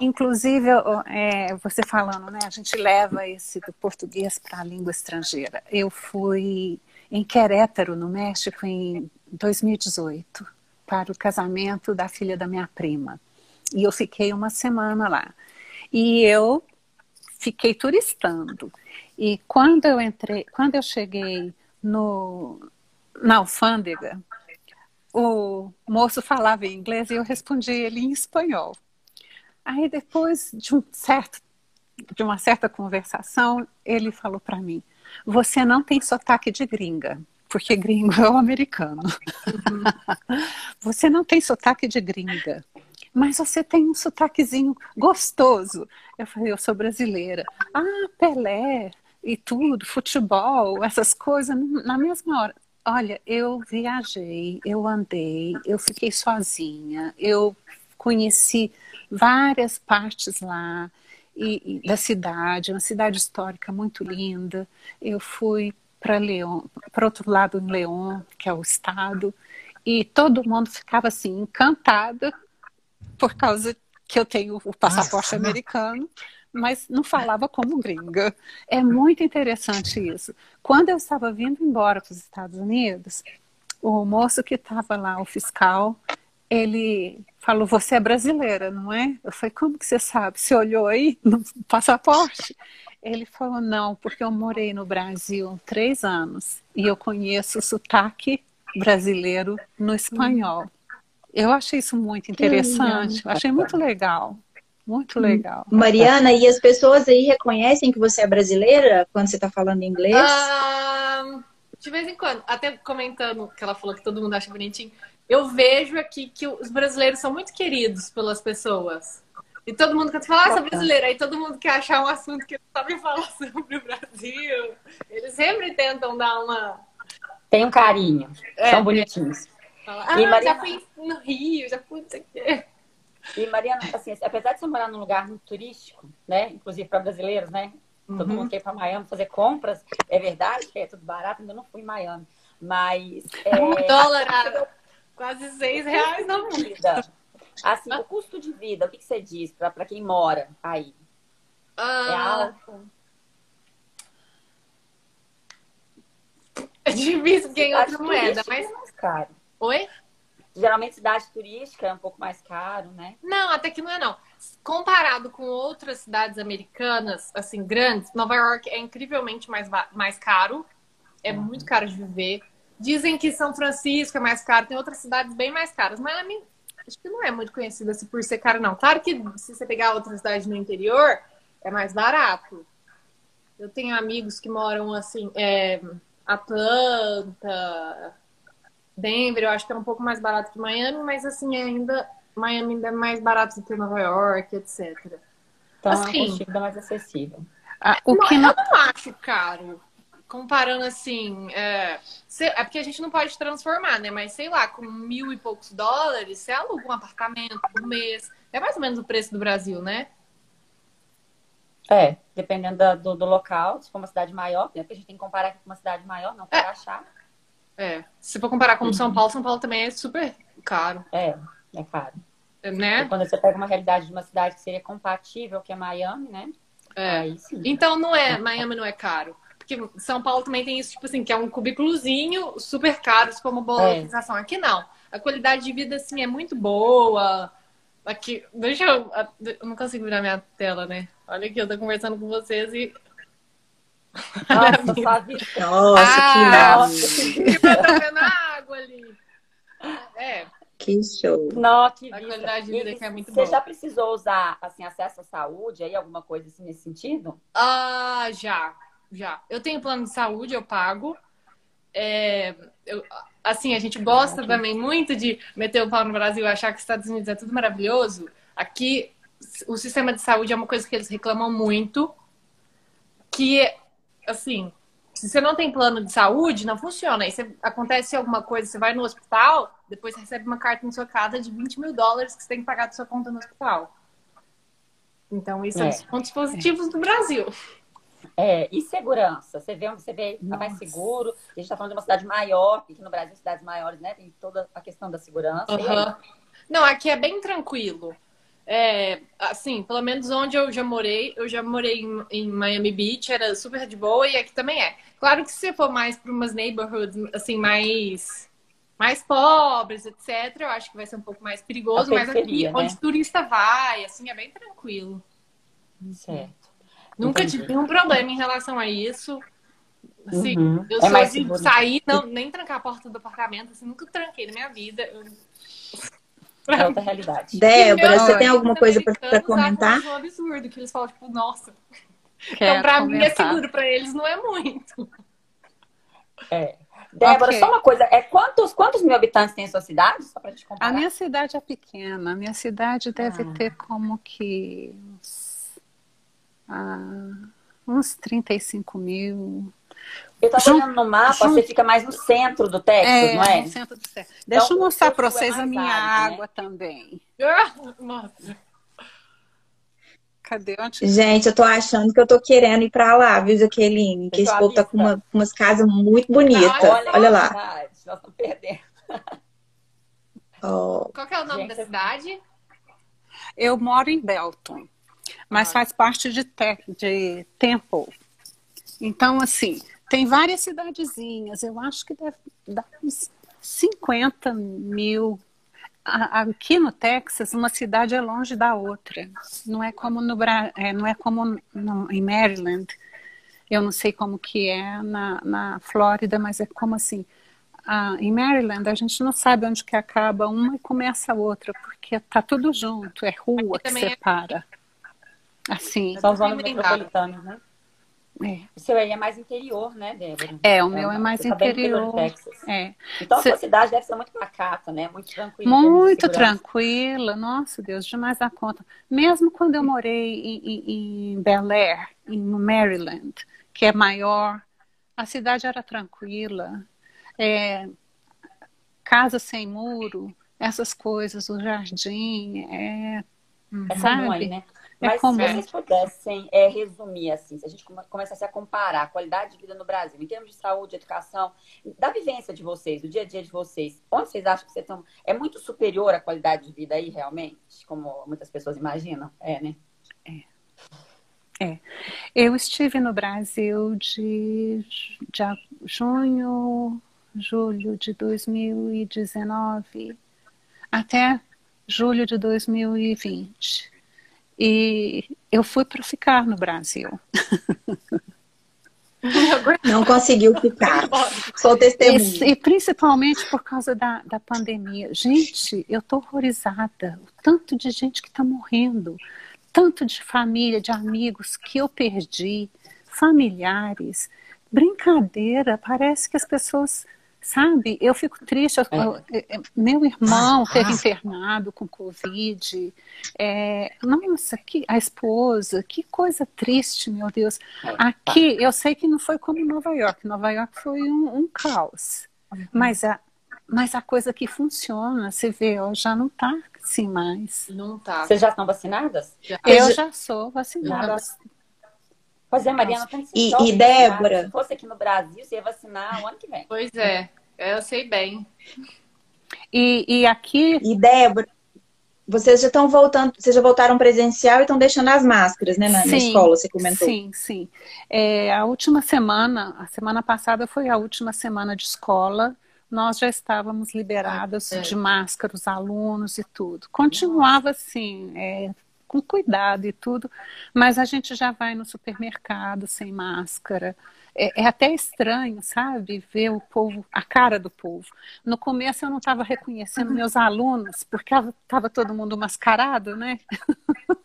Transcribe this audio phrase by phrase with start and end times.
[0.00, 0.68] Inclusive,
[1.06, 2.40] é, você falando, né?
[2.44, 5.62] A gente leva esse do português para a língua estrangeira.
[5.70, 6.78] Eu fui
[7.10, 10.46] em Querétaro, no México, em 2018
[10.86, 13.20] para o casamento da filha da minha prima.
[13.74, 15.34] E eu fiquei uma semana lá.
[15.92, 16.62] E eu
[17.38, 18.72] fiquei turistando.
[19.16, 21.52] E quando eu entrei, quando eu cheguei
[21.82, 22.60] no,
[23.20, 24.20] na alfândega,
[25.12, 28.76] o moço falava em inglês e eu respondi ele em espanhol.
[29.64, 31.40] Aí depois de um certo
[32.16, 34.82] de uma certa conversação, ele falou para mim:
[35.26, 37.20] "Você não tem sotaque de gringa"
[37.52, 39.02] porque gringo é o americano.
[39.46, 39.84] Uhum.
[40.80, 42.64] você não tem sotaque de gringa,
[43.12, 45.86] mas você tem um sotaquezinho gostoso.
[46.16, 47.44] Eu falei, eu sou brasileira.
[47.74, 48.90] Ah, Pelé
[49.22, 51.54] e tudo, futebol, essas coisas,
[51.84, 52.54] na mesma hora.
[52.84, 57.56] Olha, eu viajei, eu andei, eu fiquei sozinha, eu
[57.96, 58.72] conheci
[59.08, 60.90] várias partes lá
[61.36, 64.68] e, e da cidade, uma cidade histórica muito linda.
[65.00, 69.32] Eu fui para Leão, para outro lado em Leão, que é o estado,
[69.86, 72.32] e todo mundo ficava assim encantada
[73.16, 73.76] por causa
[74.08, 76.10] que eu tenho o passaporte americano,
[76.52, 78.34] mas não falava como gringa.
[78.68, 80.34] É muito interessante isso.
[80.62, 83.22] Quando eu estava vindo embora para os Estados Unidos,
[83.80, 85.98] o moço que estava lá, o fiscal,
[86.50, 89.16] ele falou: Você é brasileira, não é?
[89.24, 90.38] Eu falei: Como que você sabe?
[90.38, 92.54] Você olhou aí no passaporte?
[93.02, 98.40] Ele falou, não, porque eu morei no Brasil três anos e eu conheço o sotaque
[98.76, 100.70] brasileiro no espanhol.
[101.34, 104.38] Eu achei isso muito interessante, achei muito legal.
[104.86, 105.22] Muito hum.
[105.22, 105.64] legal.
[105.70, 110.16] Mariana, e as pessoas aí reconhecem que você é brasileira quando você está falando inglês?
[110.16, 111.40] Ah,
[111.78, 112.42] de vez em quando.
[112.46, 114.90] Até comentando que ela falou que todo mundo acha bonitinho.
[115.28, 119.22] Eu vejo aqui que os brasileiros são muito queridos pelas pessoas.
[119.64, 121.06] E todo mundo quer falar, ah, sou brasileira.
[121.06, 124.74] Aí todo mundo quer achar um assunto que sabe falar sobre o Brasil.
[125.08, 126.80] Eles sempre tentam dar uma.
[127.48, 128.30] Tem um carinho.
[128.56, 129.46] É, São bonitinhos.
[129.86, 130.42] ah, e Mariana...
[130.42, 132.64] já fui no Rio, já fui isso aqui.
[133.36, 136.50] E Mariana, assim, apesar de você morar num lugar muito turístico, né?
[136.50, 137.72] Inclusive para brasileiros, né?
[138.06, 138.36] Todo uhum.
[138.36, 139.84] mundo quer ir para Miami fazer compras.
[140.08, 142.26] É verdade que é tudo barato, ainda não fui em Miami.
[142.60, 143.24] Mas.
[143.44, 143.60] É...
[143.60, 144.66] Um dólar, a...
[145.16, 147.02] quase seis reais na vida.
[147.62, 150.94] Assim, o custo de vida, o que, que você diz para quem mora aí?
[151.76, 152.90] Ah, é alto?
[156.84, 158.66] É difícil quem outra moeda, mas.
[158.66, 159.28] É mais caro.
[159.60, 159.88] Oi?
[160.54, 163.16] Geralmente cidade turística é um pouco mais caro, né?
[163.22, 164.16] Não, até que não é não.
[164.62, 170.66] Comparado com outras cidades americanas, assim, grandes, Nova York é incrivelmente mais, mais caro.
[171.22, 171.40] É uhum.
[171.40, 172.42] muito caro de viver.
[172.78, 175.98] Dizem que São Francisco é mais caro, tem outras cidades bem mais caras.
[175.98, 176.42] Miami
[176.86, 178.74] acho que não é muito conhecida assim, por ser caro, não.
[178.74, 181.18] Claro que se você pegar outra cidade no interior,
[181.62, 182.66] é mais barato.
[183.58, 185.80] Eu tenho amigos que moram assim, é,
[186.26, 188.14] Atlanta,
[188.96, 192.74] Denver, eu acho que é um pouco mais barato que Miami, mas assim, ainda Miami
[192.74, 195.18] ainda é mais barato do que Nova York, etc.
[195.80, 197.40] Então assim, é um mais acessível.
[197.80, 198.50] Ah, o não, que não...
[198.50, 199.80] Eu não acho caro.
[200.28, 202.00] Comparando assim, é,
[202.40, 204.10] é porque a gente não pode transformar, né?
[204.10, 208.30] Mas sei lá, com mil e poucos dólares, você aluga um apartamento por mês.
[208.52, 210.08] É mais ou menos o preço do Brasil, né?
[211.90, 214.82] É, dependendo do, do local, se for uma cidade maior, né?
[214.82, 216.68] Porque a gente tem que comparar com uma cidade maior, não para é.
[216.68, 217.04] achar.
[217.76, 221.04] É, se for comparar com São Paulo, São Paulo também é super caro.
[221.12, 221.36] É,
[221.74, 222.14] é caro.
[222.64, 223.06] Né?
[223.06, 226.52] quando você pega uma realidade de uma cidade que seria compatível, que é Miami, né?
[226.94, 227.24] É.
[227.64, 229.36] Então não é, Miami não é caro.
[229.58, 233.60] Porque São Paulo também tem isso, tipo assim, que é um cubículozinho super caro, uma
[233.60, 233.88] boa é.
[233.88, 234.36] localização.
[234.36, 234.84] Aqui não.
[235.10, 237.52] A qualidade de vida, assim, é muito boa.
[238.04, 239.10] Aqui, deixa eu.
[239.40, 241.08] Eu não consigo virar minha tela, né?
[241.28, 242.92] Olha aqui, eu tô conversando com vocês e.
[244.48, 244.60] Nossa?
[244.78, 245.38] Nossa, ah, que maravilha!
[247.60, 249.16] Tá vendo a água ali.
[250.16, 250.46] É.
[250.78, 251.48] Que show.
[251.54, 253.46] Nossa, que a qualidade de vida e, que é muito Você boa.
[253.46, 257.40] já precisou usar, assim, acesso à saúde aí, alguma coisa assim nesse sentido?
[257.54, 258.74] Ah, já.
[259.12, 259.40] Já.
[259.48, 261.16] Eu tenho plano de saúde, eu pago.
[261.94, 262.54] É,
[262.84, 263.04] eu,
[263.44, 266.76] assim, a gente gosta também muito de meter o pau no Brasil e achar que
[266.76, 268.28] os Estados Unidos é tudo maravilhoso.
[268.56, 269.12] Aqui,
[269.66, 272.12] o sistema de saúde é uma coisa que eles reclamam muito.
[273.30, 273.72] Que,
[274.32, 274.72] assim,
[275.14, 277.24] se você não tem plano de saúde, não funciona.
[277.24, 280.92] Aí você, acontece alguma coisa, você vai no hospital, depois você recebe uma carta na
[280.92, 283.38] sua casa de 20 mil dólares que você tem que pagar da sua conta no
[283.38, 283.94] hospital.
[285.30, 286.90] Então, isso é, é os pontos positivos é.
[286.90, 287.46] do Brasil.
[288.36, 289.60] É, e segurança?
[289.60, 291.30] Você vê onde você vê tá mais seguro?
[291.30, 294.14] A gente está falando de uma cidade maior, que no Brasil, cidades maiores, né?
[294.14, 295.72] Tem toda a questão da segurança.
[295.72, 296.14] Uhum.
[296.70, 298.14] Não, aqui é bem tranquilo.
[298.66, 303.32] É, assim, pelo menos onde eu já morei, eu já morei em, em, Miami Beach,
[303.32, 304.96] era super de boa e aqui também é.
[305.18, 308.48] Claro que se você for mais para umas neighborhoods, assim, mais,
[308.96, 312.72] mais pobres, etc., eu acho que vai ser um pouco mais perigoso, mas aqui, né?
[312.74, 315.22] onde turista vai, assim, é bem tranquilo.
[316.12, 316.70] Certo.
[317.18, 317.58] Nunca Entendi.
[317.58, 319.40] tive nenhum problema em relação a isso.
[320.26, 320.86] Assim, uhum.
[320.88, 324.46] eu é sou de sair, não, nem trancar a porta do apartamento, assim, nunca tranquei
[324.46, 325.02] na minha vida.
[325.02, 325.24] Eu...
[326.68, 327.58] É outra realidade.
[327.58, 330.04] Débora, você tem alguma coisa para comentar?
[330.04, 331.74] É um absurdo, que eles falam, tipo, nossa.
[332.56, 333.08] Quer então, pra comentar.
[333.08, 335.08] mim é seguro, pra eles não é muito.
[336.50, 336.76] É.
[337.12, 337.60] Débora, okay.
[337.60, 340.24] só uma coisa, é quantos, quantos mil habitantes tem a sua cidade?
[340.24, 340.90] Só pra te comparar.
[340.90, 342.32] A minha cidade é pequena.
[342.32, 343.52] A minha cidade deve ah.
[343.54, 345.78] ter como que uns,
[346.68, 347.48] ah,
[347.86, 349.72] uns 35 mil.
[350.42, 353.44] Eu estava olhando no mapa, junto, você fica mais no centro do Texas, é, não
[353.44, 353.62] é?
[353.62, 354.36] No centro do Texas.
[354.44, 356.48] Deixa então, eu mostrar para vocês é a minha água né?
[356.52, 357.20] também.
[358.00, 358.56] Nossa.
[360.42, 360.76] Cadê?
[360.80, 361.06] Onde...
[361.06, 364.30] Gente, eu tô achando que eu tô querendo ir para lá, viu, Jaqueline?
[364.30, 366.82] Que esse povo tá com uma, umas casas muito bonitas.
[366.82, 367.52] Olha, olha, lá.
[367.52, 368.80] Nós estamos perdendo.
[370.64, 371.10] Oh.
[371.12, 372.40] Qual é o nome Gente, da cidade?
[373.56, 374.86] Eu moro em Belton,
[375.50, 375.72] mas ah.
[375.72, 378.06] faz parte de, te de Temple.
[379.00, 379.82] Então, assim,
[380.12, 382.36] tem várias cidadezinhas, eu acho que deve
[382.68, 383.30] dar uns
[383.62, 385.40] 50 mil.
[386.04, 389.30] Aqui no Texas, uma cidade é longe da outra.
[389.66, 390.36] Não é como no
[390.76, 392.88] é, não é como no, em Maryland.
[393.70, 397.24] Eu não sei como que é na, na Flórida, mas é como assim.
[397.86, 401.72] Ah, em Maryland, a gente não sabe onde que acaba uma e começa a outra,
[401.82, 404.64] porque tá tudo junto, é rua Aqui que é separa.
[405.70, 405.72] É...
[405.72, 406.20] Assim.
[406.20, 407.58] São zonas metropolitanas, né?
[408.40, 408.60] É.
[408.74, 410.58] O seu aí é mais interior, né, Débora?
[410.62, 412.14] É, o meu é, é mais interior.
[412.66, 412.94] É.
[413.20, 415.08] Então a sua cidade deve ser muito pacata, né?
[415.12, 415.70] Muito tranquila.
[415.70, 417.36] Muito tranquila.
[417.36, 418.84] Nossa, Deus, demais a conta.
[419.10, 423.34] Mesmo quando eu morei em, em, em Bel Air, em Maryland,
[423.72, 424.62] que é maior,
[425.16, 426.84] a cidade era tranquila.
[427.38, 427.88] É,
[429.04, 433.24] casa sem muro, essas coisas, o jardim, é,
[433.90, 434.48] é sabe?
[434.48, 434.62] Né?
[435.02, 439.06] É Mas se vocês pudessem é, resumir, assim, se a gente começasse a comparar a
[439.06, 441.52] qualidade de vida no Brasil, em termos de saúde, educação,
[441.98, 444.84] da vivência de vocês, do dia a dia de vocês, onde vocês acham que vocês
[444.84, 445.04] estão.
[445.24, 447.84] É muito superior a qualidade de vida aí, realmente?
[447.86, 449.30] Como muitas pessoas imaginam?
[449.40, 449.74] É, né?
[450.24, 450.42] É.
[451.60, 451.78] É.
[452.34, 454.84] Eu estive no Brasil de,
[455.32, 455.44] de
[455.84, 457.00] junho,
[457.34, 460.16] julho de 2019
[460.90, 461.40] até
[461.88, 463.91] julho de 2020.
[464.64, 467.18] E eu fui para ficar no Brasil.
[469.82, 471.08] Não conseguiu ficar.
[471.56, 472.46] Sou testemunha.
[472.46, 475.12] E, e, principalmente por causa da, da pandemia.
[475.12, 477.18] Gente, eu estou horrorizada.
[477.24, 479.16] O tanto de gente que está morrendo.
[479.72, 482.70] Tanto de família, de amigos que eu perdi.
[483.04, 484.30] Familiares.
[484.70, 485.76] Brincadeira.
[485.76, 487.04] Parece que as pessoas
[487.42, 488.78] Sabe, eu fico triste.
[488.78, 492.94] Eu, eu, é, é, meu irmão teve internado com Covid.
[493.36, 497.58] É, nossa, que, a esposa, que coisa triste, meu Deus.
[497.98, 500.24] Aqui, eu sei que não foi como Nova York.
[500.24, 502.28] Nova York foi um, um caos.
[502.52, 502.68] Uhum.
[502.72, 503.18] Mas a,
[503.66, 507.66] mas a coisa que funciona, você vê, ó, já não está assim mais.
[507.70, 508.24] Não está.
[508.24, 509.36] Vocês já estão vacinadas?
[509.40, 509.58] Já.
[509.66, 511.16] Eu já sou vacinada.
[512.52, 514.44] Pois é, Mariana, tá e, e Débora?
[514.44, 516.66] Se fosse aqui no Brasil, você ia vacinar o ano que vem.
[516.68, 518.46] Pois é, eu sei bem.
[519.72, 520.78] E, e aqui.
[520.82, 521.48] E Débora,
[522.28, 526.02] vocês já estão voltando, vocês já voltaram presencial e estão deixando as máscaras, né, na,
[526.02, 527.08] sim, na escola, você comentou.
[527.08, 527.70] Sim, sim.
[528.10, 532.54] É, a última semana, a semana passada foi a última semana de escola.
[532.90, 534.82] Nós já estávamos liberadas é.
[534.82, 536.86] de máscara, os alunos e tudo.
[536.92, 538.72] Continuava assim, é,
[539.12, 540.30] com cuidado e tudo,
[540.72, 543.94] mas a gente já vai no supermercado sem máscara.
[544.34, 548.06] É, é, até estranho, sabe, ver o povo, a cara do povo.
[548.42, 553.38] No começo eu não estava reconhecendo meus alunos, porque estava todo mundo mascarado, né?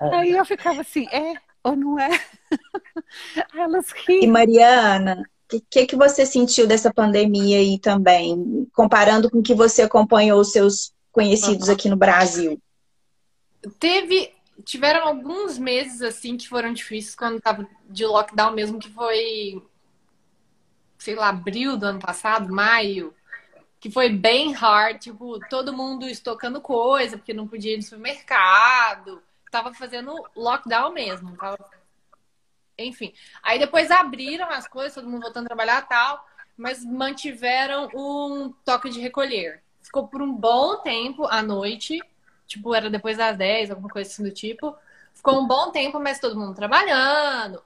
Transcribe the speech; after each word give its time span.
É. 0.00 0.16
Aí 0.16 0.32
eu 0.32 0.44
ficava 0.44 0.80
assim, 0.80 1.06
é 1.12 1.34
ou 1.62 1.76
não 1.76 1.96
é? 2.00 2.10
Elas 3.54 3.92
riam. 3.92 4.24
E 4.24 4.26
Mariana, 4.26 5.22
o 5.52 5.62
que, 5.70 5.86
que 5.86 5.94
você 5.94 6.26
sentiu 6.26 6.66
dessa 6.66 6.92
pandemia 6.92 7.58
aí 7.58 7.78
também, 7.78 8.66
comparando 8.72 9.30
com 9.30 9.38
o 9.38 9.42
que 9.42 9.54
você 9.54 9.82
acompanhou 9.82 10.40
os 10.40 10.50
seus 10.50 10.92
conhecidos 11.12 11.68
aqui 11.68 11.88
no 11.88 11.96
Brasil? 11.96 12.60
Teve. 13.78 14.34
Tiveram 14.62 15.08
alguns 15.08 15.56
meses 15.56 16.02
assim 16.02 16.36
que 16.36 16.46
foram 16.46 16.74
difíceis 16.74 17.14
quando 17.14 17.40
tava 17.40 17.66
de 17.88 18.04
lockdown 18.04 18.52
mesmo, 18.52 18.78
que 18.78 18.90
foi. 18.90 19.62
Sei 20.98 21.14
lá, 21.14 21.30
abril 21.30 21.78
do 21.78 21.86
ano 21.86 21.98
passado, 21.98 22.52
maio. 22.52 23.14
Que 23.78 23.90
foi 23.90 24.10
bem 24.10 24.52
hard, 24.52 24.98
tipo, 24.98 25.40
todo 25.48 25.72
mundo 25.72 26.06
estocando 26.06 26.60
coisa, 26.60 27.16
porque 27.16 27.32
não 27.32 27.48
podia 27.48 27.72
ir 27.72 27.78
no 27.78 27.82
supermercado. 27.82 29.22
Tava 29.50 29.72
fazendo 29.72 30.14
lockdown 30.36 30.92
mesmo. 30.92 31.34
Tava... 31.36 31.58
Enfim. 32.76 33.14
Aí 33.42 33.58
depois 33.58 33.90
abriram 33.90 34.50
as 34.50 34.68
coisas, 34.68 34.94
todo 34.94 35.08
mundo 35.08 35.22
voltando 35.22 35.46
a 35.46 35.48
trabalhar 35.48 35.88
tal, 35.88 36.22
mas 36.54 36.84
mantiveram 36.84 37.88
um 37.94 38.52
toque 38.62 38.90
de 38.90 39.00
recolher. 39.00 39.62
Ficou 39.80 40.06
por 40.06 40.20
um 40.20 40.32
bom 40.32 40.76
tempo 40.82 41.24
à 41.24 41.42
noite 41.42 41.98
tipo, 42.50 42.74
era 42.74 42.90
depois 42.90 43.16
das 43.16 43.36
10, 43.36 43.70
alguma 43.70 43.88
coisa 43.88 44.10
assim 44.10 44.24
do 44.24 44.32
tipo. 44.32 44.76
Ficou 45.14 45.40
um 45.40 45.46
bom 45.46 45.70
tempo, 45.70 46.00
mas 46.00 46.18
todo 46.18 46.38
mundo 46.38 46.54
trabalhando. 46.54 47.62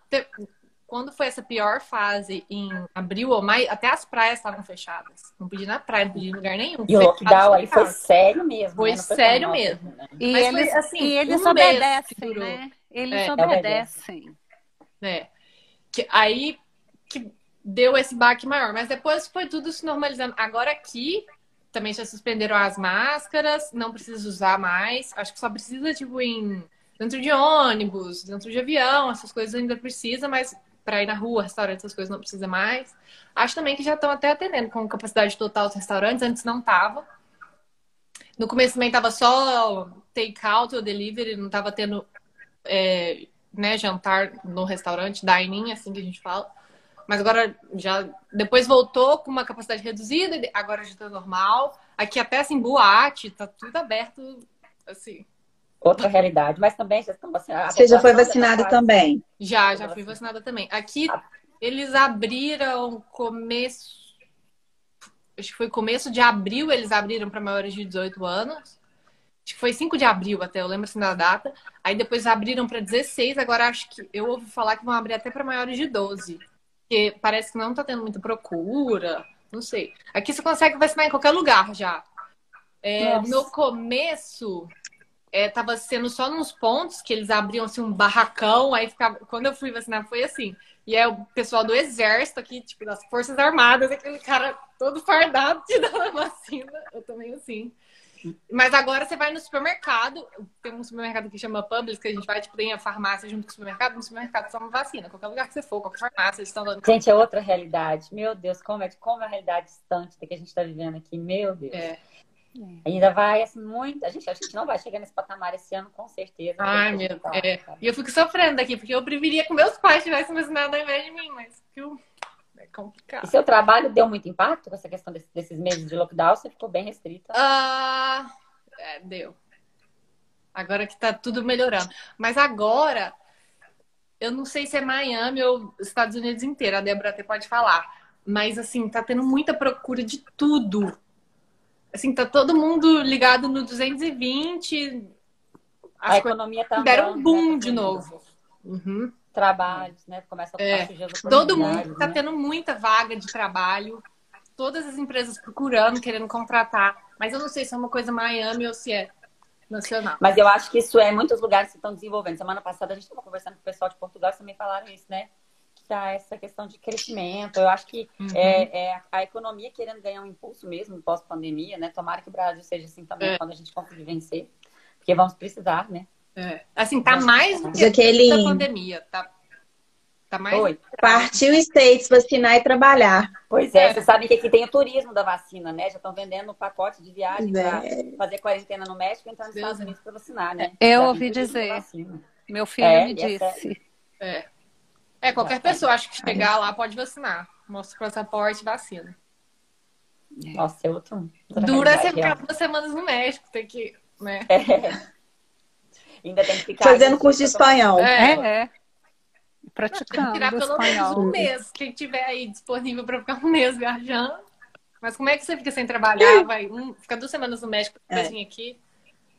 Quando 0.87 1.11
foi 1.11 1.27
essa 1.27 1.43
pior 1.43 1.81
fase, 1.81 2.45
em 2.49 2.71
abril 2.95 3.31
ou 3.31 3.43
maio, 3.43 3.71
até 3.71 3.89
as 3.89 4.05
praias 4.05 4.39
estavam 4.39 4.63
fechadas. 4.63 5.33
Não 5.41 5.49
podia 5.49 5.65
ir 5.65 5.69
na 5.69 5.79
praia, 5.79 6.05
não 6.05 6.13
podia 6.13 6.29
ir 6.29 6.33
em 6.33 6.37
lugar 6.37 6.57
nenhum. 6.57 6.85
E 6.87 6.97
o 6.97 7.01
lockdown 7.01 7.55
aí 7.55 7.67
foi 7.67 7.87
sério 7.87 8.45
mesmo. 8.45 8.77
Foi, 8.77 8.91
né? 8.91 8.97
foi 8.99 9.17
sério 9.17 9.51
mesmo. 9.51 9.91
Né? 9.97 10.09
E, 10.21 10.33
mas 10.33 10.47
eles, 10.47 10.71
foi, 10.71 10.79
assim, 10.79 11.03
e 11.03 11.19
eles 11.19 11.43
um 11.43 11.49
obedecem, 11.49 12.35
né? 12.35 12.71
Eles 12.91 13.21
é, 13.23 13.33
obedecem. 13.33 14.37
É. 15.03 15.27
Que, 15.91 16.07
aí 16.11 16.59
que 17.09 17.33
deu 17.65 17.97
esse 17.97 18.15
baque 18.15 18.47
maior. 18.47 18.73
Mas 18.73 18.89
depois 18.89 19.27
foi 19.27 19.47
tudo 19.47 19.73
se 19.73 19.87
normalizando. 19.87 20.35
Agora 20.37 20.71
aqui, 20.71 21.25
também 21.75 21.93
já 21.93 22.07
suspenderam 22.07 22.57
as 22.57 22.79
máscaras, 22.79 23.71
não 23.73 23.93
precisa 23.93 24.27
usar 24.27 24.59
mais. 24.59 25.13
Acho 25.17 25.35
que 25.35 25.41
só 25.41 25.51
precisa, 25.51 25.93
tipo, 25.93 26.21
em 26.21 26.65
dentro 26.99 27.21
de 27.21 27.31
ônibus, 27.31 28.25
dentro 28.25 28.51
de 28.51 28.59
avião, 28.59 29.11
essas 29.11 29.33
coisas 29.33 29.55
ainda 29.55 29.77
precisa, 29.77 30.29
mas 30.29 30.57
para 30.85 31.03
ir 31.03 31.07
na 31.07 31.15
rua, 31.15 31.43
restaurante, 31.43 31.79
essas 31.79 31.95
coisas 31.95 32.11
não 32.11 32.21
precisa 32.21 32.47
mais. 32.47 32.95
Acho 33.35 33.55
também 33.55 33.75
que 33.75 33.83
já 33.83 33.95
estão 33.95 34.11
até 34.11 34.31
atendendo 34.31 34.71
com 34.71 34.87
capacidade 34.89 35.37
total 35.37 35.67
os 35.67 35.75
restaurantes, 35.75 36.23
antes 36.23 36.45
não 36.45 36.61
tava. 36.61 37.07
No 38.39 38.47
começo 38.47 38.75
também 38.75 38.91
tava 38.91 39.11
só 39.11 39.91
take-out 40.15 40.75
ou 40.75 40.83
delivery, 40.83 41.37
não 41.37 41.51
tava 41.51 41.73
tendo 41.73 42.07
é, 42.65 43.27
né, 43.53 43.77
jantar 43.79 44.33
no 44.45 44.65
restaurante, 44.65 45.25
dining, 45.25 45.73
assim 45.73 45.93
que 45.93 46.01
a 46.01 46.05
gente 46.05 46.21
fala. 46.21 46.51
Mas 47.07 47.21
agora 47.21 47.57
já 47.75 48.09
depois 48.33 48.67
voltou 48.67 49.19
com 49.19 49.31
uma 49.31 49.45
capacidade 49.45 49.83
reduzida, 49.83 50.41
agora 50.53 50.83
já 50.83 50.91
está 50.91 51.09
normal. 51.09 51.79
Aqui 51.97 52.19
até 52.19 52.41
assim, 52.41 52.59
boate, 52.59 53.31
tá 53.31 53.47
tudo 53.47 53.77
aberto, 53.77 54.39
assim. 54.87 55.25
Outra 55.81 56.09
realidade, 56.09 56.59
mas 56.59 56.75
também 56.75 57.03
já 57.03 57.13
estão 57.13 57.31
vacinados. 57.31 57.75
Você 57.75 57.87
já 57.87 58.01
foi 58.01 58.15
vacinada 58.15 58.67
também? 58.69 59.23
Já, 59.39 59.75
já 59.77 59.89
fui 59.91 60.03
vacinada 60.03 60.41
também. 60.41 60.67
Aqui 60.73 61.09
eles 61.61 61.95
abriram 61.95 63.03
começo. 63.13 64.03
Acho 65.37 65.51
que 65.51 65.57
foi 65.57 65.69
começo 65.69 66.11
de 66.11 66.21
abril, 66.21 66.71
eles 66.73 66.91
abriram 66.91 67.29
para 67.29 67.41
maiores 67.41 67.75
de 67.75 67.85
18 67.85 68.25
anos. 68.25 68.79
Acho 69.45 69.55
que 69.55 69.61
foi 69.61 69.75
5 69.75 69.99
de 69.99 70.07
abril 70.07 70.43
até, 70.43 70.63
eu 70.63 70.67
lembro 70.67 70.85
assim 70.85 70.99
da 70.99 71.13
data. 71.13 71.53
Aí 71.83 71.95
depois 71.95 72.27
abriram 72.27 72.67
para 72.67 72.81
16, 72.81 73.37
agora 73.37 73.69
acho 73.69 73.91
que 73.91 74.09
eu 74.11 74.27
ouvi 74.27 74.47
falar 74.47 74.79
que 74.79 74.85
vão 74.87 74.95
abrir 74.95 75.13
até 75.13 75.31
para 75.31 75.45
maiores 75.45 75.77
de 75.77 75.87
12. 75.87 76.39
Porque 76.89 77.17
parece 77.21 77.53
que 77.53 77.59
não 77.59 77.71
está 77.71 77.83
tendo 77.83 78.03
muita 78.03 78.21
procura. 78.21 79.25
Não 79.51 79.63
sei. 79.63 79.95
Aqui 80.13 80.33
você 80.33 80.43
consegue 80.43 80.79
vacinar 80.79 81.07
em 81.07 81.11
qualquer 81.11 81.31
lugar 81.31 81.75
já. 81.75 82.05
É, 82.83 83.19
no 83.23 83.45
começo, 83.47 84.69
estava 85.33 85.73
é, 85.73 85.77
sendo 85.77 86.11
só 86.11 86.31
nos 86.31 86.53
pontos 86.53 87.01
que 87.01 87.13
eles 87.13 87.31
abriam 87.31 87.65
assim, 87.65 87.81
um 87.81 87.93
barracão, 87.93 88.75
aí 88.75 88.91
ficava. 88.91 89.17
Quando 89.21 89.47
eu 89.47 89.55
fui 89.55 89.73
vacinar, 89.73 90.07
foi 90.07 90.23
assim. 90.23 90.55
E 90.87 90.95
é 90.95 91.09
o 91.09 91.25
pessoal 91.35 91.65
do 91.65 91.75
exército 91.75 92.39
aqui, 92.39 92.61
tipo, 92.61 92.85
das 92.85 93.03
Forças 93.07 93.39
Armadas, 93.39 93.91
aquele 93.91 94.19
cara 94.19 94.59
todo 94.79 95.01
fardado 95.01 95.63
te 95.65 95.79
dando 95.79 96.03
a 96.03 96.11
vacina. 96.11 96.73
Eu 96.93 97.03
também 97.03 97.33
assim. 97.33 97.73
Mas 98.51 98.73
agora 98.73 99.05
você 99.05 99.17
vai 99.17 99.33
no 99.33 99.41
supermercado, 99.41 100.27
tem 100.63 100.73
um 100.73 100.85
supermercado 100.85 101.31
que 101.31 101.39
chama 101.39 101.63
Publix, 101.63 101.99
que 101.99 102.09
a 102.09 102.13
gente 102.13 102.27
vai, 102.27 102.41
tipo, 102.41 102.57
tem 102.57 102.73
a 102.73 102.79
farmácia 102.79 103.29
junto 103.29 103.45
com 103.45 103.51
o 103.51 103.53
supermercado, 103.53 103.95
no 103.95 104.03
supermercado 104.03 104.51
toma 104.51 104.69
vacina, 104.69 105.11
qualquer 105.11 105.29
lugar 105.29 105.49
que 105.49 105.55
você 105.55 105.63
for, 105.63 105.81
qualquer 105.81 105.99
farmácia, 105.99 106.41
eles 106.41 106.49
estão 106.49 106.65
dando. 106.65 106.85
Gente, 106.85 107.11
é 107.11 107.15
outra 107.15 107.41
realidade. 107.41 108.09
Meu 108.13 108.35
Deus, 108.35 108.63
como 108.63 108.83
é, 108.83 108.91
como 108.99 109.23
é 109.23 109.27
a 109.27 109.29
realidade 109.29 109.67
distante 109.67 110.19
da 110.19 110.27
que 110.27 110.35
a 110.35 110.39
gente 110.39 110.49
está 110.49 110.63
vivendo 110.63 110.97
aqui, 110.97 111.19
meu 111.19 111.55
Deus. 111.55 111.75
É. 111.75 111.99
Ainda 112.85 113.11
vai, 113.11 113.43
assim, 113.43 113.61
muito. 113.61 114.05
A 114.05 114.11
gente, 114.11 114.31
a 114.31 114.35
gente 114.35 114.55
não 114.55 114.65
vai 114.65 114.79
chegar 114.79 115.01
nesse 115.01 115.13
patamar 115.13 115.55
esse 115.55 115.75
ano, 115.75 115.91
com 115.91 116.07
certeza. 116.07 116.59
Ai, 116.61 116.93
meu 116.93 117.09
Deus. 117.09 117.21
É. 117.33 117.59
E 117.81 117.87
eu 117.87 117.93
fico 117.93 118.11
sofrendo 118.11 118.61
aqui, 118.61 118.77
porque 118.77 118.95
eu 118.95 119.05
preferia 119.05 119.45
que 119.45 119.53
meus 119.53 119.77
pais 119.79 120.05
tivessem 120.05 120.35
vacinado 120.35 120.77
ao 120.77 120.83
invés 120.83 121.05
de 121.05 121.11
mim, 121.11 121.31
mas 121.31 121.61
que 121.73 121.81
eu 121.81 121.99
é 122.14 122.14
complicado. 122.75 123.25
E 123.25 123.29
seu 123.29 123.43
trabalho 123.43 123.93
deu 123.93 124.09
muito 124.09 124.29
impacto 124.29 124.69
com 124.69 124.77
essa 124.77 124.89
questão 124.89 125.13
desse, 125.13 125.29
desses 125.33 125.59
meses 125.59 125.87
de 125.87 125.95
lockdown? 125.95 126.37
Você 126.37 126.51
ficou 126.51 126.69
bem 126.69 126.85
restrita? 126.85 127.33
Ah, 127.35 128.31
é, 128.79 129.01
deu. 129.01 129.35
Agora 130.53 130.87
que 130.87 130.97
tá 130.97 131.13
tudo 131.13 131.45
melhorando. 131.45 131.89
Mas 132.19 132.37
agora, 132.37 133.13
eu 134.21 134.31
não 134.31 134.45
sei 134.45 134.67
se 134.67 134.77
é 134.77 134.81
Miami 134.81 135.43
ou 135.43 135.75
Estados 135.81 136.17
Unidos 136.17 136.43
inteiro, 136.43 136.77
a 136.77 136.81
Débora 136.81 137.11
até 137.11 137.23
pode 137.23 137.49
falar. 137.49 137.85
Mas, 138.27 138.59
assim, 138.59 138.89
tá 138.89 139.03
tendo 139.03 139.23
muita 139.23 139.55
procura 139.55 140.03
de 140.03 140.19
tudo. 140.37 140.97
Assim, 141.93 142.15
tá 142.15 142.27
todo 142.27 142.57
mundo 142.57 143.01
ligado 143.03 143.49
no 143.49 143.63
220. 143.63 145.07
a 145.99 146.19
economia 146.19 146.65
tá 146.65 146.81
deram 146.81 147.15
um 147.15 147.23
boom 147.23 147.53
né? 147.53 147.59
de 147.59 147.73
novo. 147.73 148.23
Uhum 148.65 149.13
trabalhos, 149.35 150.07
né? 150.07 150.23
Começa 150.31 150.57
a 150.57 150.63
é, 150.63 150.89
Todo 151.29 151.57
mundo 151.57 151.93
está 151.93 152.07
né? 152.07 152.13
tendo 152.15 152.33
muita 152.33 152.77
vaga 152.79 153.17
de 153.17 153.27
trabalho, 153.27 154.03
todas 154.57 154.87
as 154.87 154.97
empresas 154.97 155.39
procurando, 155.39 156.01
querendo 156.01 156.29
contratar. 156.29 156.97
Mas 157.19 157.33
eu 157.33 157.41
não 157.41 157.49
sei 157.49 157.65
se 157.65 157.75
é 157.75 157.77
uma 157.77 157.89
coisa 157.89 158.13
Miami 158.13 158.67
ou 158.67 158.73
se 158.73 158.93
é 158.93 159.11
nacional. 159.69 160.17
Mas 160.21 160.37
eu 160.37 160.47
acho 160.47 160.71
que 160.71 160.79
isso 160.79 160.99
é 161.01 161.11
muitos 161.11 161.41
lugares 161.41 161.73
que 161.73 161.79
estão 161.79 161.93
desenvolvendo. 161.93 162.39
Semana 162.39 162.61
passada 162.61 162.93
a 162.93 162.95
gente 162.95 163.03
estava 163.03 163.21
conversando 163.21 163.55
com 163.55 163.61
o 163.61 163.65
pessoal 163.65 163.91
de 163.91 163.97
Portugal, 163.97 164.31
eles 164.31 164.39
também 164.39 164.55
falaram 164.55 164.87
isso, 164.89 165.07
né? 165.09 165.29
Que 165.75 165.83
tá 165.85 166.13
essa 166.13 166.39
questão 166.39 166.69
de 166.69 166.79
crescimento. 166.79 167.59
Eu 167.59 167.69
acho 167.69 167.87
que 167.87 168.09
uhum. 168.21 168.29
é, 168.37 168.93
é, 168.93 169.03
a 169.11 169.25
economia 169.25 169.71
querendo 169.73 170.01
ganhar 170.01 170.23
um 170.23 170.27
impulso 170.27 170.69
mesmo 170.69 171.03
pós-pandemia, 171.03 171.77
né? 171.77 171.89
Tomara 171.89 172.23
que 172.23 172.29
o 172.29 172.33
Brasil 172.33 172.63
seja 172.63 172.87
assim 172.87 173.05
também 173.05 173.31
é. 173.31 173.39
quando 173.39 173.51
a 173.51 173.57
gente 173.57 173.73
conseguir 173.73 174.05
vencer. 174.05 174.49
Porque 174.99 175.13
vamos 175.13 175.35
precisar, 175.35 175.91
né? 175.91 176.07
É. 176.37 176.63
Assim, 176.75 177.03
tá 177.03 177.21
mais 177.21 177.61
do 177.61 177.71
que 177.73 177.79
Jaqueline... 177.79 178.41
a 178.41 178.45
pandemia. 178.51 179.07
Tá, 179.11 179.31
Tá 180.35 180.39
mais. 180.39 180.61
Oi. 180.61 180.81
Partiu 181.01 181.55
States 181.55 182.09
vacinar 182.09 182.57
e 182.57 182.61
trabalhar. 182.61 183.31
Pois 183.49 183.73
é, 183.73 183.85
É. 183.85 183.93
vocês 183.93 184.05
sabem 184.05 184.27
que 184.27 184.35
aqui 184.35 184.51
tem 184.51 184.65
o 184.65 184.69
turismo 184.69 185.15
da 185.15 185.23
vacina, 185.23 185.73
né? 185.73 185.89
Já 185.91 185.97
estão 185.97 186.13
vendendo 186.13 186.51
um 186.51 186.55
pacote 186.55 187.01
de 187.01 187.13
viagem 187.13 187.53
Pois 187.53 187.65
para 187.65 187.87
é. 187.87 188.17
fazer 188.19 188.39
quarentena 188.39 188.85
no 188.85 188.97
México 188.97 189.29
e 189.29 189.33
entrar 189.33 189.47
nos 189.47 189.55
Deus 189.55 189.65
Estados 189.65 189.81
Unidos 189.81 190.01
para 190.01 190.13
vacinar, 190.13 190.57
né? 190.57 190.73
Eu 190.81 191.03
Já 191.03 191.09
ouvi 191.09 191.31
dizer. 191.31 191.85
Meu 192.49 192.67
filho 192.67 192.87
É, 192.87 193.05
me 193.05 193.13
é 193.13 193.15
disse. 193.15 193.81
É. 194.19 194.45
É, 195.21 195.33
qualquer 195.33 195.61
pessoa, 195.61 195.93
acho 195.93 196.11
que 196.11 196.17
chegar 196.17 196.59
lá 196.59 196.73
pode 196.73 196.97
vacinar. 196.97 197.49
Mostra 197.69 197.97
o 197.97 198.01
passaporte 198.01 198.61
e 198.61 198.65
vacina. 198.65 199.17
Nossa, 200.55 200.85
é 200.85 200.91
outro. 200.91 201.31
Dura 201.49 201.97
você 201.97 202.11
ficar 202.11 202.35
duas 202.35 202.57
semanas 202.57 202.93
no 202.93 203.05
México, 203.05 203.47
tem 203.53 203.67
que. 203.67 203.95
Né? 204.21 204.41
É. 204.49 205.14
Ainda 206.25 206.45
tem 206.45 206.57
que 206.59 206.65
ficar. 206.65 206.85
Fazendo 206.85 207.19
curso 207.19 207.39
de 207.39 207.45
espanhol. 207.45 207.99
É, 208.01 208.05
É, 208.05 208.33
é. 208.33 208.67
tem 208.67 208.73
que 209.65 209.71
Praticando 209.75 210.33
tirar 210.33 210.51
pelo 210.51 210.79
menos 210.79 210.97
espanhol. 211.09 211.19
um 211.27 211.31
mês. 211.31 211.71
Quem 211.73 211.93
tiver 211.93 212.25
aí 212.25 212.49
disponível 212.49 213.05
para 213.05 213.19
ficar 213.21 213.45
um 213.45 213.49
mês 213.51 213.77
viajando. 213.77 214.43
Mas 215.01 215.17
como 215.17 215.29
é 215.29 215.37
que 215.37 215.45
você 215.45 215.57
fica 215.57 215.71
sem 215.71 215.87
trabalhar? 215.87 216.45
Vai 216.45 216.67
um, 216.71 216.95
fica 216.95 217.17
duas 217.17 217.31
semanas 217.31 217.61
no 217.61 217.69
México, 217.69 217.99
depois 218.09 218.33
É. 218.33 218.43
aqui. 218.43 218.81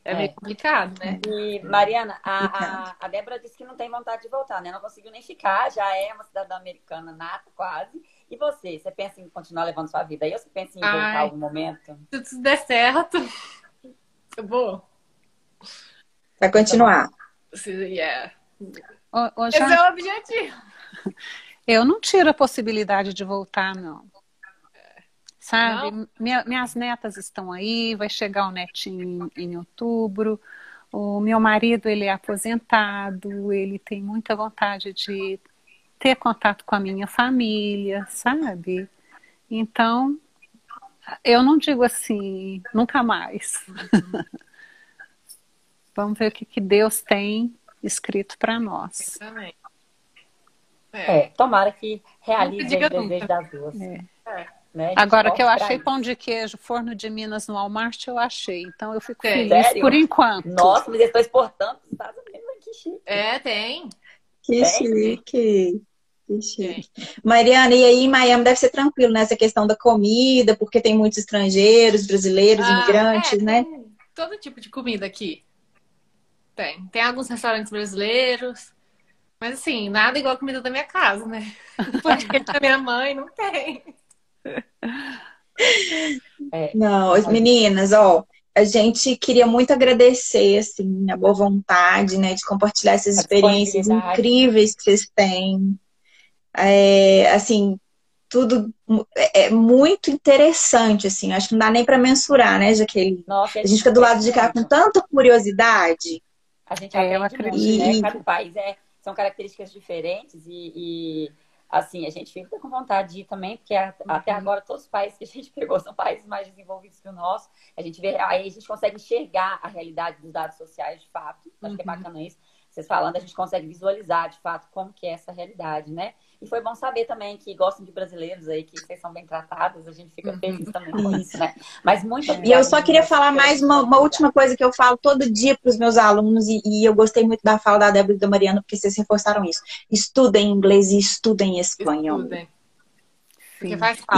É, 0.04 0.12
É. 0.12 0.16
meio 0.16 0.34
complicado, 0.36 1.00
né? 1.00 1.20
E, 1.28 1.60
Mariana, 1.64 2.20
a, 2.24 2.46
a, 2.92 2.96
a 3.00 3.08
Débora 3.08 3.40
disse 3.40 3.58
que 3.58 3.66
não 3.66 3.76
tem 3.76 3.90
vontade 3.90 4.22
de 4.22 4.30
voltar, 4.30 4.62
né? 4.62 4.72
Não 4.72 4.80
conseguiu 4.80 5.12
nem 5.12 5.24
ficar, 5.24 5.72
já 5.72 5.98
é 5.98 6.14
uma 6.14 6.24
cidadã 6.24 6.58
americana 6.58 7.12
nata, 7.12 7.50
quase. 7.56 8.00
E 8.30 8.38
você? 8.38 8.78
Você 8.78 8.92
pensa 8.92 9.20
em 9.20 9.28
continuar 9.30 9.64
levando 9.64 9.90
sua 9.90 10.04
vida 10.04 10.26
aí 10.26 10.34
ou 10.34 10.38
você 10.38 10.48
pensa 10.50 10.78
em 10.78 10.82
voltar 10.82 11.00
Ai. 11.00 11.16
em 11.16 11.22
algum 11.22 11.38
momento? 11.38 11.98
Se 12.14 12.22
tudo 12.22 12.42
der 12.44 12.58
certo, 12.68 13.18
eu 14.38 14.46
vou. 14.46 14.88
Vai 16.40 16.52
continuar. 16.52 17.10
Yeah. 17.68 18.32
Ô, 19.12 19.42
ô, 19.44 19.48
Esse 19.48 19.62
é 19.62 19.82
o 19.82 19.90
objetivo. 19.92 20.58
Eu 21.68 21.84
não 21.86 22.00
tiro 22.00 22.30
a 22.30 22.34
possibilidade 22.34 23.14
de 23.14 23.24
voltar, 23.24 23.76
não. 23.76 24.06
Sabe? 25.40 26.08
Minha- 26.20 26.44
minhas 26.46 26.76
netas 26.76 27.18
estão 27.18 27.52
aí, 27.52 27.96
vai 27.96 28.10
chegar 28.10 28.48
o 28.48 28.52
netinho 28.52 29.32
em, 29.36 29.44
em 29.44 29.58
outubro. 29.58 30.40
O 30.92 31.20
meu 31.20 31.40
marido, 31.40 31.88
ele 31.88 32.06
é 32.06 32.12
aposentado, 32.12 33.52
ele 33.54 33.78
tem 33.80 34.02
muita 34.02 34.36
vontade 34.36 34.92
de 34.94 35.40
ter 36.00 36.16
contato 36.16 36.64
com 36.66 36.76
a 36.76 36.80
minha 36.80 37.08
família, 37.08 38.06
sabe? 38.10 38.90
Então, 39.50 40.20
eu 41.24 41.44
não 41.44 41.58
digo 41.58 41.84
assim, 41.84 42.62
nunca 42.74 43.02
mais. 43.04 43.66
Vamos 45.96 46.18
ver 46.20 46.28
o 46.28 46.32
que, 46.32 46.46
que 46.46 46.60
Deus 46.60 47.02
tem 47.02 47.54
escrito 47.82 48.38
para 48.38 48.60
nós. 48.60 49.18
É. 49.22 49.54
É, 50.98 51.28
tomara 51.36 51.72
que 51.72 52.02
realize 52.22 52.76
o 52.76 52.90
desejo 52.90 53.28
das 53.28 53.50
duas. 53.52 53.82
É. 53.82 54.00
né? 54.74 54.94
De 54.94 54.94
Agora 54.96 55.32
que 55.32 55.42
eu 55.42 55.48
achei 55.48 55.78
pão 55.78 56.00
de 56.00 56.16
queijo, 56.16 56.58
forno 56.58 56.96
de 56.96 57.10
Minas 57.10 57.48
no 57.48 57.56
Walmart, 57.56 58.08
eu 58.08 58.18
achei. 58.18 58.64
Então 58.64 58.94
eu 58.94 59.02
fico 59.02 59.22
Sério? 59.28 59.50
feliz 59.50 59.82
por 59.82 59.94
enquanto. 59.94 60.46
Nossa, 60.48 60.86
mas 60.90 60.96
eles 60.96 61.08
estão 61.08 61.22
exportando 61.22 61.80
para 61.80 61.86
os 61.86 61.92
Estados 61.92 62.24
Unidos, 62.26 62.50
que 62.64 62.74
chique. 62.74 63.02
É, 63.06 63.40
tem. 63.40 63.90
Que 64.42 64.62
Tem. 64.62 64.66
chique. 64.66 65.82
Que 66.28 66.42
chique. 66.42 66.90
Mariana, 67.24 67.76
e 67.76 67.84
aí 67.84 68.04
em 68.04 68.10
Miami 68.10 68.44
deve 68.44 68.56
ser 68.58 68.70
tranquilo 68.70 69.14
nessa 69.14 69.36
questão 69.36 69.68
da 69.68 69.76
comida, 69.76 70.56
porque 70.56 70.82
tem 70.82 70.98
muitos 70.98 71.20
estrangeiros, 71.20 72.08
brasileiros, 72.08 72.66
Ah, 72.66 72.72
imigrantes, 72.72 73.40
é, 73.40 73.44
né? 73.44 73.66
Todo 74.14 74.38
tipo 74.38 74.60
de 74.62 74.70
comida 74.70 75.06
aqui. 75.06 75.45
Tem. 76.56 76.86
Tem 76.88 77.02
alguns 77.02 77.28
restaurantes 77.28 77.72
brasileiros. 77.72 78.74
Mas 79.40 79.56
assim, 79.56 79.90
nada 79.90 80.18
igual 80.18 80.36
a 80.36 80.38
comida 80.38 80.62
da 80.62 80.70
minha 80.70 80.86
casa, 80.86 81.26
né? 81.26 81.54
Porque 82.02 82.40
da 82.40 82.60
minha 82.60 82.78
mãe 82.78 83.14
não 83.14 83.28
tem. 83.30 83.84
Não, 86.74 87.14
as 87.14 87.28
meninas, 87.28 87.92
ó, 87.92 88.24
a 88.56 88.64
gente 88.64 89.16
queria 89.18 89.46
muito 89.46 89.72
agradecer, 89.74 90.58
assim, 90.58 91.12
a 91.12 91.18
boa 91.18 91.34
vontade, 91.34 92.18
né, 92.18 92.34
de 92.34 92.46
compartilhar 92.46 92.94
essas 92.94 93.18
experiências 93.18 93.88
incríveis 93.88 94.74
que 94.74 94.84
vocês 94.84 95.10
têm. 95.14 95.78
É, 96.58 97.32
assim, 97.34 97.78
tudo 98.30 98.74
é 99.16 99.46
é 99.46 99.50
muito 99.50 100.10
interessante, 100.10 101.08
assim, 101.08 101.34
acho 101.34 101.50
que 101.50 101.54
não 101.54 101.60
dá 101.60 101.70
nem 101.70 101.84
para 101.84 101.98
mensurar, 101.98 102.58
né, 102.58 102.74
Jaqueline? 102.74 103.24
Nossa, 103.28 103.60
A 103.60 103.66
gente 103.66 103.78
fica 103.80 103.92
do 103.92 104.00
lado 104.00 104.24
de 104.24 104.32
cá 104.32 104.52
com 104.52 104.64
tanta 104.64 105.02
curiosidade. 105.02 106.24
A 106.66 106.76
gente 106.76 106.96
É, 106.96 107.16
aprende 107.16 107.38
muito, 107.38 107.76
né? 107.76 107.96
Cada 107.96 108.20
país 108.20 108.56
é, 108.56 108.78
são 109.02 109.14
características 109.14 109.72
diferentes 109.72 110.46
e, 110.48 110.74
e, 111.28 111.34
assim, 111.70 112.06
a 112.08 112.10
gente 112.10 112.32
fica 112.34 112.60
com 112.60 112.70
vontade 112.70 113.14
de 113.14 113.20
ir 113.22 113.26
também, 113.26 113.58
porque 113.58 113.76
a- 113.76 113.94
até 114.08 114.32
agora 114.32 114.62
todos 114.62 114.84
os 114.84 114.88
países 114.90 115.18
que 115.18 115.24
a 115.26 115.28
gente 115.28 115.52
pegou 115.54 115.80
são 115.80 115.94
países 115.94 116.26
mais 116.26 116.48
desenvolvidos 116.48 117.00
que 117.00 117.08
o 117.08 117.12
nosso. 117.12 117.50
A 117.78 117.82
gente 117.82 118.02
vê, 118.02 118.16
aí 118.20 118.48
a 118.48 118.50
gente 118.50 118.68
consegue 118.68 118.96
enxergar 118.96 119.60
a 119.62 119.68
realidade 119.68 120.22
dos 120.22 120.32
dados 120.32 120.58
sociais 120.58 121.02
de 121.02 121.10
fato. 121.10 121.52
Acho 121.62 121.76
que 121.76 121.82
é 121.82 121.86
Uhum. 121.86 121.86
bacana 121.86 122.22
isso. 122.22 122.40
Vocês 122.70 122.88
falando, 122.88 123.16
a 123.16 123.20
gente 123.20 123.34
consegue 123.34 123.68
visualizar 123.68 124.30
de 124.30 124.40
fato 124.40 124.68
como 124.72 124.92
que 124.94 125.06
é 125.08 125.12
essa 125.12 125.32
realidade, 125.32 125.92
né? 125.92 126.14
E 126.42 126.48
foi 126.48 126.62
bom 126.62 126.76
saber 126.76 127.06
também 127.06 127.38
que 127.38 127.54
gostam 127.56 127.86
de 127.86 127.92
brasileiros 127.92 128.48
aí, 128.48 128.64
que 128.64 128.80
vocês 128.80 129.00
são 129.00 129.12
bem 129.12 129.26
tratados, 129.26 129.88
a 129.88 129.92
gente 129.92 130.14
fica 130.14 130.32
Uhum. 130.32 130.40
feliz 130.40 130.72
também 130.72 130.92
com 130.92 131.12
isso, 131.18 131.38
né? 131.38 131.54
Mas 131.84 132.04
muito 132.04 132.32
E 132.44 132.52
eu 132.52 132.64
só 132.64 132.78
queria 132.78 133.02
meninas, 133.02 133.10
falar 133.10 133.32
mais 133.32 133.62
uma, 133.62 133.82
uma 133.82 134.00
última 134.00 134.32
coisa 134.32 134.56
que 134.56 134.64
eu 134.64 134.74
falo 134.74 134.98
todo 134.98 135.32
dia 135.32 135.58
para 135.58 135.70
os 135.70 135.78
meus 135.78 135.98
alunos, 135.98 136.48
e, 136.48 136.62
e 136.66 136.86
eu 136.86 136.94
gostei 136.94 137.24
muito 137.24 137.42
da 137.44 137.58
fala 137.58 137.78
da 137.80 137.92
Débora 137.92 138.16
e 138.16 138.20
da 138.20 138.28
Mariana, 138.28 138.62
porque 138.62 138.78
vocês 138.78 138.98
reforçaram 138.98 139.44
isso. 139.46 139.62
Estudem 139.92 140.50
inglês 140.50 140.92
e 140.92 140.98
estudem 140.98 141.60
espanhol. 141.60 142.20
Estudem. 142.20 142.50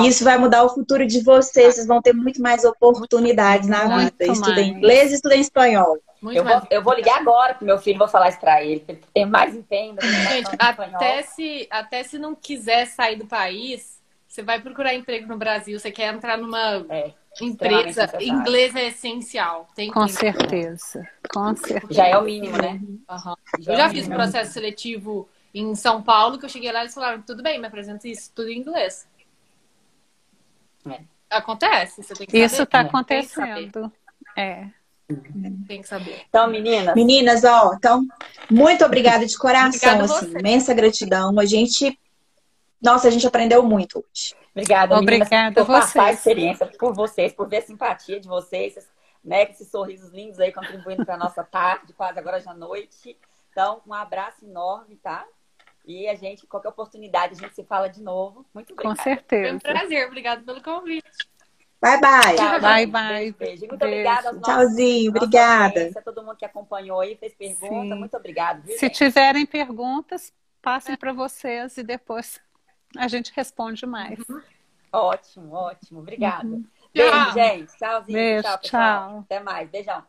Isso 0.05 0.23
vai 0.23 0.37
mudar 0.37 0.63
o 0.63 0.69
futuro 0.69 1.05
de 1.05 1.21
vocês, 1.21 1.75
vocês 1.75 1.87
vão 1.87 2.01
ter 2.01 2.13
muito 2.13 2.41
mais 2.41 2.65
oportunidades 2.65 3.69
na 3.69 3.85
Muito 3.87 4.13
vida. 4.17 4.33
Estudem 4.33 4.69
inglês 4.71 5.11
e 5.11 5.15
estudem 5.15 5.41
espanhol. 5.41 5.97
Muito 6.21 6.37
Eu 6.37 6.43
mais 6.43 6.59
vou, 6.59 6.67
eu 6.71 6.81
vou 6.83 6.93
ligar 6.93 7.19
agora 7.19 7.53
pro 7.53 7.65
meu 7.65 7.77
filho, 7.77 7.99
vou 7.99 8.07
falar 8.07 8.29
isso 8.29 8.39
pra 8.39 8.63
ele, 8.63 8.79
pra 8.81 8.93
ele 8.95 9.03
ter 9.13 9.25
mais 9.25 9.55
empenho. 9.55 9.95
Gente, 10.01 10.49
espanhol. 10.53 10.95
até 10.95 11.21
se, 11.23 11.67
até 11.69 12.03
se 12.03 12.17
não 12.17 12.33
quiser 12.35 12.85
sair 12.87 13.15
do 13.17 13.25
país, 13.27 14.01
você 14.27 14.41
vai 14.41 14.59
procurar 14.59 14.93
emprego 14.95 15.27
no 15.27 15.37
Brasil, 15.37 15.79
você 15.79 15.91
quer 15.91 16.13
entrar 16.13 16.37
numa 16.37 16.85
É, 16.89 17.13
empresa, 17.39 18.09
inglês 18.19 18.75
é 18.75 18.87
essencial. 18.87 19.67
Tem 19.75 19.91
Com 19.91 20.05
que- 20.05 20.13
certeza. 20.13 21.07
Com 21.31 21.55
certeza. 21.55 21.93
já 21.93 22.07
é 22.07 22.17
o 22.17 22.23
mínimo, 22.23 22.57
né? 22.57 22.79
Já 23.59 23.71
Eu 23.71 23.75
é 23.75 23.77
já 23.77 23.85
o 23.87 23.89
fiz 23.91 24.07
mínimo. 24.07 24.15
processo 24.15 24.51
seletivo 24.53 25.29
em 25.53 25.73
São 25.75 26.01
Paulo, 26.01 26.37
que 26.39 26.45
eu 26.45 26.49
cheguei 26.49 26.71
lá 26.71 26.79
e 26.79 26.83
eles 26.83 26.93
falaram, 26.93 27.21
tudo 27.21 27.41
bem, 27.43 27.59
me 27.59 27.67
apresenta 27.67 28.07
isso 28.07 28.31
tudo 28.35 28.49
em 28.49 28.57
inglês. 28.59 29.07
É. 30.89 30.99
Acontece, 31.29 32.01
você 32.03 32.13
tem 32.13 32.25
que 32.27 32.37
Isso 32.37 32.55
saber. 32.55 32.63
está 32.63 32.79
acontecendo. 32.81 33.91
É. 34.35 34.67
Tem 35.67 35.81
que 35.81 35.87
saber. 35.87 36.25
Então, 36.27 36.47
meninas, 36.49 36.93
Meninas, 36.95 37.43
ó, 37.45 37.73
então, 37.73 38.05
muito 38.51 38.83
obrigada 38.83 39.25
de 39.25 39.37
coração, 39.37 39.69
Obrigada 39.69 40.13
a 40.13 40.17
assim, 40.17 40.37
imensa 40.37 40.73
gratidão. 40.73 41.39
A 41.39 41.45
gente, 41.45 41.97
nossa, 42.81 43.07
a 43.07 43.11
gente 43.11 43.25
aprendeu 43.25 43.63
muito 43.63 43.99
hoje. 43.99 44.35
obrigada, 44.51 44.95
meninas, 44.99 45.27
Obrigada 45.27 45.65
por 45.65 45.73
a 45.75 45.79
passar 45.79 46.01
a 46.01 46.05
vocês. 46.07 46.17
experiência, 46.17 46.65
por 46.77 46.93
vocês, 46.93 47.33
por 47.33 47.47
ver 47.47 47.57
a 47.57 47.61
simpatia 47.61 48.19
de 48.19 48.27
vocês, 48.27 48.73
vocês, 48.73 48.87
né? 49.23 49.45
com 49.45 49.53
Esses 49.53 49.69
sorrisos 49.71 50.11
lindos 50.11 50.39
aí 50.39 50.51
contribuindo 50.51 51.05
para 51.05 51.15
nossa 51.15 51.43
tarde, 51.43 51.93
quase 51.93 52.19
agora 52.19 52.41
já 52.41 52.53
noite. 52.53 53.17
Então, 53.51 53.81
um 53.87 53.93
abraço 53.93 54.43
enorme, 54.45 54.97
tá? 54.97 55.25
E 55.85 56.05
a 56.09 56.15
gente, 56.15 56.45
qualquer 56.45 56.67
oportunidade, 56.67 57.33
a 57.33 57.37
gente 57.37 57.55
se 57.55 57.63
fala 57.63 57.87
de 57.87 58.01
novo. 58.03 58.45
Muito 58.53 58.75
Com 58.75 58.89
obrigada. 58.89 59.01
Foi 59.03 59.13
um 59.13 59.15
certeza. 59.15 59.59
prazer, 59.59 60.05
obrigado 60.05 60.43
pelo 60.43 60.61
convite. 60.61 61.07
Bye, 61.81 61.99
bye. 62.01 62.35
Tchau, 62.35 62.59
Bye, 62.59 62.85
gente. 62.85 62.91
bye. 62.91 63.31
Beijo, 63.33 63.37
beijo. 63.37 63.67
Muito 63.67 63.85
Beijo. 63.85 63.85
obrigada 63.85 64.29
aos 64.29 64.41
Tchauzinho, 64.41 65.09
obrigada. 65.11 65.79
audiência, 65.79 66.01
todo 66.01 66.23
mundo 66.23 66.35
que 66.37 66.45
acompanhou 66.45 66.99
aí, 67.01 67.15
fez 67.17 67.33
pergunta. 67.35 67.95
Sim. 67.95 67.99
Muito 67.99 68.17
obrigada. 68.17 68.61
viu, 68.61 68.77
Se 68.77 68.87
gente? 68.87 68.95
tiverem 68.95 69.45
perguntas, 69.45 70.33
passem 70.61 70.95
para 70.97 71.13
vocês 71.13 71.77
e 71.77 71.83
depois 71.83 72.41
a 72.97 73.07
gente 73.07 73.31
responde 73.35 73.85
mais. 73.85 74.19
Ótimo, 74.91 75.53
ótimo. 75.53 75.99
Obrigada. 75.99 76.47
Uhum. 76.47 76.65
Beijo, 76.93 77.31
Tchau. 77.31 77.31
gente. 77.33 77.77
Tchauzinho. 77.77 78.13
Beijo, 78.13 78.43
tchau, 78.43 78.57
pessoal. 78.59 79.09
tchau. 79.09 79.19
Até 79.19 79.39
mais. 79.39 79.69
Beijão. 79.69 80.03